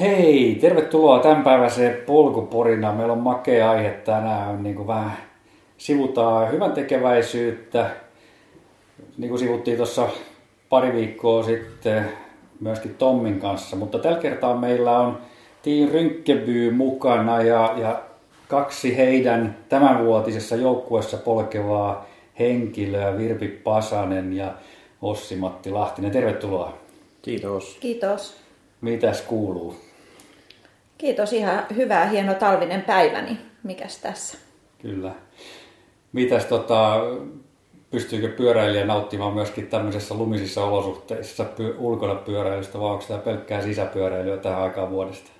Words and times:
Hei, 0.00 0.58
tervetuloa 0.60 1.18
tämänpäiväiseen 1.18 1.96
polkuporina. 2.06 2.92
Meillä 2.92 3.12
on 3.12 3.18
makea 3.18 3.70
aihe 3.70 3.90
tänään, 3.90 4.62
niin 4.62 4.74
kuin 4.74 4.86
vähän 4.86 5.16
sivutaan 5.78 6.52
hyvän 6.52 6.72
tekeväisyyttä, 6.72 7.90
niin 9.18 9.28
kuin 9.28 9.38
sivuttiin 9.38 9.76
tuossa 9.76 10.08
pari 10.68 10.92
viikkoa 10.92 11.42
sitten 11.42 12.04
myöskin 12.60 12.94
Tommin 12.94 13.40
kanssa, 13.40 13.76
mutta 13.76 13.98
tällä 13.98 14.18
kertaa 14.18 14.56
meillä 14.56 14.98
on 14.98 15.18
Team 15.62 15.88
Rynkkeby 15.92 16.70
mukana 16.70 17.42
ja, 17.42 17.74
ja 17.76 18.02
kaksi 18.48 18.96
heidän 18.96 19.56
tämänvuotisessa 19.68 20.56
joukkueessa 20.56 21.16
polkevaa 21.16 22.06
henkilöä, 22.38 23.18
Virpi 23.18 23.48
Pasanen 23.48 24.32
ja 24.32 24.54
Ossi-Matti 25.02 25.70
Lahtinen. 25.70 26.10
Tervetuloa. 26.10 26.78
Kiitos. 27.22 27.76
Kiitos. 27.80 28.36
Mitäs 28.80 29.22
kuuluu? 29.22 29.89
Kiitos, 31.00 31.32
ihan 31.32 31.62
hyvää, 31.76 32.06
hieno 32.06 32.34
talvinen 32.34 32.82
päiväni. 32.82 33.38
Mikäs 33.62 33.98
tässä? 33.98 34.38
Kyllä. 34.82 35.12
Mitäs 36.12 36.44
tota, 36.44 37.00
pystyykö 37.90 38.28
pyöräilijä 38.28 38.86
nauttimaan 38.86 39.34
myöskin 39.34 39.66
tämmöisessä 39.66 40.14
lumisissa 40.14 40.64
olosuhteissa 40.64 41.44
py- 41.44 41.74
ulkona 41.78 42.14
pyöräilystä, 42.14 42.80
vai 42.80 42.90
onko 42.90 43.04
tämä 43.08 43.20
pelkkää 43.20 43.62
sisäpyöräilyä 43.62 44.36
tähän 44.36 44.62
aikaan 44.62 44.90
vuodesta? 44.90 45.30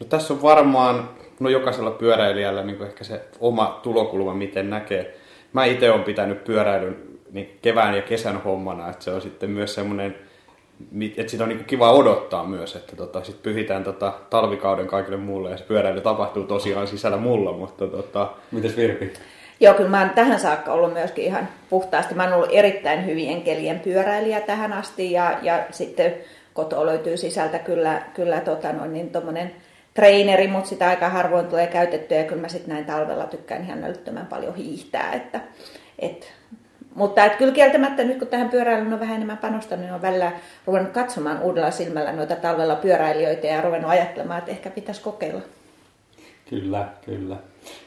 No 0.00 0.06
tässä 0.06 0.34
on 0.34 0.42
varmaan 0.42 1.10
no 1.40 1.48
jokaisella 1.48 1.90
pyöräilijällä 1.90 2.62
niin 2.62 2.82
ehkä 2.82 3.04
se 3.04 3.24
oma 3.40 3.80
tulokulma, 3.82 4.34
miten 4.34 4.70
näkee. 4.70 5.16
Mä 5.52 5.64
itse 5.64 5.90
olen 5.90 6.04
pitänyt 6.04 6.44
pyöräilyn 6.44 6.96
niin 7.32 7.58
kevään 7.62 7.94
ja 7.94 8.02
kesän 8.02 8.42
hommana, 8.42 8.88
että 8.90 9.04
se 9.04 9.10
on 9.10 9.22
sitten 9.22 9.50
myös 9.50 9.74
semmoinen, 9.74 10.16
että 11.16 11.30
sitä 11.30 11.44
on 11.44 11.48
niin 11.48 11.64
kiva 11.64 11.92
odottaa 11.92 12.44
myös, 12.44 12.76
että 12.76 12.96
tota, 12.96 13.24
sitten 13.24 13.52
pyhitään 13.52 13.84
tota, 13.84 14.12
talvikauden 14.30 14.86
kaikille 14.86 15.16
muulle 15.16 15.50
ja 15.50 15.56
se 15.56 15.64
pyöräily 15.64 16.00
tapahtuu 16.00 16.44
tosiaan 16.44 16.86
sisällä 16.86 17.16
mulla, 17.16 17.52
mutta 17.52 17.86
tota... 17.86 18.30
Mites 18.50 18.76
Virpi? 18.76 19.12
Joo, 19.60 19.74
kyllä 19.74 19.90
mä 19.90 20.00
oon 20.00 20.10
tähän 20.10 20.40
saakka 20.40 20.72
ollut 20.72 20.92
myöskin 20.92 21.24
ihan 21.24 21.48
puhtaasti. 21.70 22.14
Mä 22.14 22.24
oon 22.24 22.32
ollut 22.32 22.50
erittäin 22.52 23.06
hyvien 23.06 23.42
kelien 23.42 23.80
pyöräilijä 23.80 24.40
tähän 24.40 24.72
asti 24.72 25.12
ja, 25.12 25.38
ja 25.42 25.66
sitten 25.70 26.14
kotoa 26.54 26.86
löytyy 26.86 27.16
sisältä 27.16 27.58
kyllä, 27.58 28.02
kyllä 28.14 28.40
tota 28.40 28.72
noin, 28.72 28.92
niin 28.92 29.10
tommonen 29.10 29.54
treeneri, 29.94 30.46
mutta 30.46 30.68
sitä 30.68 30.88
aika 30.88 31.08
harvoin 31.08 31.46
tulee 31.46 31.66
käytettyä 31.66 32.18
ja 32.18 32.24
kyllä 32.24 32.40
mä 32.40 32.48
sitten 32.48 32.74
näin 32.74 32.84
talvella 32.84 33.24
tykkään 33.24 33.64
ihan 33.64 33.84
älyttömän 33.84 34.26
paljon 34.26 34.54
hiihtää. 34.54 35.12
Että, 35.12 35.40
et, 35.98 36.32
mutta 37.00 37.24
et 37.24 37.36
kyllä 37.36 37.52
kieltämättä 37.52 38.04
nyt 38.04 38.18
kun 38.18 38.28
tähän 38.28 38.48
pyöräilyyn 38.48 38.92
on 38.92 39.00
vähän 39.00 39.16
enemmän 39.16 39.38
panostanut, 39.38 39.84
niin 39.84 39.94
on 39.94 40.02
välillä 40.02 40.32
ruvennut 40.66 40.92
katsomaan 40.92 41.42
uudella 41.42 41.70
silmällä 41.70 42.12
noita 42.12 42.36
talvella 42.36 42.74
pyöräilijöitä 42.74 43.46
ja 43.46 43.60
ruvennut 43.60 43.90
ajattelemaan, 43.90 44.38
että 44.38 44.50
ehkä 44.50 44.70
pitäisi 44.70 45.00
kokeilla. 45.00 45.40
Kyllä, 46.50 46.88
kyllä. 47.04 47.36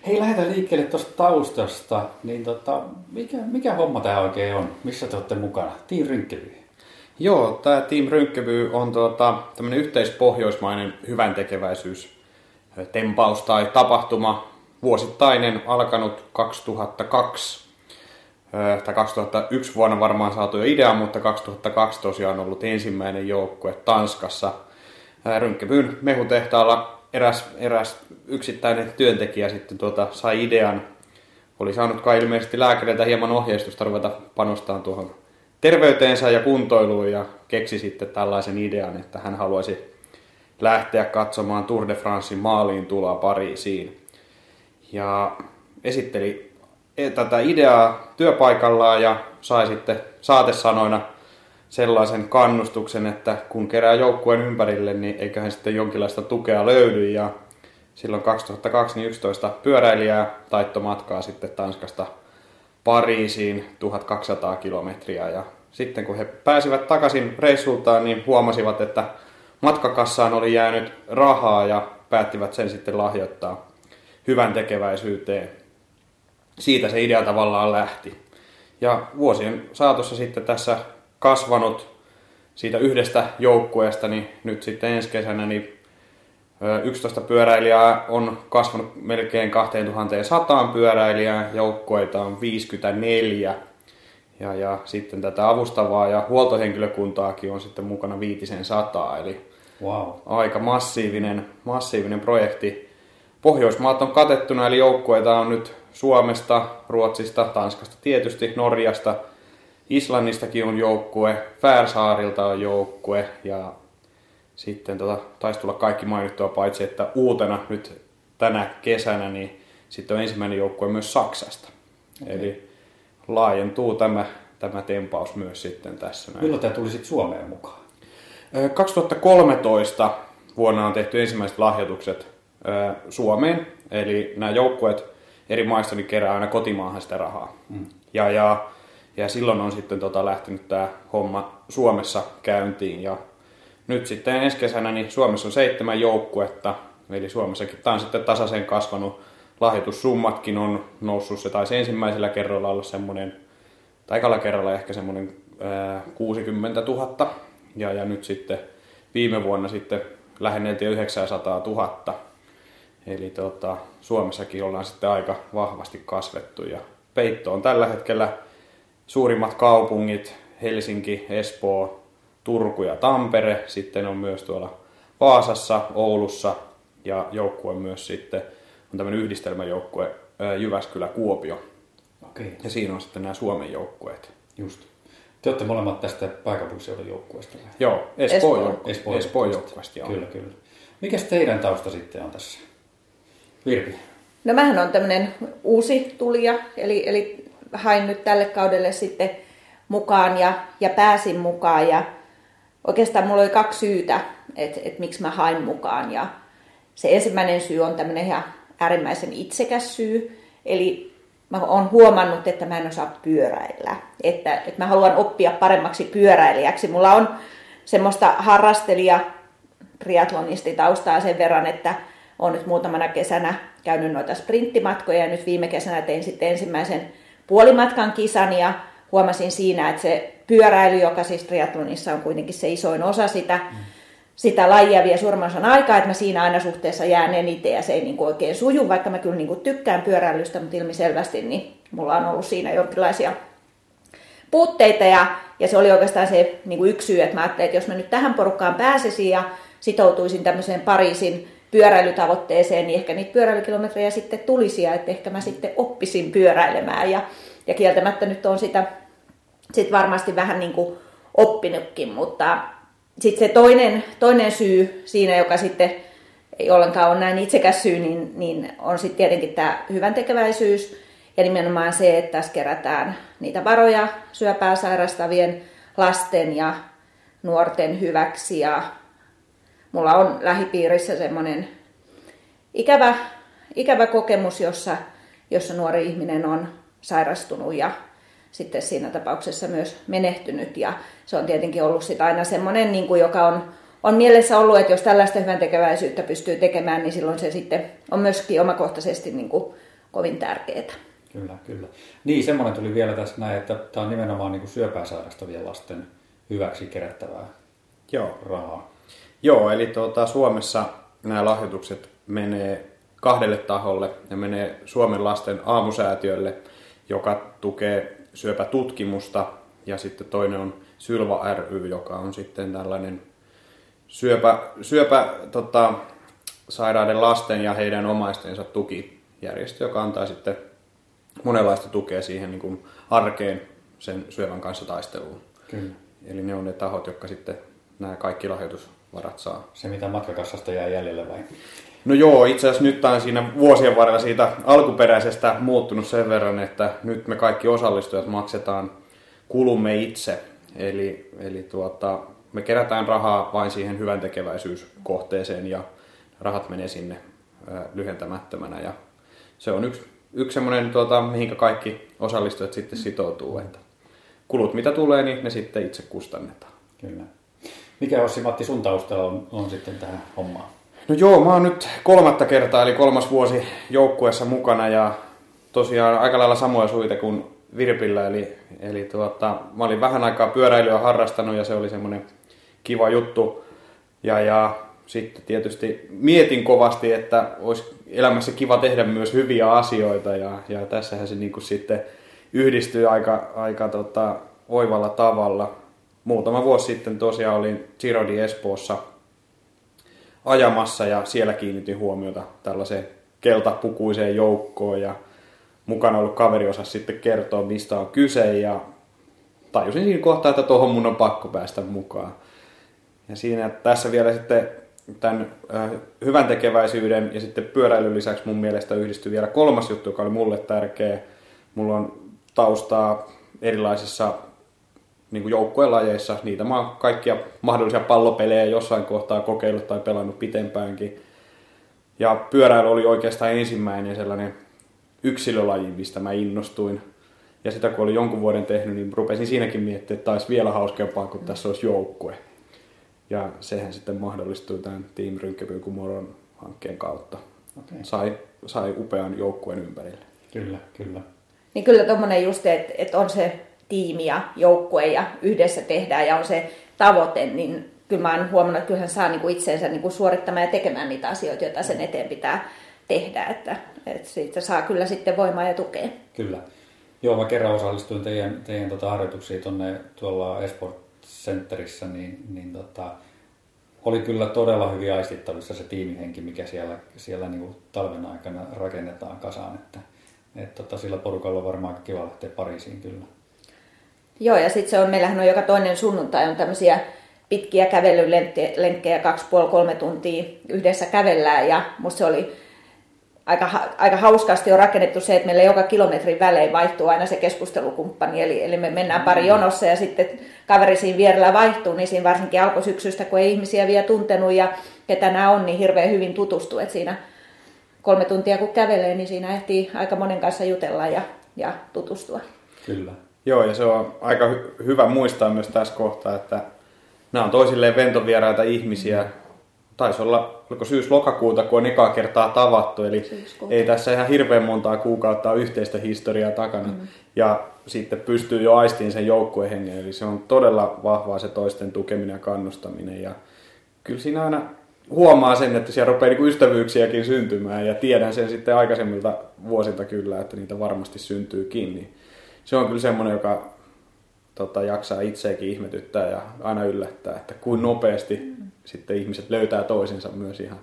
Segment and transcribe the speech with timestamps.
[0.07, 2.05] Hei, lähdetään liikkeelle tuosta taustasta.
[2.23, 4.69] Niin tota, mikä, mikä homma tämä oikein on?
[4.83, 5.71] Missä te olette mukana?
[5.87, 6.51] Team Rynkkely.
[7.19, 12.09] Joo, tämä Team Rynkkevy on tuota, tämmöinen yhteispohjoismainen hyvän tekeväisyys
[12.91, 14.47] tempaus tai tapahtuma,
[14.83, 17.63] vuosittainen, alkanut 2002
[18.83, 24.53] tai 2001 vuonna varmaan saatu jo idea, mutta 2002 tosiaan ollut ensimmäinen joukkue Tanskassa.
[25.39, 30.81] Rynkkevyn mehutehtaalla eräs, eräs yksittäinen työntekijä sitten tuota, sai idean,
[31.59, 35.15] oli saanut kai ilmeisesti lääkäreiltä hieman ohjeistusta ruveta panostamaan tuohon
[35.61, 39.93] terveyteensä ja kuntoiluun ja keksi sitten tällaisen idean, että hän haluaisi
[40.61, 43.97] lähteä katsomaan Tour de Francein maaliin tuloa Pariisiin.
[44.91, 45.37] Ja
[45.83, 46.52] esitteli
[47.15, 51.01] tätä ideaa työpaikallaan ja sai sitten saatesanoina
[51.69, 57.09] sellaisen kannustuksen, että kun kerää joukkueen ympärille, niin eiköhän sitten jonkinlaista tukea löydy.
[57.09, 57.29] Ja
[57.95, 62.05] silloin 2011 pyöräilijää taitto matkaa sitten Tanskasta
[62.83, 69.03] Pariisiin 1200 kilometriä ja sitten kun he pääsivät takaisin reissultaan, niin huomasivat, että
[69.61, 73.67] matkakassaan oli jäänyt rahaa ja päättivät sen sitten lahjoittaa
[74.27, 75.62] hyvän tekeväisyyteen.
[76.59, 78.17] Siitä se idea tavallaan lähti.
[78.81, 80.77] Ja vuosien saatossa sitten tässä
[81.19, 81.93] kasvanut
[82.55, 85.79] siitä yhdestä joukkueesta, niin nyt sitten ensi kesänä niin
[86.83, 93.55] 11 pyöräilijää on kasvanut melkein 2100 pyöräilijää, joukkueita on 54
[94.39, 99.41] ja, ja sitten tätä avustavaa ja huoltohenkilökuntaakin on sitten mukana viitisen sataa, eli
[99.83, 100.07] wow.
[100.25, 102.89] aika massiivinen, massiivinen projekti.
[103.41, 109.15] Pohjoismaat on katettuna, eli joukkueita on nyt Suomesta, Ruotsista, Tanskasta tietysti, Norjasta,
[109.89, 113.73] Islannistakin on joukkue, Färsaarilta on joukkue ja
[114.55, 118.01] sitten tota, taisi tulla kaikki mainittua paitsi, että uutena nyt
[118.37, 121.69] tänä kesänä niin sitten on ensimmäinen joukkue myös Saksasta.
[122.21, 122.35] Okay.
[122.35, 122.69] Eli
[123.27, 124.25] laajentuu tämä,
[124.59, 126.31] tämä tempaus myös sitten tässä.
[126.31, 126.43] Näin.
[126.43, 127.79] Milloin tämä tuli sitten Suomeen mukaan?
[128.73, 130.11] 2013
[130.57, 132.27] vuonna on tehty ensimmäiset lahjoitukset
[133.09, 135.12] Suomeen, eli nämä joukkueet
[135.49, 137.53] eri maista niin kerää aina kotimaahan sitä rahaa.
[137.69, 137.85] Mm.
[138.13, 138.65] Ja, ja,
[139.17, 143.17] ja silloin on sitten tota lähtenyt tämä homma Suomessa käyntiin ja
[143.87, 146.75] nyt sitten ensi kesänä niin Suomessa on seitsemän joukkuetta,
[147.09, 149.21] eli Suomessakin tämä on sitten tasaisen kasvanut.
[149.59, 153.35] Lahjoitussummatkin on noussut, se taisi ensimmäisellä kerralla olla semmoinen,
[154.07, 157.29] tai ekalla kerralla ehkä semmoinen ää, 60 000,
[157.75, 158.59] ja, ja nyt sitten
[159.13, 160.01] viime vuonna sitten
[160.39, 162.32] lähenneltiin 900 000.
[163.07, 166.79] Eli tota, Suomessakin ollaan sitten aika vahvasti kasvettu ja
[167.13, 168.37] peitto on tällä hetkellä
[169.07, 172.03] suurimmat kaupungit, Helsinki, Espoo,
[172.43, 173.63] Turku ja Tampere.
[173.67, 174.77] Sitten on myös tuolla
[175.19, 176.55] Vaasassa, Oulussa
[177.05, 178.41] ja joukkue myös sitten
[178.93, 180.15] on tämmöinen yhdistelmäjoukkue
[180.57, 181.61] Jyväskylä-Kuopio.
[182.29, 182.47] Okay.
[182.63, 184.31] Ja siinä on sitten nämä Suomen joukkueet.
[184.57, 184.79] Just.
[185.41, 187.57] Te olette molemmat tästä pääkaupunkiseudun joukkueesta.
[187.79, 188.81] Joo, Espoo, Espoo.
[188.85, 189.99] Espoo, Espoo joukkueesta.
[189.99, 190.07] Joo.
[190.07, 190.53] Kyllä, kyllä.
[191.01, 192.59] Mikäs teidän tausta sitten on tässä?
[193.65, 193.95] Virpi.
[194.43, 195.33] No mähän on tämmöinen
[195.63, 199.29] uusi tulija, eli, eli hain nyt tälle kaudelle sitten
[199.87, 201.87] mukaan ja, ja pääsin mukaan.
[201.87, 202.03] Ja
[202.87, 204.19] oikeastaan mulla oli kaksi syytä.
[204.55, 206.11] että et miksi mä hain mukaan.
[206.11, 206.27] Ja
[206.95, 208.43] se ensimmäinen syy on tämmöinen ihan
[208.79, 211.13] äärimmäisen itsekäs syy, eli
[211.49, 213.95] mä oon huomannut, että mä en osaa pyöräillä.
[214.23, 216.87] Että, että mä haluan oppia paremmaksi pyöräilijäksi.
[216.87, 217.29] Mulla on
[217.85, 219.19] semmoista harrastelija
[219.99, 221.95] triathlonistitaustaa sen verran, että
[222.39, 223.53] olen nyt muutamana kesänä
[223.83, 227.01] käynyt noita sprinttimatkoja ja nyt viime kesänä tein sitten ensimmäisen
[227.47, 228.73] puolimatkan kisan ja
[229.11, 233.77] huomasin siinä, että se pyöräily, joka siis triathlonissa on kuitenkin se isoin osa sitä, mm.
[234.35, 238.03] sitä lajia vie suurimman aikaa, että mä siinä aina suhteessa jään eniten ja se ei
[238.03, 242.17] niin kuin oikein suju, vaikka mä kyllä niin kuin tykkään pyöräilystä, mutta ilmiselvästi niin mulla
[242.17, 243.33] on ollut siinä jonkinlaisia
[244.51, 245.25] puutteita ja,
[245.59, 247.93] ja se oli oikeastaan se niin kuin yksi syy, että mä ajattelin, että jos mä
[247.93, 249.43] nyt tähän porukkaan pääsisin ja
[249.79, 255.71] sitoutuisin tämmöiseen Pariisin pyöräilytavoitteeseen, niin ehkä niitä pyöräilykilometrejä sitten tulisi ja että ehkä mä sitten
[255.77, 257.11] oppisin pyöräilemään.
[257.11, 257.21] Ja,
[257.67, 258.87] ja kieltämättä nyt on sitä
[259.73, 260.97] sit varmasti vähän niin kuin
[261.37, 262.57] oppinutkin, mutta
[263.19, 265.95] sitten se toinen, toinen syy siinä, joka sitten
[266.59, 271.01] ei ollenkaan ole näin itsekäs syy, niin, niin on sitten tietenkin tämä hyvän tekeväisyys
[271.37, 275.61] ja nimenomaan se, että tässä kerätään niitä varoja syöpää sairastavien
[275.97, 276.73] lasten ja
[277.43, 278.83] nuorten hyväksi ja
[279.93, 281.67] mulla on lähipiirissä semmoinen
[282.73, 283.15] ikävä,
[283.75, 284.97] ikävä kokemus, jossa,
[285.51, 286.67] jossa nuori ihminen on
[287.01, 287.91] sairastunut ja
[288.51, 290.77] sitten siinä tapauksessa myös menehtynyt.
[290.77, 290.93] Ja
[291.25, 293.73] se on tietenkin ollut sit aina semmoinen, niin kuin, joka on,
[294.03, 298.19] on mielessä ollut, että jos tällaista hyvän tekeväisyyttä pystyy tekemään, niin silloin se sitten on
[298.19, 299.73] myöskin omakohtaisesti niin kuin,
[300.11, 300.93] kovin tärkeää.
[301.31, 301.87] Kyllä, kyllä.
[302.23, 306.07] Niin, semmoinen tuli vielä tässä näin, että tämä on nimenomaan niin kuin syöpää sairastavien lasten
[306.49, 307.45] hyväksi kerättävää
[308.11, 308.37] Joo.
[308.45, 308.92] rahaa.
[309.43, 310.85] Joo, eli tuota, Suomessa
[311.23, 312.91] nämä lahjoitukset menee
[313.21, 314.09] kahdelle taholle.
[314.29, 316.55] Ne menee Suomen lasten aamusäätiölle,
[317.09, 319.45] joka tukee syöpätutkimusta,
[319.85, 323.21] ja sitten toinen on Sylva ry, joka on sitten tällainen
[324.07, 325.93] syöpä, syöpä tota,
[326.69, 330.57] sairaiden lasten ja heidän omaistensa tukijärjestö, joka antaa sitten
[331.43, 333.61] monenlaista tukea siihen niin kuin arkeen
[333.99, 335.41] sen syövän kanssa taisteluun.
[335.69, 335.93] Kyllä.
[336.25, 337.57] Eli ne on ne tahot, jotka sitten
[337.99, 338.47] nämä kaikki
[339.13, 339.67] lahjoitusvarat saa.
[339.73, 341.39] Se, mitä matkakassasta jää jäljelle vai?
[342.05, 346.93] No joo, itse asiassa nyt on siinä vuosien varrella siitä alkuperäisestä muuttunut sen verran, että
[347.03, 348.91] nyt me kaikki osallistujat maksetaan
[349.49, 350.39] kulumme itse.
[350.75, 352.19] Eli, eli tuota,
[352.53, 355.83] me kerätään rahaa vain siihen hyvän tekeväisyyskohteeseen ja
[356.41, 357.17] rahat menee sinne
[357.93, 358.79] lyhentämättömänä.
[358.79, 358.93] Ja
[359.57, 360.01] se on yksi,
[360.33, 363.57] yksi semmoinen, tuota, mihinkä kaikki osallistujat sitten sitoutuu.
[363.59, 363.79] Että
[364.47, 366.73] kulut mitä tulee, niin ne sitten itse kustannetaan.
[367.01, 367.23] Kyllä.
[368.03, 370.65] Mikä Ossi Matti sun taustalla on, on sitten tähän hommaan?
[371.07, 375.11] No joo, mä oon nyt kolmatta kertaa, eli kolmas vuosi joukkueessa mukana ja
[375.71, 377.43] tosiaan aika lailla samoja suita kuin
[377.77, 382.25] Virpillä, eli, eli tuota, mä olin vähän aikaa pyöräilyä harrastanut ja se oli semmoinen
[382.83, 383.65] kiva juttu.
[384.23, 384.75] Ja, ja
[385.07, 391.27] sitten tietysti mietin kovasti, että olisi elämässä kiva tehdä myös hyviä asioita ja, ja tässähän
[391.27, 392.03] se niin kuin sitten
[392.53, 394.35] yhdistyy aika, aika tota,
[394.69, 395.82] oivalla tavalla.
[396.23, 398.97] Muutama vuosi sitten tosiaan olin Girodi Espoossa
[400.45, 403.07] ajamassa ja siellä kiinnitin huomiota tällaiseen
[403.41, 405.15] keltapukuiseen joukkoon ja
[405.85, 408.81] mukana ollut kaveri osasi sitten kertoa, mistä on kyse ja
[409.71, 412.35] tajusin siinä kohtaa, että tuohon mun on pakko päästä mukaan.
[413.29, 414.69] Ja siinä tässä vielä sitten
[415.19, 415.91] tämän äh,
[416.25, 420.57] hyvän tekeväisyyden ja sitten pyöräilyn lisäksi mun mielestä yhdistyi vielä kolmas juttu, joka oli mulle
[420.57, 421.19] tärkeä.
[421.75, 422.19] Mulla on
[422.55, 424.33] taustaa erilaisissa
[425.33, 426.37] niin joukkuelajeissa.
[426.43, 431.21] Niitä mä oon kaikkia mahdollisia pallopelejä jossain kohtaa kokeillut tai pelannut pitempäänkin.
[432.19, 434.53] Ja pyöräily oli oikeastaan ensimmäinen sellainen
[435.23, 437.01] yksilölaji, mistä mä innostuin.
[437.63, 441.27] Ja sitä kun olin jonkun vuoden tehnyt, niin rupesin siinäkin miettimään, että olisi vielä hauskempaa,
[441.27, 442.37] kun tässä olisi joukkue.
[443.29, 447.37] Ja sehän sitten mahdollistui tämän Team Rynkkäpyy Kumoron hankkeen kautta.
[447.79, 447.97] Okay.
[448.03, 450.25] Sai, sai upean joukkueen ympärille.
[450.53, 451.21] Kyllä, kyllä.
[451.73, 453.59] Niin kyllä tuommoinen just, että, että on se
[453.89, 458.77] tiimi ja joukkue ja yhdessä tehdään ja on se tavoite, niin kyllä mä oon huomannut,
[458.77, 462.69] että kyllähän saa niinku itseensä niinku suorittamaan ja tekemään niitä asioita, joita sen eteen pitää
[463.07, 463.75] tehdä, että,
[464.05, 466.07] että siitä saa kyllä sitten voimaa ja tukea.
[466.33, 466.57] Kyllä.
[467.21, 470.97] Joo, mä kerran osallistuin teidän, teidän tota harjoituksiin tuonne tuolla Esport
[471.43, 473.11] Centerissä, niin, niin tota,
[474.05, 479.75] oli kyllä todella hyvin aistittavissa se tiimihenki, mikä siellä, siellä niin talven aikana rakennetaan kasaan.
[479.75, 479.99] Että,
[480.55, 483.25] et tota, sillä porukalla on varmaan kiva lähteä Pariisiin kyllä.
[484.39, 486.99] Joo, ja sitten se on, meillähän on joka toinen sunnuntai on tämmöisiä
[487.49, 492.55] pitkiä kävelylenkkejä, kaksi puoli kolme tuntia yhdessä kävellään, ja musta se oli
[493.45, 498.41] aika, aika hauskasti on rakennettu se, että meillä joka kilometrin välein vaihtuu aina se keskustelukumppani,
[498.41, 499.47] eli, eli me mennään pari mm.
[499.47, 500.29] jonossa ja sitten
[500.67, 504.73] kaveri siinä vierellä vaihtuu, niin siinä varsinkin alkusyksystä, kun ei ihmisiä vielä tuntenut ja
[505.07, 507.15] ketä nämä on, niin hirveän hyvin tutustuu, että siinä
[508.01, 511.21] kolme tuntia kun kävelee, niin siinä ehtii aika monen kanssa jutella ja,
[511.55, 512.39] ja tutustua.
[512.85, 513.11] Kyllä.
[513.45, 516.61] Joo, ja se on aika hy- hyvä muistaa myös tässä kohtaa, että
[517.31, 519.25] nämä on toisilleen ventovieraita ihmisiä.
[519.97, 523.73] Taisi olla, oliko syys-lokakuuta, kun on ekaa kertaa tavattu, eli Syyskuuta.
[523.73, 526.87] ei tässä ihan hirveän montaa kuukautta ole yhteistä historiaa takana.
[526.87, 527.07] Mm.
[527.35, 532.33] Ja sitten pystyy jo aistiin sen joukkuehengen, eli se on todella vahvaa se toisten tukeminen
[532.33, 533.21] ja kannustaminen.
[533.21, 533.31] Ja
[534.03, 534.61] kyllä siinä aina
[535.09, 539.33] huomaa sen, että siellä rupeaa niinku ystävyyksiäkin syntymään ja tiedän sen sitten aikaisemmilta
[539.67, 541.95] vuosilta kyllä, että niitä varmasti syntyykin.
[541.95, 542.13] Niin
[542.65, 543.73] se on kyllä semmoinen, joka
[544.55, 548.71] tota, jaksaa itseäkin ihmetyttää ja aina yllättää, että kuin nopeasti mm.
[548.85, 550.79] sitten ihmiset löytää toisensa myös ihan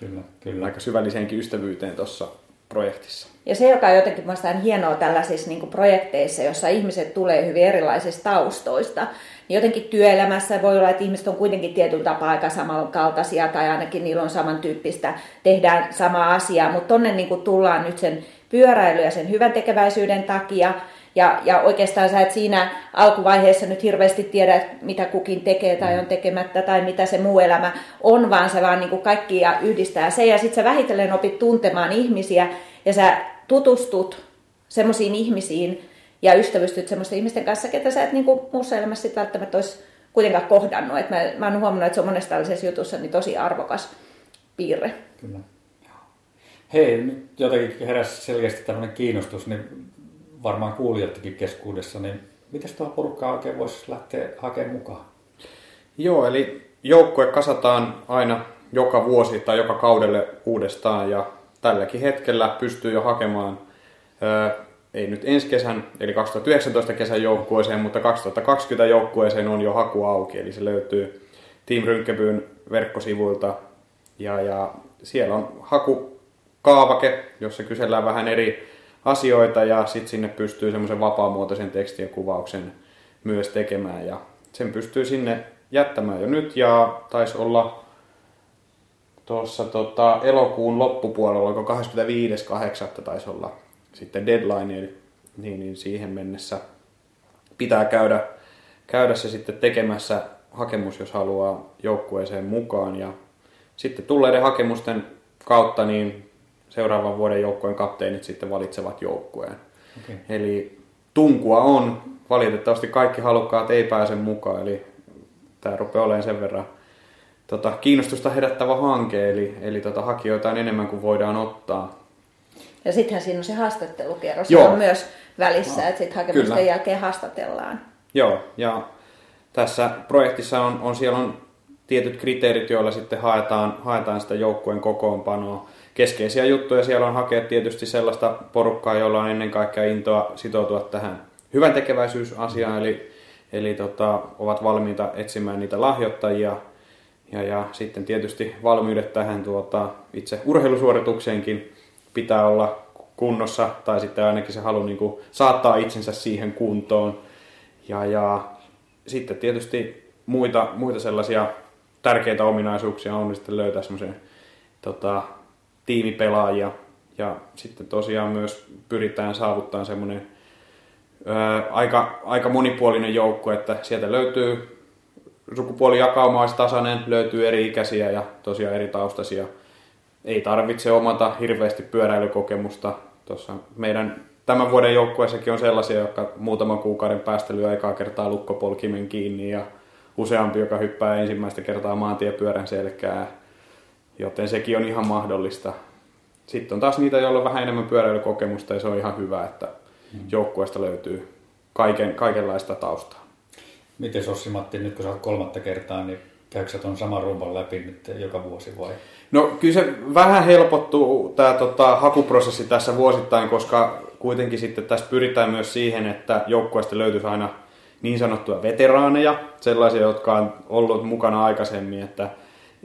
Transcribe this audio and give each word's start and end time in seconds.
kyllä, 0.00 0.20
kyllä. 0.40 0.66
aika 0.66 0.80
syvälliseenkin 0.80 1.38
ystävyyteen 1.38 1.96
tuossa 1.96 2.28
projektissa. 2.68 3.28
Ja 3.46 3.54
se, 3.54 3.70
joka 3.70 3.86
on 3.86 3.96
jotenkin 3.96 4.24
mielestäni 4.24 4.62
hienoa 4.62 4.94
tällaisissa 4.94 5.48
niin 5.50 5.66
projekteissa, 5.66 6.42
jossa 6.42 6.68
ihmiset 6.68 7.14
tulee 7.14 7.46
hyvin 7.46 7.62
erilaisista 7.62 8.30
taustoista, 8.30 9.06
niin 9.48 9.54
jotenkin 9.54 9.82
työelämässä 9.82 10.62
voi 10.62 10.78
olla, 10.78 10.90
että 10.90 11.04
ihmiset 11.04 11.28
on 11.28 11.36
kuitenkin 11.36 11.74
tietyllä 11.74 12.04
tapaa 12.04 12.30
aika 12.30 12.48
samankaltaisia 12.48 13.48
tai 13.48 13.68
ainakin 13.68 14.04
niillä 14.04 14.22
on 14.22 14.30
samantyyppistä, 14.30 15.14
tehdään 15.42 15.94
samaa 15.94 16.34
asiaa, 16.34 16.72
mutta 16.72 16.88
tonne 16.88 17.12
niin 17.12 17.42
tullaan 17.42 17.84
nyt 17.84 17.98
sen 17.98 18.24
pyöräily 18.48 19.02
ja 19.02 19.10
sen 19.10 19.30
hyvän 19.30 19.52
tekeväisyyden 19.52 20.22
takia, 20.22 20.74
ja, 21.14 21.40
ja 21.44 21.60
oikeastaan 21.60 22.08
sä 22.08 22.20
et 22.20 22.30
siinä 22.30 22.70
alkuvaiheessa 22.92 23.66
nyt 23.66 23.82
hirveästi 23.82 24.24
tiedä, 24.24 24.64
mitä 24.82 25.04
kukin 25.04 25.40
tekee 25.40 25.76
tai 25.76 25.98
on 25.98 26.06
tekemättä 26.06 26.62
tai 26.62 26.80
mitä 26.80 27.06
se 27.06 27.18
muu 27.18 27.40
elämä 27.40 27.72
on, 28.00 28.30
vaan 28.30 28.50
se 28.50 28.62
vaan 28.62 28.80
niin 28.80 28.90
kuin 28.90 29.02
kaikkia 29.02 29.60
yhdistää 29.60 30.10
se. 30.10 30.26
Ja 30.26 30.38
sitten 30.38 30.54
sä 30.54 30.64
vähitellen 30.64 31.12
opit 31.12 31.38
tuntemaan 31.38 31.92
ihmisiä 31.92 32.48
ja 32.84 32.92
sä 32.92 33.16
tutustut 33.48 34.24
semmoisiin 34.68 35.14
ihmisiin 35.14 35.88
ja 36.22 36.34
ystävystyt 36.34 36.88
semmoisten 36.88 37.18
ihmisten 37.18 37.44
kanssa, 37.44 37.68
ketä 37.68 37.90
sä 37.90 38.04
et 38.04 38.12
niin 38.12 38.24
kuin 38.24 38.40
muussa 38.52 38.76
elämässä 38.76 39.02
sit 39.02 39.16
välttämättä 39.16 39.58
olisi 39.58 39.84
kuitenkaan 40.12 40.46
kohdannut. 40.46 40.98
Et 40.98 41.10
mä, 41.10 41.16
mä 41.38 41.46
oon 41.46 41.60
huomannut, 41.60 41.86
että 41.86 41.94
se 41.94 42.00
on 42.00 42.06
monesta 42.06 42.28
tällaisessa 42.28 42.66
jutussa 42.66 42.98
niin 42.98 43.10
tosi 43.10 43.36
arvokas 43.36 43.88
piirre. 44.56 44.94
Kyllä. 45.20 45.38
Hei, 46.72 47.02
nyt 47.02 47.26
jotenkin 47.38 47.86
heräsi 47.86 48.24
selkeästi 48.24 48.62
tämmöinen 48.62 48.96
kiinnostus, 48.96 49.46
niin 49.46 49.91
varmaan 50.42 50.72
kuulijatkin 50.72 51.34
keskuudessa, 51.34 52.00
niin 52.00 52.20
miten 52.52 52.70
tuo 52.76 52.86
porukkaa 52.86 53.32
oikein 53.32 53.58
voisi 53.58 53.90
lähteä 53.90 54.28
hakemaan 54.38 54.72
mukaan? 54.72 55.04
Joo, 55.98 56.26
eli 56.26 56.70
joukkue 56.82 57.26
kasataan 57.26 57.94
aina 58.08 58.44
joka 58.72 59.04
vuosi 59.04 59.40
tai 59.40 59.58
joka 59.58 59.74
kaudelle 59.74 60.28
uudestaan 60.46 61.10
ja 61.10 61.26
tälläkin 61.60 62.00
hetkellä 62.00 62.56
pystyy 62.60 62.92
jo 62.92 63.02
hakemaan, 63.02 63.58
ei 64.94 65.06
nyt 65.06 65.20
ensi 65.24 65.48
kesän, 65.48 65.86
eli 66.00 66.12
2019 66.12 66.92
kesän 66.92 67.22
joukkueeseen, 67.22 67.80
mutta 67.80 68.00
2020 68.00 68.86
joukkueeseen 68.86 69.48
on 69.48 69.60
jo 69.60 69.72
haku 69.72 70.04
auki, 70.04 70.38
eli 70.38 70.52
se 70.52 70.64
löytyy 70.64 71.28
Team 71.66 71.84
Rynkebyn 71.84 72.44
verkkosivuilta 72.70 73.54
ja, 74.18 74.40
ja 74.40 74.74
siellä 75.02 75.34
on 75.34 75.52
hakukaavake, 75.60 77.24
jossa 77.40 77.62
kysellään 77.62 78.04
vähän 78.04 78.28
eri 78.28 78.71
asioita 79.04 79.64
ja 79.64 79.86
sitten 79.86 80.08
sinne 80.08 80.28
pystyy 80.28 80.70
semmoisen 80.70 81.00
vapaamuotoisen 81.00 81.70
tekstin 81.70 82.02
ja 82.02 82.08
kuvauksen 82.08 82.72
myös 83.24 83.48
tekemään 83.48 84.06
ja 84.06 84.20
sen 84.52 84.72
pystyy 84.72 85.04
sinne 85.04 85.44
jättämään 85.70 86.20
jo 86.20 86.26
nyt 86.26 86.56
ja 86.56 87.00
taisi 87.10 87.38
olla 87.38 87.84
tuossa 89.26 89.64
tota, 89.64 90.20
elokuun 90.22 90.78
loppupuolella, 90.78 91.48
onko 91.48 91.74
25.8. 92.96 93.02
taisi 93.02 93.30
olla 93.30 93.52
sitten 93.92 94.26
deadline, 94.26 94.88
niin, 95.36 95.60
niin 95.60 95.76
siihen 95.76 96.10
mennessä 96.10 96.60
pitää 97.58 97.84
käydä, 97.84 98.26
käydä 98.86 99.14
se 99.14 99.28
sitten 99.28 99.58
tekemässä 99.58 100.22
hakemus, 100.50 100.98
jos 101.00 101.12
haluaa 101.12 101.74
joukkueeseen 101.82 102.44
mukaan. 102.44 102.96
Ja 102.96 103.12
sitten 103.76 104.04
tulleiden 104.04 104.42
hakemusten 104.42 105.06
kautta 105.44 105.84
niin 105.84 106.30
seuraavan 106.74 107.18
vuoden 107.18 107.40
joukkueen 107.40 107.76
kapteenit 107.76 108.24
sitten 108.24 108.50
valitsevat 108.50 109.02
joukkueen. 109.02 109.56
Okay. 110.04 110.16
Eli 110.28 110.78
tunkua 111.14 111.60
on. 111.60 112.02
Valitettavasti 112.30 112.86
kaikki 112.86 113.20
halukkaat 113.20 113.70
ei 113.70 113.84
pääse 113.84 114.14
mukaan, 114.14 114.62
eli 114.62 114.86
tämä 115.60 115.76
rupeaa 115.76 116.04
olemaan 116.04 116.22
sen 116.22 116.40
verran 116.40 116.66
tota, 117.46 117.70
kiinnostusta 117.70 118.30
herättävä 118.30 118.76
hanke, 118.76 119.30
eli, 119.30 119.58
eli 119.60 119.80
tota, 119.80 120.02
hakijoita 120.02 120.50
on 120.50 120.56
enemmän 120.56 120.86
kuin 120.86 121.02
voidaan 121.02 121.36
ottaa. 121.36 121.98
Ja 122.84 122.92
sittenhän 122.92 123.22
siinä 123.22 123.38
on 123.38 123.44
se 123.44 123.54
haastattelukierros 123.54 124.50
Joo. 124.50 124.68
on 124.68 124.78
myös 124.78 125.06
välissä, 125.38 125.80
no, 125.80 125.88
että 125.88 125.98
sitten 125.98 126.16
hakemusten 126.16 126.56
kyllä. 126.56 126.70
jälkeen 126.70 127.00
haastatellaan. 127.00 127.80
Joo, 128.14 128.38
ja 128.56 128.82
tässä 129.52 129.90
projektissa 130.08 130.60
on, 130.60 130.80
on 130.82 130.96
siellä 130.96 131.18
on 131.18 131.38
tietyt 131.86 132.16
kriteerit, 132.16 132.70
joilla 132.70 132.90
sitten 132.90 133.20
haetaan, 133.20 133.78
haetaan 133.82 134.20
sitä 134.20 134.34
joukkueen 134.34 134.80
kokoonpanoa 134.80 135.68
keskeisiä 135.94 136.44
juttuja 136.44 136.84
siellä 136.84 137.06
on 137.06 137.14
hakea 137.14 137.40
tietysti 137.40 137.86
sellaista 137.86 138.38
porukkaa, 138.52 138.94
jolla 138.94 139.22
on 139.22 139.30
ennen 139.30 139.50
kaikkea 139.50 139.84
intoa 139.84 140.32
sitoutua 140.36 140.80
tähän 140.80 141.22
hyvän 141.54 141.72
tekeväisyysasiaan, 141.72 142.78
eli, 142.78 143.10
eli 143.52 143.74
tota, 143.74 144.22
ovat 144.38 144.64
valmiita 144.64 145.10
etsimään 145.14 145.60
niitä 145.60 145.80
lahjoittajia. 145.80 146.56
Ja, 147.32 147.42
ja 147.42 147.68
sitten 147.72 148.04
tietysti 148.04 148.54
valmiudet 148.62 149.12
tähän 149.12 149.42
tuota, 149.42 149.88
itse 150.14 150.40
urheilusuoritukseenkin 150.44 151.72
pitää 152.14 152.46
olla 152.46 152.82
kunnossa, 153.16 153.70
tai 153.84 154.00
sitten 154.00 154.24
ainakin 154.24 154.52
se 154.52 154.60
halu 154.60 154.82
niin 154.82 154.98
kuin, 154.98 155.20
saattaa 155.30 155.76
itsensä 155.76 156.12
siihen 156.12 156.52
kuntoon. 156.52 157.18
Ja, 157.88 158.04
ja 158.04 158.48
sitten 159.06 159.36
tietysti 159.36 160.10
muita, 160.26 160.68
muita 160.74 161.00
sellaisia 161.00 161.46
tärkeitä 162.02 162.44
ominaisuuksia 162.44 163.14
on 163.14 163.34
sitten 163.34 163.56
löytää 163.56 163.82
semmoisen 163.82 164.16
tota, 164.82 165.22
tiimipelaajia. 165.86 166.72
Ja 167.18 167.36
sitten 167.54 167.86
tosiaan 167.86 168.32
myös 168.32 168.66
pyritään 168.88 169.34
saavuttamaan 169.34 169.86
semmoinen 169.86 170.26
aika, 171.70 172.20
aika 172.24 172.48
monipuolinen 172.48 173.14
joukko, 173.14 173.52
että 173.52 173.76
sieltä 173.82 174.12
löytyy 174.12 174.78
sukupuolijakauma 175.56 176.40
olisi 176.40 176.56
tasainen, 176.56 176.98
löytyy 177.06 177.48
eri 177.48 177.66
ikäisiä 177.66 178.10
ja 178.10 178.22
tosiaan 178.42 178.74
eri 178.74 178.88
taustaisia. 178.88 179.44
Ei 180.24 180.40
tarvitse 180.40 180.92
omata 180.92 181.30
hirveästi 181.40 181.82
pyöräilykokemusta. 181.82 182.92
Tuossa 183.24 183.52
meidän 183.76 184.24
tämän 184.46 184.70
vuoden 184.70 184.94
joukkueessakin 184.94 185.52
on 185.52 185.58
sellaisia, 185.58 185.98
jotka 185.98 186.32
muutaman 186.36 186.78
kuukauden 186.78 187.20
päästä 187.20 187.56
lyö 187.56 187.68
aikaa 187.68 187.92
kertaa 187.92 188.28
lukkopolkimen 188.28 189.08
kiinni 189.08 189.50
ja 189.50 189.60
useampi, 190.16 190.58
joka 190.58 190.76
hyppää 190.76 191.16
ensimmäistä 191.16 191.60
kertaa 191.60 191.96
maantiepyörän 191.96 192.66
selkää 192.66 193.41
joten 194.18 194.48
sekin 194.48 194.76
on 194.76 194.84
ihan 194.84 195.06
mahdollista. 195.06 195.72
Sitten 196.46 196.76
on 196.76 196.80
taas 196.80 196.98
niitä, 196.98 197.18
joilla 197.18 197.38
on 197.38 197.44
vähän 197.44 197.62
enemmän 197.62 197.88
pyöräilykokemusta 197.88 198.74
ja 198.74 198.80
se 198.80 198.88
on 198.88 198.98
ihan 198.98 199.16
hyvä, 199.16 199.44
että 199.44 199.68
mm. 200.12 200.20
joukkueesta 200.30 200.80
löytyy 200.80 201.28
kaiken, 201.72 202.14
kaikenlaista 202.14 202.74
taustaa. 202.74 203.26
Miten 203.98 204.24
Sossi 204.24 204.50
Matti, 204.50 204.78
nyt 204.78 204.94
kun 204.94 205.02
sä 205.02 205.08
oot 205.10 205.20
kolmatta 205.20 205.60
kertaa, 205.60 206.04
niin 206.04 206.18
käykö 206.50 206.78
tuon 206.78 206.96
saman 206.96 207.22
rumban 207.22 207.54
läpi 207.54 207.78
nyt 207.78 208.10
joka 208.18 208.44
vuosi 208.44 208.78
vai? 208.78 208.92
No 209.32 209.42
kyllä 209.60 209.74
se 209.74 209.94
vähän 210.14 210.44
helpottuu 210.44 211.32
tämä 211.36 211.54
tota, 211.54 211.96
hakuprosessi 211.96 212.64
tässä 212.64 212.96
vuosittain, 212.96 213.48
koska 213.48 214.02
kuitenkin 214.18 214.58
sitten 214.58 214.84
tässä 214.84 215.06
pyritään 215.10 215.50
myös 215.50 215.72
siihen, 215.72 216.06
että 216.06 216.44
joukkueesta 216.46 216.98
löytyisi 216.98 217.26
aina 217.26 217.48
niin 218.02 218.18
sanottuja 218.18 218.62
veteraaneja, 218.62 219.38
sellaisia, 219.60 220.00
jotka 220.00 220.32
on 220.32 220.52
ollut 220.68 221.06
mukana 221.06 221.44
aikaisemmin, 221.44 222.02
että 222.02 222.30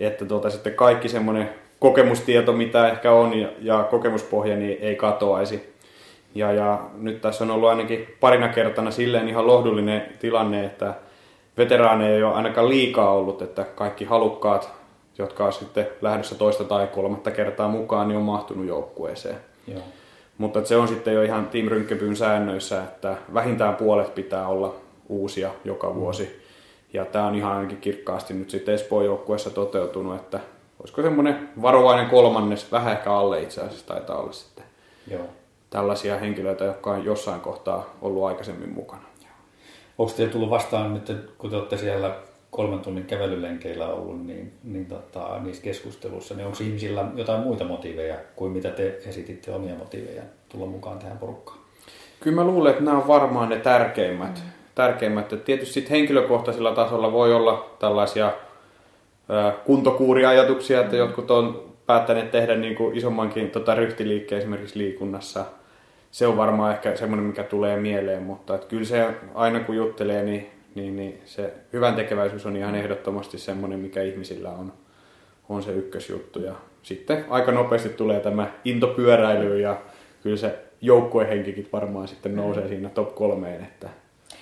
että 0.05 0.25
tuota, 0.25 0.49
sitten 0.49 0.73
kaikki 0.73 1.09
semmoinen 1.09 1.49
kokemustieto, 1.79 2.53
mitä 2.53 2.87
ehkä 2.87 3.11
on 3.11 3.33
ja, 3.39 3.47
ja 3.61 3.83
kokemuspohja, 3.83 4.55
niin 4.55 4.77
ei 4.81 4.95
katoaisi. 4.95 5.73
Ja, 6.35 6.51
ja 6.51 6.79
nyt 6.97 7.21
tässä 7.21 7.43
on 7.43 7.51
ollut 7.51 7.69
ainakin 7.69 8.07
parina 8.19 8.47
kertana 8.47 8.91
silleen 8.91 9.29
ihan 9.29 9.47
lohdullinen 9.47 10.05
tilanne, 10.19 10.65
että 10.65 10.93
veteraaneja 11.57 12.15
ei 12.15 12.23
ole 12.23 12.33
ainakaan 12.33 12.69
liikaa 12.69 13.11
ollut, 13.11 13.41
että 13.41 13.63
kaikki 13.63 14.05
halukkaat 14.05 14.77
jotka 15.17 15.45
on 15.45 15.53
sitten 15.53 15.87
lähdössä 16.01 16.35
toista 16.35 16.63
tai 16.63 16.87
kolmatta 16.87 17.31
kertaa 17.31 17.67
mukaan, 17.67 18.07
niin 18.07 18.17
on 18.17 18.23
mahtunut 18.23 18.65
joukkueeseen. 18.65 19.35
Joo. 19.67 19.81
Mutta 20.37 20.65
se 20.65 20.75
on 20.75 20.87
sitten 20.87 21.13
jo 21.13 21.23
ihan 21.23 21.47
Team 21.47 21.67
Rynkkepyyn 21.67 22.15
säännöissä, 22.15 22.83
että 22.83 23.17
vähintään 23.33 23.75
puolet 23.75 24.15
pitää 24.15 24.47
olla 24.47 24.75
uusia 25.09 25.51
joka 25.65 25.95
vuosi. 25.95 26.46
Ja 26.93 27.05
tämä 27.05 27.27
on 27.27 27.35
ihan 27.35 27.57
ainakin 27.57 27.77
kirkkaasti 27.77 28.33
nyt 28.33 28.49
sitten 28.49 28.75
Espoon 28.75 29.05
joukkueessa 29.05 29.49
toteutunut, 29.49 30.15
että 30.15 30.39
olisiko 30.79 31.01
semmoinen 31.01 31.49
varovainen 31.61 32.09
kolmannes, 32.09 32.71
vähän 32.71 32.93
ehkä 32.93 33.13
alle 33.13 33.41
itse 33.41 33.61
asiassa 33.61 33.87
taitaa 33.87 34.17
olla 34.17 34.31
sitten 34.31 34.63
Joo. 35.11 35.25
tällaisia 35.69 36.17
henkilöitä, 36.17 36.65
jotka 36.65 36.91
on 36.91 37.05
jossain 37.05 37.41
kohtaa 37.41 37.89
ollut 38.01 38.23
aikaisemmin 38.23 38.73
mukana. 38.73 39.01
Onko 39.97 40.13
teille 40.17 40.33
tullut 40.33 40.49
vastaan 40.49 40.93
nyt, 40.93 41.11
kun 41.37 41.49
te 41.49 41.55
olette 41.55 41.77
siellä 41.77 42.15
kolmen 42.51 42.79
tunnin 42.79 43.05
kävelylenkeillä 43.05 43.87
ollut, 43.87 44.25
niin, 44.25 44.53
niin 44.63 44.85
tota, 44.85 45.39
niissä 45.39 45.63
keskusteluissa, 45.63 46.35
niin 46.35 46.45
onko 46.45 46.57
ihmisillä 46.61 47.05
jotain 47.15 47.41
muita 47.41 47.63
motiiveja 47.63 48.15
kuin 48.35 48.51
mitä 48.51 48.69
te 48.69 49.01
esititte 49.05 49.51
omia 49.51 49.75
motiiveja 49.75 50.23
tulla 50.49 50.65
mukaan 50.65 50.99
tähän 50.99 51.17
porukkaan? 51.17 51.59
Kyllä 52.19 52.35
mä 52.35 52.43
luulen, 52.43 52.71
että 52.71 52.83
nämä 52.83 52.97
on 52.97 53.07
varmaan 53.07 53.49
ne 53.49 53.59
tärkeimmät. 53.59 54.43
Mm. 54.45 54.56
Tärkeimmät. 54.77 55.33
Et 55.33 55.45
tietysti 55.45 55.73
sit 55.73 55.89
henkilökohtaisella 55.89 56.71
tasolla 56.71 57.11
voi 57.11 57.33
olla 57.33 57.75
tällaisia 57.79 58.31
ö, 59.29 59.51
kuntokuuriajatuksia, 59.65 60.81
että 60.81 60.95
jotkut 60.95 61.31
on 61.31 61.73
päättäneet 61.85 62.31
tehdä 62.31 62.55
niin 62.55 62.75
kuin 62.75 62.97
isommankin 62.97 63.49
tota, 63.49 63.75
ryhtiliikkeen 63.75 64.39
esimerkiksi 64.39 64.79
liikunnassa. 64.79 65.45
Se 66.11 66.27
on 66.27 66.37
varmaan 66.37 66.71
ehkä 66.71 66.95
semmoinen, 66.95 67.25
mikä 67.25 67.43
tulee 67.43 67.77
mieleen, 67.77 68.23
mutta 68.23 68.55
et 68.55 68.65
kyllä 68.65 68.85
se 68.85 69.07
aina 69.35 69.59
kun 69.59 69.75
juttelee, 69.75 70.23
niin, 70.23 70.49
niin, 70.75 70.95
niin 70.95 71.21
se 71.25 71.53
hyvän 71.73 71.95
tekeväisyys 71.95 72.45
on 72.45 72.57
ihan 72.57 72.75
ehdottomasti 72.75 73.37
semmoinen, 73.37 73.79
mikä 73.79 74.01
ihmisillä 74.01 74.49
on, 74.49 74.73
on 75.49 75.63
se 75.63 75.71
ykkösjuttu. 75.71 76.39
Ja 76.39 76.53
sitten 76.83 77.25
aika 77.29 77.51
nopeasti 77.51 77.89
tulee 77.89 78.19
tämä 78.19 78.47
into 78.65 78.87
pyöräilyyn 78.87 79.61
ja 79.61 79.77
kyllä 80.23 80.37
se 80.37 80.59
joukkuehenkikin 80.81 81.69
varmaan 81.73 82.07
sitten 82.07 82.35
nousee 82.35 82.67
siinä 82.67 82.89
top 82.89 83.15
kolmeen. 83.15 83.63
Että... 83.63 83.89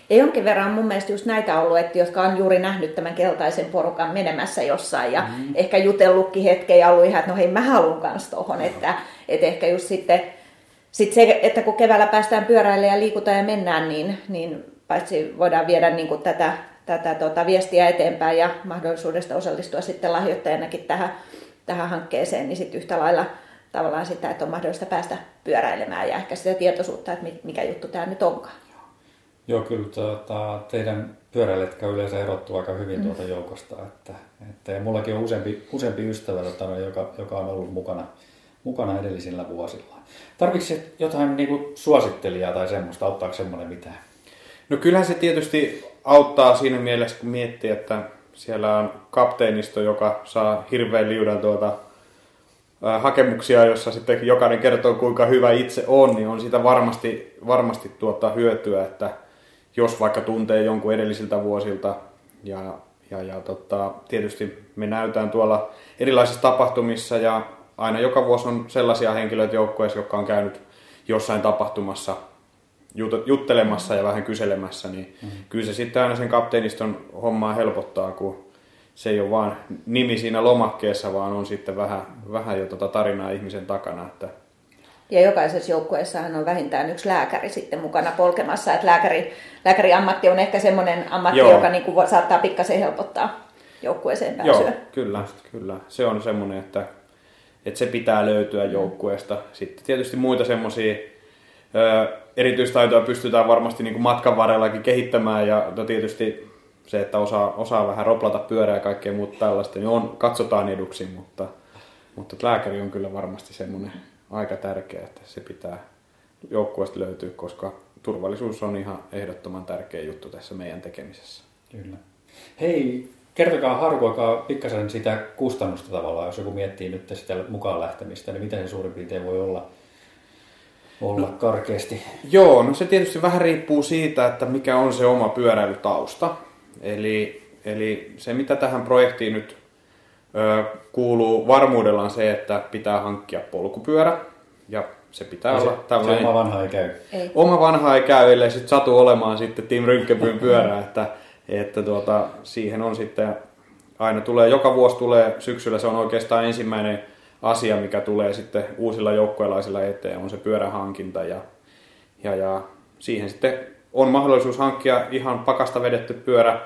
Ja 0.09 0.15
jonkin 0.15 0.45
verran 0.45 0.71
mun 0.71 0.85
mielestä 0.85 1.11
just 1.11 1.25
näitä 1.25 1.59
ollut, 1.59 1.77
että 1.77 1.97
jotka 1.97 2.21
on 2.21 2.37
juuri 2.37 2.59
nähnyt 2.59 2.95
tämän 2.95 3.15
keltaisen 3.15 3.65
porukan 3.65 4.11
menemässä 4.11 4.63
jossain 4.63 5.11
ja 5.11 5.21
mm. 5.21 5.53
ehkä 5.55 5.77
jutellutkin 5.77 6.43
hetken 6.43 6.79
ja 6.79 6.89
ollut 6.89 7.05
ihan, 7.05 7.19
että 7.19 7.31
no 7.31 7.37
hei 7.37 7.47
mä 7.47 7.61
haluan 7.61 8.01
kans 8.01 8.29
tohon, 8.29 8.61
että, 8.61 8.93
että 9.27 9.45
ehkä 9.45 9.67
just 9.67 9.87
sitten 9.87 10.21
sit 10.91 11.13
se, 11.13 11.39
että 11.41 11.61
kun 11.61 11.73
keväällä 11.73 12.07
päästään 12.07 12.45
pyöräille 12.45 12.87
ja 12.87 12.99
liikutaan 12.99 13.37
ja 13.37 13.43
mennään, 13.43 13.89
niin, 13.89 14.17
niin 14.29 14.63
paitsi 14.87 15.33
voidaan 15.37 15.67
viedä 15.67 15.89
niin 15.89 16.07
kuin 16.07 16.21
tätä, 16.21 16.53
tätä 16.85 17.15
tota, 17.15 17.45
viestiä 17.45 17.89
eteenpäin 17.89 18.37
ja 18.37 18.49
mahdollisuudesta 18.63 19.35
osallistua 19.35 19.81
sitten 19.81 20.13
lahjoittajanakin 20.13 20.83
tähän, 20.83 21.11
tähän 21.65 21.89
hankkeeseen, 21.89 22.47
niin 22.47 22.57
sitten 22.57 22.81
yhtä 22.81 22.99
lailla 22.99 23.25
tavallaan 23.71 24.05
sitä, 24.05 24.29
että 24.29 24.45
on 24.45 24.51
mahdollista 24.51 24.85
päästä 24.85 25.17
pyöräilemään 25.43 26.09
ja 26.09 26.15
ehkä 26.15 26.35
sitä 26.35 26.53
tietoisuutta, 26.53 27.11
että 27.11 27.25
mikä 27.43 27.63
juttu 27.63 27.87
tämä 27.87 28.05
nyt 28.05 28.23
onkaan. 28.23 28.64
Joo, 29.47 29.61
kyllä 29.61 29.89
tuota, 29.89 30.59
teidän 30.71 31.17
pyöräiletkä 31.31 31.87
yleensä 31.87 32.19
erottuu 32.19 32.57
aika 32.57 32.73
hyvin 32.73 33.03
tuolta 33.03 33.21
mm. 33.21 33.29
joukosta. 33.29 33.75
Että, 33.83 34.13
että, 34.49 34.71
ja 34.71 34.81
mullakin 34.81 35.15
on 35.15 35.23
useampi, 35.23 35.67
useampi 35.71 36.09
ystävä, 36.09 36.41
tuota, 36.41 36.79
joka, 36.79 37.13
joka 37.17 37.37
on 37.37 37.49
ollut 37.49 37.73
mukana, 37.73 38.03
mukana 38.63 38.99
edellisillä 38.99 39.49
vuosilla. 39.49 39.95
Tarvitsetko 40.37 40.89
jotain 40.99 41.37
niin 41.37 41.49
kuin 41.49 41.65
suosittelijaa 41.75 42.53
tai 42.53 42.67
semmoista, 42.67 43.05
auttaako 43.05 43.35
semmoinen 43.35 43.67
mitään? 43.67 43.97
No 44.69 44.77
kyllähän 44.77 45.07
se 45.07 45.13
tietysti 45.13 45.85
auttaa 46.03 46.55
siinä 46.57 46.79
mielessä, 46.79 47.17
kun 47.19 47.29
miettii, 47.29 47.69
että 47.69 48.01
siellä 48.33 48.77
on 48.77 48.93
kapteenisto, 49.11 49.81
joka 49.81 50.21
saa 50.23 50.65
hirveän 50.71 51.09
liudan 51.09 51.39
tuota 51.39 51.73
hakemuksia, 52.99 53.65
jossa 53.65 53.91
sitten 53.91 54.27
jokainen 54.27 54.59
kertoo 54.59 54.93
kuinka 54.93 55.25
hyvä 55.25 55.51
itse 55.51 55.83
on, 55.87 56.15
niin 56.15 56.27
on 56.27 56.41
siitä 56.41 56.63
varmasti, 56.63 57.37
varmasti 57.47 57.89
tuottaa 57.89 58.29
hyötyä, 58.29 58.83
että 58.83 59.09
jos 59.77 59.99
vaikka 59.99 60.21
tuntee 60.21 60.63
jonkun 60.63 60.93
edellisiltä 60.93 61.43
vuosilta 61.43 61.95
ja, 62.43 62.73
ja, 63.11 63.23
ja 63.23 63.39
tota, 63.39 63.93
tietysti 64.07 64.65
me 64.75 64.87
näytään 64.87 65.29
tuolla 65.29 65.69
erilaisissa 65.99 66.41
tapahtumissa 66.41 67.17
ja 67.17 67.41
aina 67.77 67.99
joka 67.99 68.25
vuosi 68.25 68.47
on 68.47 68.65
sellaisia 68.67 69.13
henkilöitä 69.13 69.55
joukkueessa, 69.55 69.99
jotka 69.99 70.17
on 70.17 70.25
käynyt 70.25 70.61
jossain 71.07 71.41
tapahtumassa 71.41 72.17
juttelemassa 73.25 73.95
ja 73.95 74.03
vähän 74.03 74.23
kyselemässä, 74.23 74.87
niin 74.89 75.15
mm-hmm. 75.21 75.39
kyllä 75.49 75.65
se 75.65 75.73
sitten 75.73 76.01
aina 76.01 76.15
sen 76.15 76.29
kapteeniston 76.29 77.05
hommaa 77.21 77.53
helpottaa, 77.53 78.11
kun 78.11 78.45
se 78.95 79.09
ei 79.09 79.19
ole 79.19 79.29
vaan 79.29 79.57
nimi 79.85 80.17
siinä 80.17 80.43
lomakkeessa, 80.43 81.13
vaan 81.13 81.33
on 81.33 81.45
sitten 81.45 81.75
vähän, 81.75 82.01
vähän 82.31 82.59
jo 82.59 82.65
tuota 82.65 82.87
tarinaa 82.87 83.31
ihmisen 83.31 83.65
takana. 83.65 84.05
Että... 84.05 84.29
Ja 85.09 85.21
jokaisessa 85.21 85.71
joukkueessahan 85.71 86.35
on 86.35 86.45
vähintään 86.45 86.89
yksi 86.89 87.07
lääkäri 87.07 87.49
sitten 87.49 87.79
mukana 87.79 88.11
polkemassa, 88.17 88.73
että 88.73 88.85
lääkäri, 88.85 89.33
lääkäriammatti 89.65 90.29
on 90.29 90.39
ehkä 90.39 90.59
semmoinen 90.59 91.05
ammatti, 91.13 91.39
Joo. 91.39 91.51
joka 91.51 91.69
niin 91.69 91.83
kuin 91.83 92.07
saattaa 92.07 92.39
pikkasen 92.39 92.79
helpottaa 92.79 93.47
joukkueeseen 93.81 94.35
pääsyä. 94.35 94.53
Joo, 94.53 94.71
kyllä, 94.91 95.23
kyllä. 95.51 95.75
Se 95.87 96.05
on 96.05 96.21
semmoinen, 96.21 96.59
että, 96.59 96.85
että 97.65 97.77
se 97.77 97.85
pitää 97.85 98.25
löytyä 98.25 98.65
joukkueesta. 98.65 99.37
Sitten 99.53 99.85
tietysti 99.85 100.17
muita 100.17 100.45
semmoisia 100.45 100.95
erityistaitoja 102.37 103.01
pystytään 103.01 103.47
varmasti 103.47 103.83
niin 103.83 103.93
kuin 103.93 104.03
matkan 104.03 104.37
varrellakin 104.37 104.83
kehittämään 104.83 105.47
ja 105.47 105.71
tietysti 105.87 106.51
se, 106.87 107.01
että 107.01 107.17
osaa, 107.17 107.53
osaa 107.53 107.87
vähän 107.87 108.05
roplata 108.05 108.39
pyörää 108.39 108.75
ja 108.75 108.81
kaikkea 108.81 109.13
muuta 109.13 109.39
tällaista, 109.39 109.79
niin 109.79 109.87
on, 109.87 110.17
katsotaan 110.17 110.69
eduksi, 110.69 111.05
mutta, 111.15 111.47
mutta 112.15 112.35
lääkäri 112.41 112.81
on 112.81 112.91
kyllä 112.91 113.13
varmasti 113.13 113.53
semmoinen 113.53 113.91
aika 114.35 114.55
tärkeä, 114.55 115.01
että 115.03 115.21
se 115.25 115.41
pitää 115.41 115.85
joukkueesta 116.49 116.99
löytyä, 116.99 117.29
koska 117.29 117.73
turvallisuus 118.03 118.63
on 118.63 118.77
ihan 118.77 119.03
ehdottoman 119.11 119.65
tärkeä 119.65 120.01
juttu 120.01 120.29
tässä 120.29 120.55
meidän 120.55 120.81
tekemisessä. 120.81 121.43
Kyllä. 121.71 121.97
Hei, 122.61 123.09
kertokaa, 123.35 123.77
harkoikaa 123.77 124.35
pikkasen 124.37 124.89
sitä 124.89 125.17
kustannusta 125.35 125.91
tavallaan, 125.91 126.27
jos 126.27 126.37
joku 126.37 126.51
miettii 126.51 126.89
nyt 126.89 127.11
sitä 127.13 127.35
mukaan 127.49 127.79
lähtemistä, 127.79 128.31
niin 128.31 128.43
miten 128.43 128.63
se 128.63 128.69
suurin 128.69 128.93
piirtein 128.93 129.25
voi 129.25 129.41
olla 129.41 129.69
olla 131.01 131.27
no, 131.27 131.37
karkeasti? 131.37 132.03
Joo, 132.31 132.63
no 132.63 132.73
se 132.73 132.85
tietysti 132.85 133.21
vähän 133.21 133.41
riippuu 133.41 133.83
siitä, 133.83 134.27
että 134.27 134.45
mikä 134.45 134.77
on 134.77 134.93
se 134.93 135.05
oma 135.05 135.29
pyöräilytausta. 135.29 136.35
Eli, 136.81 137.43
eli 137.65 138.13
se, 138.17 138.33
mitä 138.33 138.55
tähän 138.55 138.81
projektiin 138.81 139.33
nyt 139.33 139.57
kuuluu 140.91 141.47
varmuudella 141.47 142.01
on 142.01 142.09
se, 142.09 142.31
että 142.31 142.61
pitää 142.71 142.99
hankkia 142.99 143.39
polkupyörä. 143.51 144.17
Ja 144.69 144.83
se 145.11 145.25
pitää 145.25 145.53
ja 145.53 145.61
olla 145.61 145.71
se, 145.71 145.77
tällainen... 145.87 146.17
Se 146.17 146.27
oma 146.27 146.33
vanha 146.33 146.61
ei 146.61 146.67
käy. 146.67 146.89
Ei. 147.13 147.31
Oma 147.35 147.59
vanha 147.59 147.95
ei 147.95 148.01
käy, 148.01 148.33
ellei 148.33 148.51
sitten 148.51 148.69
satu 148.69 148.99
olemaan 148.99 149.37
sitten 149.37 149.67
Team 149.67 149.85
Rynkkepyyn 149.85 150.39
pyörä, 150.39 150.79
että, 150.79 151.07
että 151.49 151.83
tuota, 151.83 152.27
siihen 152.43 152.81
on 152.81 152.95
sitten 152.95 153.35
aina 153.99 154.21
tulee, 154.21 154.49
joka 154.49 154.75
vuosi 154.75 154.95
tulee 154.95 155.35
syksyllä, 155.39 155.79
se 155.79 155.87
on 155.87 155.95
oikeastaan 155.95 156.45
ensimmäinen 156.45 157.03
asia, 157.41 157.75
mikä 157.75 158.01
tulee 158.01 158.33
sitten 158.33 158.63
uusilla 158.77 159.11
joukkueelaisilla 159.11 159.83
eteen, 159.83 160.17
on 160.17 160.29
se 160.29 160.37
pyörähankinta 160.37 161.23
ja, 161.23 161.37
ja, 162.23 162.35
ja 162.35 162.61
siihen 162.99 163.29
sitten 163.29 163.59
on 163.93 164.07
mahdollisuus 164.07 164.57
hankkia 164.57 165.01
ihan 165.11 165.39
pakasta 165.39 165.81
vedetty 165.81 166.13
pyörä 166.13 166.59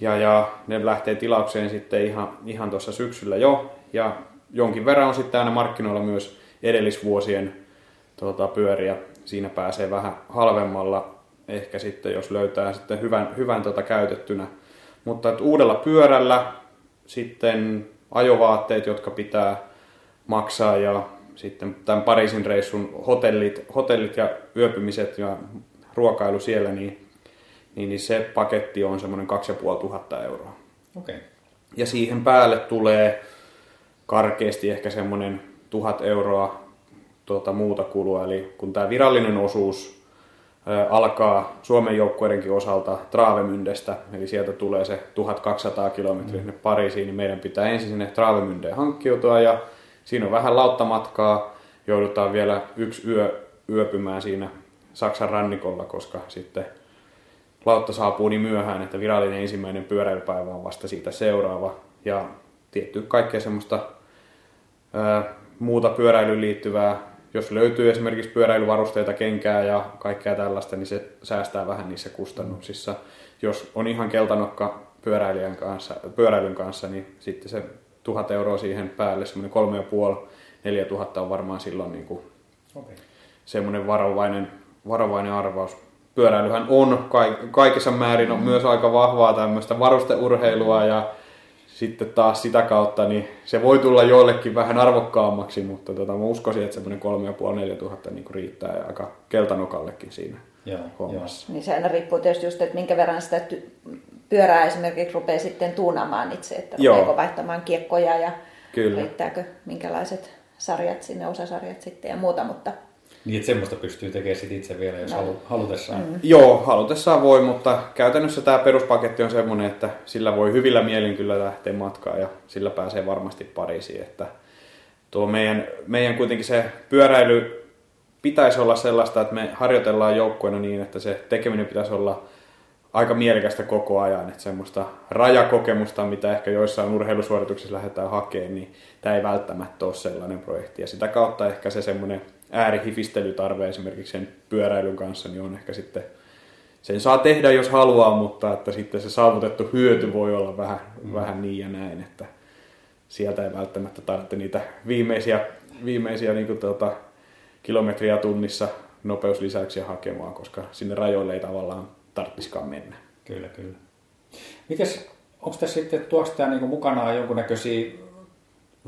ja, 0.00 0.16
ja 0.16 0.48
ne 0.66 0.86
lähtee 0.86 1.14
tilaukseen 1.14 1.70
sitten 1.70 2.06
ihan, 2.06 2.38
ihan 2.46 2.70
tuossa 2.70 2.92
syksyllä 2.92 3.36
jo. 3.36 3.72
Ja 3.92 4.16
jonkin 4.52 4.84
verran 4.84 5.08
on 5.08 5.14
sitten 5.14 5.40
aina 5.40 5.50
markkinoilla 5.50 6.02
myös 6.02 6.38
edellisvuosien 6.62 7.56
tuota, 8.16 8.48
pyöriä. 8.48 8.96
Siinä 9.24 9.48
pääsee 9.48 9.90
vähän 9.90 10.12
halvemmalla 10.28 11.14
ehkä 11.48 11.78
sitten, 11.78 12.12
jos 12.12 12.30
löytää 12.30 12.72
sitten 12.72 13.00
hyvän, 13.00 13.34
hyvän 13.36 13.62
tuota, 13.62 13.82
käytettynä. 13.82 14.46
Mutta 15.04 15.28
että 15.28 15.44
uudella 15.44 15.74
pyörällä 15.74 16.52
sitten 17.06 17.88
ajovaatteet, 18.10 18.86
jotka 18.86 19.10
pitää 19.10 19.62
maksaa 20.26 20.76
ja 20.76 21.02
sitten 21.34 21.76
tämän 21.84 22.02
Pariisin 22.02 22.46
reissun 22.46 23.02
hotellit, 23.06 23.64
hotellit 23.74 24.16
ja 24.16 24.30
yöpymiset 24.56 25.18
ja 25.18 25.36
ruokailu 25.94 26.40
siellä, 26.40 26.70
niin, 26.72 27.07
niin, 27.78 27.88
niin 27.88 28.00
se 28.00 28.30
paketti 28.34 28.84
on 28.84 29.00
semmoinen 29.00 29.26
2500 29.26 30.24
euroa. 30.24 30.56
Okay. 30.96 31.14
Ja 31.76 31.86
siihen 31.86 32.24
päälle 32.24 32.58
tulee 32.58 33.22
karkeasti 34.06 34.70
ehkä 34.70 34.90
semmoinen 34.90 35.42
tuhat 35.70 36.00
euroa 36.00 36.60
tuota 37.26 37.52
muuta 37.52 37.84
kulua. 37.84 38.24
Eli 38.24 38.54
kun 38.58 38.72
tämä 38.72 38.88
virallinen 38.88 39.36
osuus 39.36 40.02
alkaa 40.90 41.56
Suomen 41.62 41.96
joukkueidenkin 41.96 42.52
osalta 42.52 42.98
Travemyndestä, 43.10 43.96
eli 44.12 44.26
sieltä 44.26 44.52
tulee 44.52 44.84
se 44.84 45.02
1200 45.14 45.90
kilometriä 45.90 46.42
mm. 46.42 46.52
Pariisiin, 46.52 47.06
niin 47.06 47.14
meidän 47.14 47.40
pitää 47.40 47.68
ensin 47.68 47.88
sinne 47.88 48.06
Travemyndeen 48.06 48.76
hankkiutua 48.76 49.40
ja 49.40 49.58
siinä 50.04 50.26
on 50.26 50.32
vähän 50.32 50.56
lauttamatkaa, 50.56 51.54
joudutaan 51.86 52.32
vielä 52.32 52.62
yksi 52.76 53.08
yö 53.08 53.46
yöpymään 53.68 54.22
siinä 54.22 54.48
Saksan 54.94 55.30
rannikolla, 55.30 55.84
koska 55.84 56.18
sitten 56.28 56.66
lautta 57.66 57.92
saapuu 57.92 58.28
niin 58.28 58.40
myöhään, 58.40 58.82
että 58.82 59.00
virallinen 59.00 59.40
ensimmäinen 59.40 59.84
pyöräilypäivä 59.84 60.54
on 60.54 60.64
vasta 60.64 60.88
siitä 60.88 61.10
seuraava. 61.10 61.74
Ja 62.04 62.24
tietty 62.70 63.02
kaikkea 63.02 63.40
semmoista 63.40 63.88
ää, 64.92 65.34
muuta 65.58 65.88
pyöräilyyn 65.88 66.40
liittyvää. 66.40 67.18
Jos 67.34 67.50
löytyy 67.50 67.90
esimerkiksi 67.90 68.30
pyöräilyvarusteita, 68.30 69.12
kenkää 69.12 69.64
ja 69.64 69.84
kaikkea 69.98 70.34
tällaista, 70.34 70.76
niin 70.76 70.86
se 70.86 71.08
säästää 71.22 71.66
vähän 71.66 71.88
niissä 71.88 72.10
kustannuksissa. 72.10 72.94
Jos 73.42 73.70
on 73.74 73.86
ihan 73.86 74.08
keltanokka 74.08 74.80
pyöräilijän 75.02 75.56
kanssa, 75.56 75.94
pyöräilyn 76.16 76.54
kanssa, 76.54 76.88
niin 76.88 77.16
sitten 77.18 77.48
se 77.48 77.62
tuhat 78.02 78.30
euroa 78.30 78.58
siihen 78.58 78.88
päälle, 78.88 79.26
semmoinen 79.26 79.50
kolme 79.50 79.76
ja 79.76 79.82
puoli, 79.82 80.16
neljä 80.64 80.84
tuhatta 80.84 81.20
on 81.20 81.30
varmaan 81.30 81.60
silloin 81.60 81.92
niin 81.92 82.04
kuin 82.04 82.20
okay. 82.74 82.94
semmoinen 83.44 83.86
varovainen, 83.86 84.52
varovainen 84.88 85.32
arvaus. 85.32 85.87
Pyöräilyhän 86.18 86.66
on 86.68 87.08
kaikissa 87.50 87.90
määrin 87.90 88.32
on 88.32 88.40
myös 88.40 88.64
aika 88.64 88.92
vahvaa 88.92 89.32
tämmöistä 89.32 89.78
varusteurheilua 89.78 90.84
ja 90.84 91.10
sitten 91.66 92.10
taas 92.10 92.42
sitä 92.42 92.62
kautta 92.62 93.08
niin 93.08 93.28
se 93.44 93.62
voi 93.62 93.78
tulla 93.78 94.02
joillekin 94.02 94.54
vähän 94.54 94.78
arvokkaammaksi, 94.78 95.62
mutta 95.62 95.94
tota, 95.94 96.12
mä 96.12 96.24
uskoisin, 96.24 96.62
että 96.62 96.74
semmoinen 96.74 97.00
3,5-4 97.72 97.76
tuhatta 97.76 98.10
niin 98.10 98.24
riittää 98.30 98.76
ja 98.76 98.84
aika 98.86 99.12
keltanokallekin 99.28 100.12
siinä 100.12 100.38
joo, 100.66 100.80
hommassa. 100.98 101.46
Joo. 101.48 101.54
Niin 101.54 101.64
se 101.64 101.74
aina 101.74 101.88
riippuu 101.88 102.18
tietysti 102.18 102.46
just, 102.46 102.62
että 102.62 102.74
minkä 102.74 102.96
verran 102.96 103.22
sitä 103.22 103.40
pyörää 104.28 104.64
esimerkiksi 104.64 105.14
rupeaa 105.14 105.38
sitten 105.38 105.72
tuunamaan 105.72 106.32
itse, 106.32 106.54
että 106.54 106.76
rupeako 106.76 107.16
vaihtamaan 107.16 107.62
kiekkoja 107.62 108.18
ja 108.18 108.30
Kyllä. 108.72 109.00
riittääkö 109.00 109.44
minkälaiset 109.66 110.30
sarjat 110.58 111.02
sinne, 111.02 111.26
osasarjat 111.26 111.82
sitten 111.82 112.08
ja 112.08 112.16
muuta, 112.16 112.44
mutta 112.44 112.72
niin, 113.28 113.36
että 113.36 113.46
semmoista 113.46 113.76
pystyy 113.76 114.10
tekemään 114.10 114.36
sit 114.36 114.52
itse 114.52 114.80
vielä, 114.80 114.98
jos 114.98 115.12
halu, 115.12 115.36
halutessaan. 115.44 116.00
Mm. 116.00 116.20
Joo, 116.22 116.58
halutessaan 116.58 117.22
voi, 117.22 117.42
mutta 117.42 117.78
käytännössä 117.94 118.40
tämä 118.40 118.58
peruspaketti 118.58 119.22
on 119.22 119.30
semmoinen, 119.30 119.66
että 119.66 119.90
sillä 120.04 120.36
voi 120.36 120.52
hyvillä 120.52 120.82
mielin 120.82 121.16
kyllä 121.16 121.38
lähteä 121.38 121.72
matkaan 121.72 122.20
ja 122.20 122.28
sillä 122.46 122.70
pääsee 122.70 123.06
varmasti 123.06 123.44
Pariisiin. 123.44 124.02
Että 124.02 124.26
tuo 125.10 125.26
meidän, 125.26 125.66
meidän 125.86 126.14
kuitenkin 126.16 126.44
se 126.44 126.64
pyöräily 126.88 127.68
pitäisi 128.22 128.60
olla 128.60 128.76
sellaista, 128.76 129.20
että 129.20 129.34
me 129.34 129.50
harjoitellaan 129.52 130.16
joukkueena 130.16 130.58
niin, 130.58 130.82
että 130.82 130.98
se 130.98 131.24
tekeminen 131.28 131.66
pitäisi 131.66 131.92
olla 131.92 132.22
aika 132.92 133.14
mielekästä 133.14 133.62
koko 133.62 134.00
ajan, 134.00 134.28
että 134.28 134.42
semmoista 134.42 134.86
rajakokemusta, 135.10 136.04
mitä 136.04 136.32
ehkä 136.32 136.50
joissain 136.50 136.94
urheilusuorituksissa 136.94 137.74
lähdetään 137.74 138.10
hakemaan, 138.10 138.54
niin 138.54 138.72
tämä 139.00 139.16
ei 139.16 139.22
välttämättä 139.22 139.86
ole 139.86 139.94
sellainen 139.94 140.38
projekti. 140.38 140.82
Ja 140.82 140.88
sitä 140.88 141.08
kautta 141.08 141.46
ehkä 141.46 141.70
se 141.70 141.82
semmoinen 141.82 142.22
äärihifistelytarve 142.50 143.68
esimerkiksi 143.68 144.12
sen 144.12 144.28
pyöräilyn 144.48 144.96
kanssa, 144.96 145.28
niin 145.28 145.42
on 145.42 145.54
ehkä 145.54 145.72
sitten, 145.72 146.04
sen 146.82 147.00
saa 147.00 147.18
tehdä 147.18 147.52
jos 147.52 147.68
haluaa, 147.68 148.16
mutta 148.16 148.52
että 148.52 148.72
sitten 148.72 149.00
se 149.00 149.10
saavutettu 149.10 149.70
hyöty 149.72 150.12
voi 150.12 150.34
olla 150.34 150.56
vähän, 150.56 150.80
mm. 151.02 151.14
vähän 151.14 151.42
niin 151.42 151.58
ja 151.58 151.68
näin, 151.68 152.00
että 152.00 152.24
sieltä 153.08 153.44
ei 153.44 153.52
välttämättä 153.52 154.02
tarvitse 154.02 154.36
niitä 154.36 154.60
viimeisiä, 154.86 155.46
viimeisiä 155.84 156.32
niin 156.32 156.46
kuin 156.46 156.58
tuota, 156.58 156.92
kilometriä 157.62 158.16
tunnissa 158.16 158.68
nopeuslisäyksiä 159.04 159.84
hakemaan, 159.84 160.34
koska 160.34 160.64
sinne 160.72 160.94
rajoille 160.94 161.34
ei 161.34 161.40
tavallaan 161.40 161.88
tarvitsisikaan 162.14 162.68
mennä. 162.68 162.96
Kyllä, 163.24 163.48
kyllä. 163.48 163.78
Mites, 164.68 165.10
onko 165.42 165.56
tässä 165.60 165.80
sitten, 165.80 166.00
tuoksi 166.00 166.32
tämä 166.36 166.50
niin 166.50 166.64
mukanaan 166.64 167.16
jonkunnäköisiä 167.16 167.92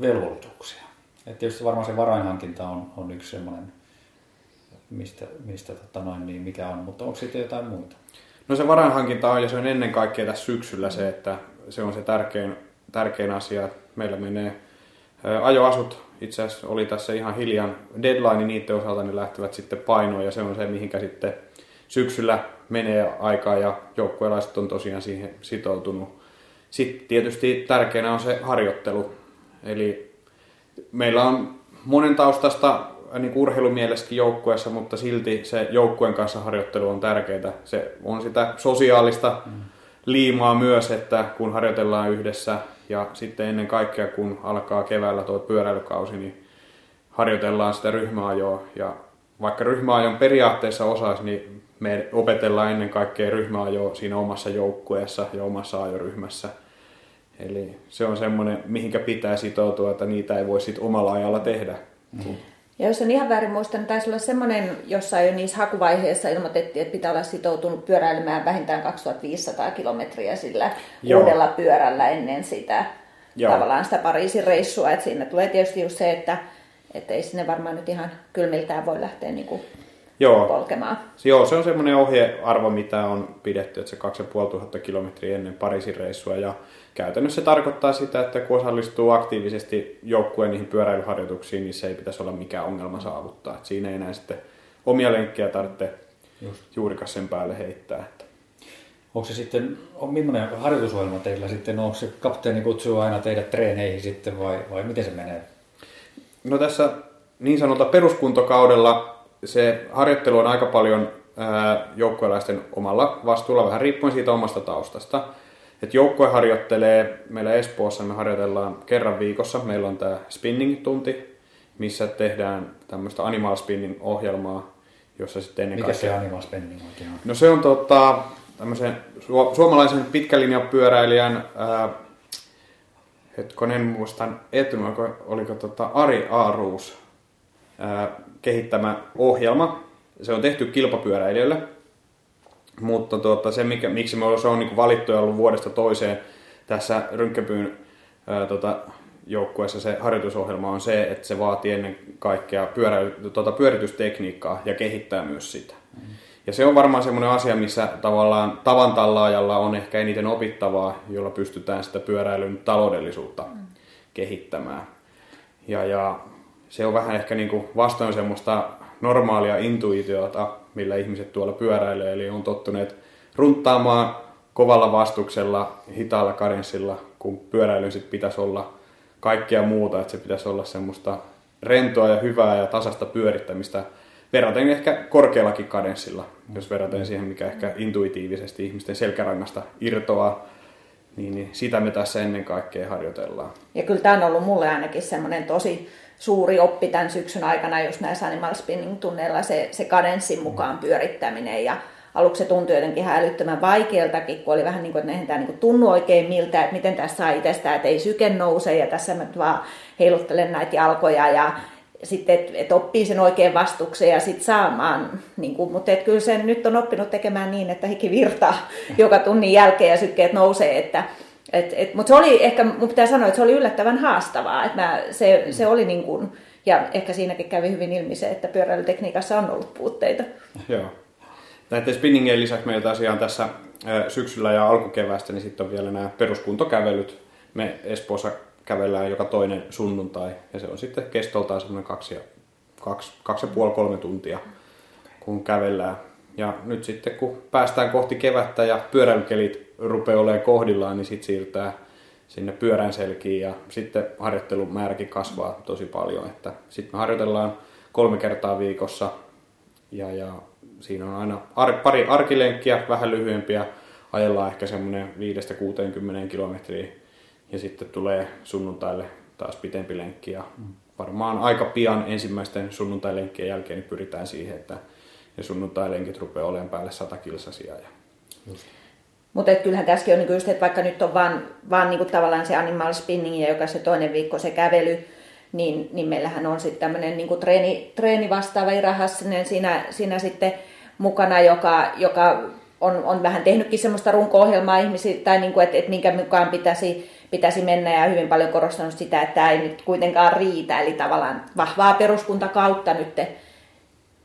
velvollisuuksia? 0.01 0.90
Et 1.27 1.39
tietysti 1.39 1.63
varmaan 1.63 1.85
se 1.85 1.97
varainhankinta 1.97 2.67
on, 2.67 2.91
on 2.97 3.11
yksi 3.11 3.31
semmoinen, 3.31 3.73
mistä, 4.89 5.25
mistä 5.45 5.73
tota 5.73 6.03
noin, 6.03 6.25
niin 6.25 6.41
mikä 6.41 6.67
on, 6.67 6.77
mutta 6.77 7.03
onko 7.03 7.15
sitten 7.15 7.41
jotain 7.41 7.65
muuta? 7.65 7.95
No 8.47 8.55
se 8.55 8.67
varainhankinta 8.67 9.31
on 9.31 9.41
ja 9.41 9.49
se 9.49 9.57
on 9.57 9.67
ennen 9.67 9.91
kaikkea 9.91 10.25
tässä 10.25 10.45
syksyllä 10.45 10.89
se, 10.89 11.09
että 11.09 11.37
se 11.69 11.83
on 11.83 11.93
se 11.93 12.01
tärkein, 12.01 12.55
tärkein 12.91 13.31
asia. 13.31 13.69
Meillä 13.95 14.17
menee 14.17 14.55
ajoasut 15.43 16.03
itse 16.21 16.43
asiassa 16.43 16.67
oli 16.67 16.85
tässä 16.85 17.13
ihan 17.13 17.35
hiljan 17.35 17.75
deadline 18.03 18.45
niiden 18.45 18.75
osalta, 18.75 19.03
ne 19.03 19.15
lähtevät 19.15 19.53
sitten 19.53 19.79
painoon 19.79 20.25
ja 20.25 20.31
se 20.31 20.41
on 20.41 20.55
se, 20.55 20.65
mihinkä 20.65 20.99
sitten 20.99 21.33
syksyllä 21.87 22.43
menee 22.69 23.13
aikaa 23.19 23.57
ja 23.57 23.81
joukkueelaiset 23.97 24.57
on 24.57 24.67
tosiaan 24.67 25.01
siihen 25.01 25.29
sitoutunut. 25.41 26.21
Sitten 26.69 27.07
tietysti 27.07 27.65
tärkeänä 27.67 28.13
on 28.13 28.19
se 28.19 28.39
harjoittelu. 28.41 29.11
Eli 29.63 30.10
meillä 30.91 31.23
on 31.23 31.55
monen 31.85 32.15
taustasta 32.15 32.81
niin 33.19 33.31
urheilumielessäkin 33.35 34.17
joukkueessa, 34.17 34.69
mutta 34.69 34.97
silti 34.97 35.45
se 35.45 35.67
joukkueen 35.71 36.13
kanssa 36.13 36.39
harjoittelu 36.39 36.89
on 36.89 36.99
tärkeää. 36.99 37.53
Se 37.63 37.97
on 38.03 38.21
sitä 38.21 38.53
sosiaalista 38.57 39.37
liimaa 40.05 40.55
myös, 40.55 40.91
että 40.91 41.25
kun 41.37 41.53
harjoitellaan 41.53 42.11
yhdessä 42.11 42.57
ja 42.89 43.07
sitten 43.13 43.45
ennen 43.45 43.67
kaikkea 43.67 44.07
kun 44.07 44.39
alkaa 44.43 44.83
keväällä 44.83 45.23
tuo 45.23 45.39
pyöräilykausi, 45.39 46.17
niin 46.17 46.43
harjoitellaan 47.09 47.73
sitä 47.73 47.91
ryhmäajoa 47.91 48.63
ja 48.75 48.95
vaikka 49.41 49.63
ryhmäajon 49.63 50.17
periaatteessa 50.17 50.85
osaisi, 50.85 51.23
niin 51.23 51.61
me 51.79 52.07
opetellaan 52.13 52.71
ennen 52.71 52.89
kaikkea 52.89 53.29
ryhmäajoa 53.29 53.95
siinä 53.95 54.17
omassa 54.17 54.49
joukkueessa 54.49 55.25
ja 55.33 55.43
omassa 55.43 55.83
ajoryhmässä. 55.83 56.49
Eli 57.45 57.77
se 57.89 58.05
on 58.05 58.17
semmoinen, 58.17 58.63
mihinkä 58.65 58.99
pitää 58.99 59.37
sitoutua, 59.37 59.91
että 59.91 60.05
niitä 60.05 60.37
ei 60.37 60.47
voi 60.47 60.61
sitten 60.61 60.83
omalla 60.83 61.13
ajalla 61.13 61.39
tehdä. 61.39 61.75
Mm. 62.11 62.35
Ja 62.79 62.87
jos 62.87 63.01
on 63.01 63.11
ihan 63.11 63.29
väärin 63.29 63.51
muista, 63.51 63.77
niin 63.77 63.87
taisi 63.87 64.09
olla 64.09 64.19
semmoinen, 64.19 64.77
jossa 64.87 65.21
jo 65.21 65.33
niissä 65.33 65.57
hakuvaiheissa 65.57 66.29
ilmoitettiin, 66.29 66.81
että 66.81 66.91
pitää 66.91 67.11
olla 67.11 67.23
sitoutunut 67.23 67.85
pyöräilemään 67.85 68.45
vähintään 68.45 68.81
2500 68.81 69.71
kilometriä 69.71 70.35
sillä 70.35 70.71
Joo. 71.03 71.19
uudella 71.19 71.47
pyörällä 71.47 72.09
ennen 72.09 72.43
sitä 72.43 72.85
Joo. 73.35 73.53
tavallaan 73.53 73.83
sitä 73.83 73.97
Pariisin 73.97 74.43
reissua. 74.43 74.91
Että 74.91 75.03
siinä 75.03 75.25
tulee 75.25 75.47
tietysti 75.47 75.81
just 75.81 75.97
se, 75.97 76.11
että, 76.11 76.37
että 76.93 77.13
ei 77.13 77.23
sinne 77.23 77.47
varmaan 77.47 77.75
nyt 77.75 77.89
ihan 77.89 78.11
kylmiltään 78.33 78.85
voi 78.85 79.01
lähteä 79.01 79.31
niin 79.31 79.47
kuin 79.47 79.61
Joo. 80.21 80.45
polkemaan. 80.45 80.97
Joo, 81.23 81.45
se 81.45 81.55
on 81.55 81.63
semmoinen 81.63 81.95
ohjearvo, 81.95 82.69
mitä 82.69 83.05
on 83.05 83.35
pidetty, 83.43 83.79
että 83.79 83.89
se 83.89 83.95
2500 83.95 84.81
kilometriä 84.81 85.35
ennen 85.35 85.53
Pariisin 85.53 85.95
reissua. 85.95 86.35
Ja 86.35 86.53
käytännössä 86.93 87.41
se 87.41 87.45
tarkoittaa 87.45 87.93
sitä, 87.93 88.19
että 88.19 88.39
kun 88.39 88.57
osallistuu 88.57 89.09
aktiivisesti 89.09 89.99
joukkueen 90.03 90.51
niihin 90.51 90.67
pyöräilyharjoituksiin, 90.67 91.63
niin 91.63 91.73
se 91.73 91.87
ei 91.87 91.95
pitäisi 91.95 92.23
olla 92.23 92.31
mikään 92.31 92.65
ongelma 92.65 92.99
saavuttaa. 92.99 93.55
Et 93.55 93.65
siinä 93.65 93.89
ei 93.89 93.95
enää 93.95 94.13
sitten 94.13 94.37
omia 94.85 95.11
lenkkejä 95.11 95.47
tarvitse 95.47 95.89
Just. 96.41 96.75
juurikaan 96.75 97.07
sen 97.07 97.27
päälle 97.27 97.57
heittää. 97.57 97.99
Että. 97.99 98.25
Onko 99.13 99.27
se 99.27 99.33
sitten, 99.33 99.77
on 99.95 100.13
millainen 100.13 100.57
harjoitusohjelma 100.57 101.19
teillä 101.19 101.47
sitten? 101.47 101.79
Onko 101.79 101.95
se 101.95 102.09
kapteeni 102.19 102.61
kutsuu 102.61 102.99
aina 102.99 103.19
teidät 103.19 103.49
treeneihin 103.49 104.01
sitten 104.01 104.39
vai, 104.39 104.59
vai 104.71 104.83
miten 104.83 105.03
se 105.03 105.11
menee? 105.11 105.41
No 106.43 106.57
tässä 106.57 106.89
niin 107.39 107.59
sanota 107.59 107.85
peruskuntokaudella 107.85 109.20
se 109.45 109.85
harjoittelu 109.91 110.39
on 110.39 110.47
aika 110.47 110.65
paljon 110.65 111.09
joukkuealaisten 111.95 112.61
omalla 112.73 113.19
vastuulla, 113.25 113.65
vähän 113.65 113.81
riippuen 113.81 114.13
siitä 114.13 114.31
omasta 114.31 114.59
taustasta. 114.59 115.23
Et 115.81 115.93
joukkue 115.93 116.27
harjoittelee, 116.27 117.19
meillä 117.29 117.53
Espoossa 117.53 118.03
me 118.03 118.13
harjoitellaan 118.13 118.77
kerran 118.85 119.19
viikossa, 119.19 119.59
meillä 119.59 119.87
on 119.87 119.97
tämä 119.97 120.17
spinning-tunti, 120.29 121.39
missä 121.77 122.07
tehdään 122.07 122.71
tämmöistä 122.87 123.23
animal 123.23 123.55
spinning-ohjelmaa, 123.55 124.73
jossa 125.19 125.41
sitten 125.41 125.63
ennen 125.63 125.79
Mikä 125.79 125.85
kaikkea... 125.85 126.11
se 126.11 126.17
animal 126.17 126.41
spinning 126.41 126.81
oikein 126.89 127.09
on? 127.09 127.19
No 127.25 127.33
se 127.33 127.49
on 127.49 127.59
tota, 127.59 128.19
tämmöisen 128.57 128.97
su- 129.19 129.55
suomalaisen 129.55 130.05
pitkälinjapyöräilijän, 130.05 131.45
ää, 131.55 131.89
hetkonen 133.37 133.81
muistan 133.81 134.39
etyn, 134.53 134.85
oliko, 134.85 135.09
oliko 135.25 135.55
tota 135.55 135.89
Ari 135.93 136.27
Aaruus 136.29 136.97
ää, 137.79 138.09
kehittämä 138.41 139.01
ohjelma. 139.17 139.83
Se 140.21 140.33
on 140.33 140.41
tehty 140.41 140.65
kilpapyöräilijöille, 140.65 141.57
mutta 142.81 143.17
tuota, 143.17 143.51
se, 143.51 143.63
mikä, 143.63 143.89
miksi 143.89 144.15
me 144.15 144.25
se 144.41 144.47
on 144.47 144.59
niin 144.59 144.75
valittu 144.75 145.11
ja 145.11 145.19
ollut 145.19 145.37
vuodesta 145.37 145.69
toiseen 145.69 146.19
tässä 146.67 147.01
Rynkkäpyyn 147.11 147.77
tota, 148.47 148.79
joukkueessa 149.27 149.79
se 149.79 149.97
harjoitusohjelma 149.99 150.71
on 150.71 150.81
se, 150.81 151.03
että 151.03 151.27
se 151.27 151.39
vaatii 151.39 151.71
ennen 151.71 151.97
kaikkea 152.19 152.65
pyörä, 152.65 152.97
tuota, 153.33 153.51
pyöritystekniikkaa 153.51 154.61
ja 154.65 154.73
kehittää 154.73 155.25
myös 155.25 155.51
sitä. 155.51 155.73
Mm. 155.93 156.01
Ja 156.47 156.53
se 156.53 156.65
on 156.65 156.75
varmaan 156.75 157.03
semmoinen 157.03 157.29
asia, 157.29 157.55
missä 157.55 157.87
tavallaan 158.01 158.59
tavan 158.63 158.93
tallaajalla 158.93 159.57
on 159.57 159.75
ehkä 159.75 159.99
eniten 159.99 160.27
opittavaa, 160.27 160.99
jolla 161.09 161.29
pystytään 161.29 161.83
sitä 161.83 161.99
pyöräilyn 161.99 162.57
taloudellisuutta 162.57 163.43
mm. 163.43 163.59
kehittämään. 164.13 164.87
Ja, 165.67 165.85
ja 165.85 166.19
se 166.71 166.85
on 166.85 166.93
vähän 166.93 167.15
ehkä 167.15 167.35
niin 167.35 167.49
kuin 167.49 167.63
vastoin 167.75 168.13
semmoista 168.13 168.69
normaalia 169.01 169.57
intuitiota, 169.57 170.51
millä 170.75 170.95
ihmiset 170.95 171.33
tuolla 171.33 171.53
pyöräilee, 171.53 172.13
eli 172.13 172.29
on 172.29 172.43
tottuneet 172.43 172.95
runttaamaan 173.35 174.15
kovalla 174.53 174.91
vastuksella, 174.91 175.77
hitaalla 175.97 176.33
kadenssilla, 176.33 177.01
kun 177.19 177.37
pyöräily 177.37 177.91
sit 177.91 178.09
pitäisi 178.09 178.41
olla 178.41 178.73
kaikkea 179.19 179.63
muuta, 179.63 180.01
että 180.01 180.11
se 180.11 180.17
pitäisi 180.17 180.49
olla 180.49 180.65
semmoista 180.65 181.17
rentoa 181.63 182.09
ja 182.09 182.19
hyvää 182.19 182.57
ja 182.57 182.67
tasasta 182.67 183.05
pyörittämistä 183.05 183.83
verraten 184.33 184.69
ehkä 184.69 184.93
korkeallakin 184.93 185.67
kadenssilla, 185.67 186.25
jos 186.55 186.69
verraten 186.69 187.05
siihen, 187.05 187.25
mikä 187.25 187.47
ehkä 187.47 187.73
intuitiivisesti 187.77 188.65
ihmisten 188.65 188.95
selkärangasta 188.95 189.61
irtoaa. 189.81 190.47
niin, 191.15 191.35
niin 191.35 191.49
sitä 191.51 191.79
me 191.79 191.91
tässä 191.91 192.21
ennen 192.21 192.45
kaikkea 192.45 192.89
harjoitellaan. 192.89 193.51
Ja 193.75 193.83
kyllä 193.83 194.01
tämä 194.01 194.15
on 194.15 194.23
ollut 194.23 194.45
mulle 194.45 194.69
ainakin 194.69 195.01
semmoinen 195.01 195.43
tosi 195.43 195.89
suuri 196.21 196.59
oppi 196.59 196.87
tämän 196.87 197.09
syksyn 197.09 197.43
aikana 197.43 197.83
just 197.83 198.01
näissä 198.01 198.25
animal 198.25 198.53
spinning-tunneilla, 198.53 199.41
se, 199.41 199.67
se 199.71 199.85
kadenssin 199.85 200.43
mukaan 200.43 200.77
pyörittäminen. 200.77 201.63
Ja 201.63 201.77
aluksi 202.15 202.43
se 202.43 202.49
tuntui 202.49 202.75
jotenkin 202.75 203.03
ihan 203.03 203.19
älyttömän 203.19 203.61
vaikealtakin, 203.61 204.39
kun 204.39 204.53
oli 204.53 204.63
vähän 204.63 204.83
niin 204.83 204.91
kuin, 204.91 204.99
että 204.99 205.11
eihän 205.11 205.27
tämä 205.27 205.39
niin 205.39 205.57
tunnu 205.57 205.89
oikein 205.89 206.29
miltä, 206.29 206.61
että 206.61 206.75
miten 206.75 206.95
tässä 206.95 207.17
saa 207.17 207.31
itsestään, 207.31 207.75
että 207.75 207.87
ei 207.87 207.99
syke 207.99 208.29
nouse. 208.29 208.77
Ja 208.77 208.87
tässä 208.87 209.13
mä 209.13 209.25
vaan 209.37 209.63
heiluttelen 209.99 210.51
näitä 210.51 210.75
jalkoja 210.75 211.31
ja 211.31 211.51
sitten, 212.03 212.35
että 212.35 212.51
et 212.55 212.71
oppii 212.71 213.05
sen 213.05 213.19
oikein 213.19 213.53
vastuksen 213.53 214.09
ja 214.09 214.19
sitten 214.19 214.43
saamaan, 214.43 215.19
niin 215.37 215.55
kuin, 215.55 215.71
mutta 215.71 215.91
et 215.91 216.03
kyllä 216.03 216.19
sen 216.19 216.47
nyt 216.47 216.65
on 216.65 216.75
oppinut 216.75 217.09
tekemään 217.09 217.51
niin, 217.51 217.69
että 217.69 217.87
hiki 217.87 218.11
virtaa 218.11 218.53
joka 218.97 219.19
tunnin 219.19 219.53
jälkeen 219.53 219.91
ja 219.91 219.97
sykkeet 219.97 220.33
nousee, 220.33 220.77
että 220.77 220.99
et, 220.99 221.03
et, 221.03 221.30
mutta 221.93 222.07
se 222.07 222.15
oli 222.15 222.43
ehkä, 222.43 222.63
mun 222.63 222.89
pitää 222.89 223.07
sanoa, 223.07 223.27
että 223.27 223.35
se 223.35 223.43
oli 223.43 223.53
yllättävän 223.53 223.97
haastavaa, 223.97 224.65
että 224.65 224.81
mä, 224.81 225.01
se, 225.11 225.47
se 225.51 225.67
oli 225.67 225.85
niin 225.85 226.03
kuin, 226.03 226.31
ja 226.65 226.87
ehkä 226.93 227.13
siinäkin 227.13 227.49
kävi 227.49 227.71
hyvin 227.71 227.93
ilmi 227.93 228.15
se, 228.15 228.29
että 228.29 228.47
pyöräilytekniikassa 228.47 229.39
on 229.39 229.49
ollut 229.49 229.73
puutteita. 229.73 230.23
Joo. 230.69 230.85
Näiden 231.69 231.93
spinningien 231.93 232.39
lisäksi 232.39 232.65
meillä 232.65 232.89
tosiaan 232.89 233.17
tässä 233.17 233.49
syksyllä 234.07 234.51
ja 234.53 234.67
alkukeväästä, 234.67 235.33
niin 235.33 235.41
sitten 235.41 235.65
on 235.65 235.71
vielä 235.71 235.91
nämä 235.91 236.09
peruskuntokävelyt. 236.17 237.17
Me 237.53 237.75
Espoossa 237.83 238.31
kävellään 238.65 239.09
joka 239.09 239.25
toinen 239.25 239.63
sunnuntai 239.69 240.31
ja 240.53 240.59
se 240.59 240.67
on 240.67 240.77
sitten 240.77 241.03
kestoltaan 241.11 241.61
semmoinen 241.61 241.83
kaksi, 241.83 242.15
kaksi, 242.81 243.11
kaksi 243.23 243.45
ja 243.45 243.51
puoli 243.53 243.71
kolme 243.71 243.97
tuntia, 243.97 244.39
kun 245.19 245.43
kävellään. 245.43 245.97
Ja 246.37 246.53
nyt 246.65 246.83
sitten 246.83 247.15
kun 247.15 247.41
päästään 247.51 247.89
kohti 247.89 248.15
kevättä 248.15 248.65
ja 248.65 248.79
pyöräilykelit 248.91 249.70
rupeaa 249.81 250.19
olemaan 250.19 250.43
kohdillaan, 250.43 250.97
niin 250.97 251.05
sitten 251.05 251.25
siirrytään 251.25 251.73
sinne 252.27 252.51
pyörän 252.51 252.93
selkiin 252.93 253.41
ja 253.41 253.53
sitten 253.69 254.07
harjoittelun 254.19 254.73
määräkin 254.73 255.07
kasvaa 255.07 255.61
tosi 255.65 255.85
paljon. 255.85 256.25
Että 256.25 256.53
sitten 256.69 256.95
me 256.95 256.99
harjoitellaan 256.99 257.57
kolme 257.91 258.17
kertaa 258.17 258.59
viikossa 258.59 259.11
ja, 259.91 260.11
ja 260.11 260.33
siinä 260.79 261.05
on 261.05 261.15
aina 261.15 261.41
ar- 261.55 261.81
pari 261.83 262.05
arkilenkkiä, 262.05 262.85
vähän 262.89 263.11
lyhyempiä, 263.11 263.65
ajellaan 264.11 264.51
ehkä 264.51 264.67
semmoinen 264.67 265.13
5-60 266.25 266.27
kilometriä 266.27 266.87
ja 267.51 267.59
sitten 267.59 267.89
tulee 267.89 268.27
sunnuntaille 268.43 269.05
taas 269.37 269.55
pitempi 269.55 269.97
lenkki 269.97 270.31
ja 270.31 270.43
varmaan 270.99 271.37
aika 271.37 271.65
pian 271.65 272.03
ensimmäisten 272.07 272.71
sunnuntailenkkien 272.71 273.47
jälkeen 273.47 273.79
niin 273.79 273.89
pyritään 273.89 274.27
siihen, 274.27 274.55
että 274.55 274.77
ne 275.37 275.43
sunnuntailenkit 275.43 276.17
rupeaa 276.17 276.45
olemaan 276.45 276.69
päälle 276.69 276.91
100 276.91 277.17
kilsasia. 277.17 277.73
Ja... 277.73 277.87
Mutta 279.33 279.55
kyllähän 279.55 279.85
tässäkin 279.85 280.13
on 280.13 280.17
niinku 280.17 280.33
just, 280.33 280.47
että 280.47 280.61
vaikka 280.61 280.81
nyt 280.81 281.01
on 281.01 281.13
vaan, 281.13 281.47
vaan 281.69 281.89
niinku 281.89 282.05
tavallaan 282.05 282.45
se 282.45 282.55
animal 282.55 282.93
spinning 282.93 283.41
ja 283.41 283.49
joka 283.49 283.67
se 283.67 283.79
toinen 283.79 284.13
viikko 284.13 284.39
se 284.39 284.51
kävely, 284.51 285.07
niin, 285.51 285.89
niin 285.93 286.07
meillähän 286.07 286.45
on 286.45 286.59
sitten 286.59 286.79
tämmöinen 286.79 287.17
niinku 287.17 287.35
treeni, 287.35 287.91
treeni 287.95 288.29
vastaava 288.29 288.71
Ira 288.71 288.93
Hassinen 288.93 289.45
siinä, 289.45 289.85
siinä 289.89 290.19
sitten 290.19 290.53
mukana, 290.97 291.39
joka, 291.39 291.91
joka 291.97 292.43
on, 292.81 293.03
on 293.03 293.23
vähän 293.23 293.43
tehnytkin 293.43 293.79
semmoista 293.79 294.11
runko-ohjelmaa 294.11 294.79
ihmisiä, 294.79 295.17
tai 295.23 295.39
niinku, 295.39 295.59
että 295.59 295.77
et 295.77 295.87
minkä 295.87 296.13
mukaan 296.13 296.49
pitäisi, 296.49 297.11
pitäisi 297.31 297.61
mennä 297.61 297.93
ja 297.93 298.05
hyvin 298.05 298.27
paljon 298.27 298.49
korostanut 298.49 298.97
sitä, 298.97 299.21
että 299.21 299.35
tämä 299.35 299.51
ei 299.51 299.57
nyt 299.57 299.81
kuitenkaan 299.81 300.33
riitä, 300.33 300.79
eli 300.79 300.93
tavallaan 300.93 301.45
vahvaa 301.57 301.93
peruskuntakautta 301.93 302.93
nyt 302.93 303.21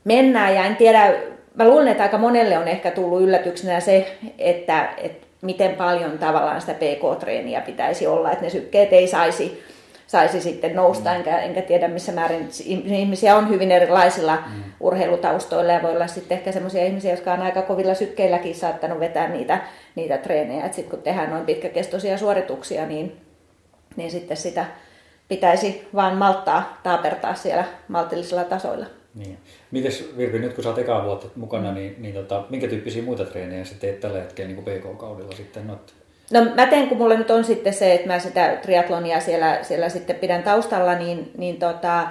mennään 0.05 0.55
ja 0.55 0.65
en 0.65 0.77
tiedä, 0.77 1.15
mä 1.57 1.69
luulen, 1.69 1.89
että 1.89 2.03
aika 2.03 2.19
monelle 2.19 2.59
on 2.59 2.69
ehkä 2.69 2.91
tullut 2.91 3.23
yllätyksenä 3.23 3.81
se, 3.81 4.19
että, 4.39 4.89
että 4.97 5.27
miten 5.43 5.75
paljon 5.75 6.19
tavallaan 6.19 6.61
sitä 6.61 6.75
PK-treeniä 6.75 7.61
pitäisi 7.61 8.07
olla, 8.07 8.33
että 8.33 8.45
ne 8.45 8.51
sykkeet 8.51 8.93
ei 8.93 9.07
saisi, 9.09 9.63
saisi 10.07 10.41
sitten 10.41 10.77
nousta, 10.77 11.11
mm. 11.11 11.17
enkä, 11.17 11.39
enkä 11.39 11.63
tiedä 11.63 11.89
missä 11.89 12.13
määrin 12.13 12.49
ihmisiä 12.85 13.37
on 13.37 13.49
hyvin 13.49 13.73
erilaisilla 13.73 14.37
mm. 14.37 14.63
urheilutaustoilla 14.81 15.73
ja 15.73 15.83
voi 15.83 15.93
olla 15.93 16.07
sitten 16.07 16.39
ehkä 16.39 16.53
sellaisia 16.53 16.85
ihmisiä, 16.85 17.11
jotka 17.11 17.33
on 17.33 17.43
aika 17.43 17.63
kovilla 17.63 17.95
sykkeilläkin 17.95 18.55
saattanut 18.55 19.01
vetää 19.01 19.29
niitä, 19.29 19.61
niitä 19.95 20.19
treenejä, 20.19 20.65
että 20.65 20.77
sitten 20.77 20.91
kun 20.91 21.03
tehdään 21.03 21.31
noin 21.31 21.47
pitkäkestoisia 21.47 22.19
suorituksia, 22.19 22.87
niin, 22.87 23.17
niin 23.97 24.11
sitten 24.11 24.37
sitä 24.37 24.65
pitäisi 25.29 25.89
vaan 25.95 26.17
malttaa, 26.17 26.81
taapertaa 26.83 27.35
siellä 27.35 27.65
maltillisilla 27.89 28.45
tasoilla. 28.45 28.87
Niin. 29.17 29.39
Mites 29.71 30.13
Virpi, 30.17 30.39
nyt 30.39 30.55
kun 30.55 30.65
sä 30.65 30.71
oot 30.71 30.79
ekaa 30.79 31.05
vuotta 31.05 31.27
mukana, 31.37 31.73
niin, 31.73 31.97
niin 31.99 32.15
tota, 32.15 32.45
minkä 32.51 32.69
tyyppisiä 32.69 33.03
muita 33.03 33.25
treenejä 33.25 33.65
sä 33.65 33.75
teet 33.75 34.01
tällä 34.01 34.21
hetkellä 34.21 34.53
niin 34.53 34.65
PK-kaudella 34.65 35.33
sitten? 35.33 35.67
Noit? 35.67 35.95
No 36.33 36.45
mä 36.55 36.67
teen, 36.67 36.89
kun 36.89 36.99
mulla 36.99 37.15
nyt 37.15 37.31
on 37.31 37.45
sitten 37.45 37.75
se, 37.75 37.95
että 37.95 38.07
mä 38.07 38.19
sitä 38.19 38.59
triatlonia 38.63 39.21
siellä, 39.21 39.59
siellä 39.63 39.89
sitten 39.89 40.17
pidän 40.17 40.43
taustalla, 40.43 40.95
niin, 40.95 41.31
niin 41.39 41.57
tota, 41.57 42.09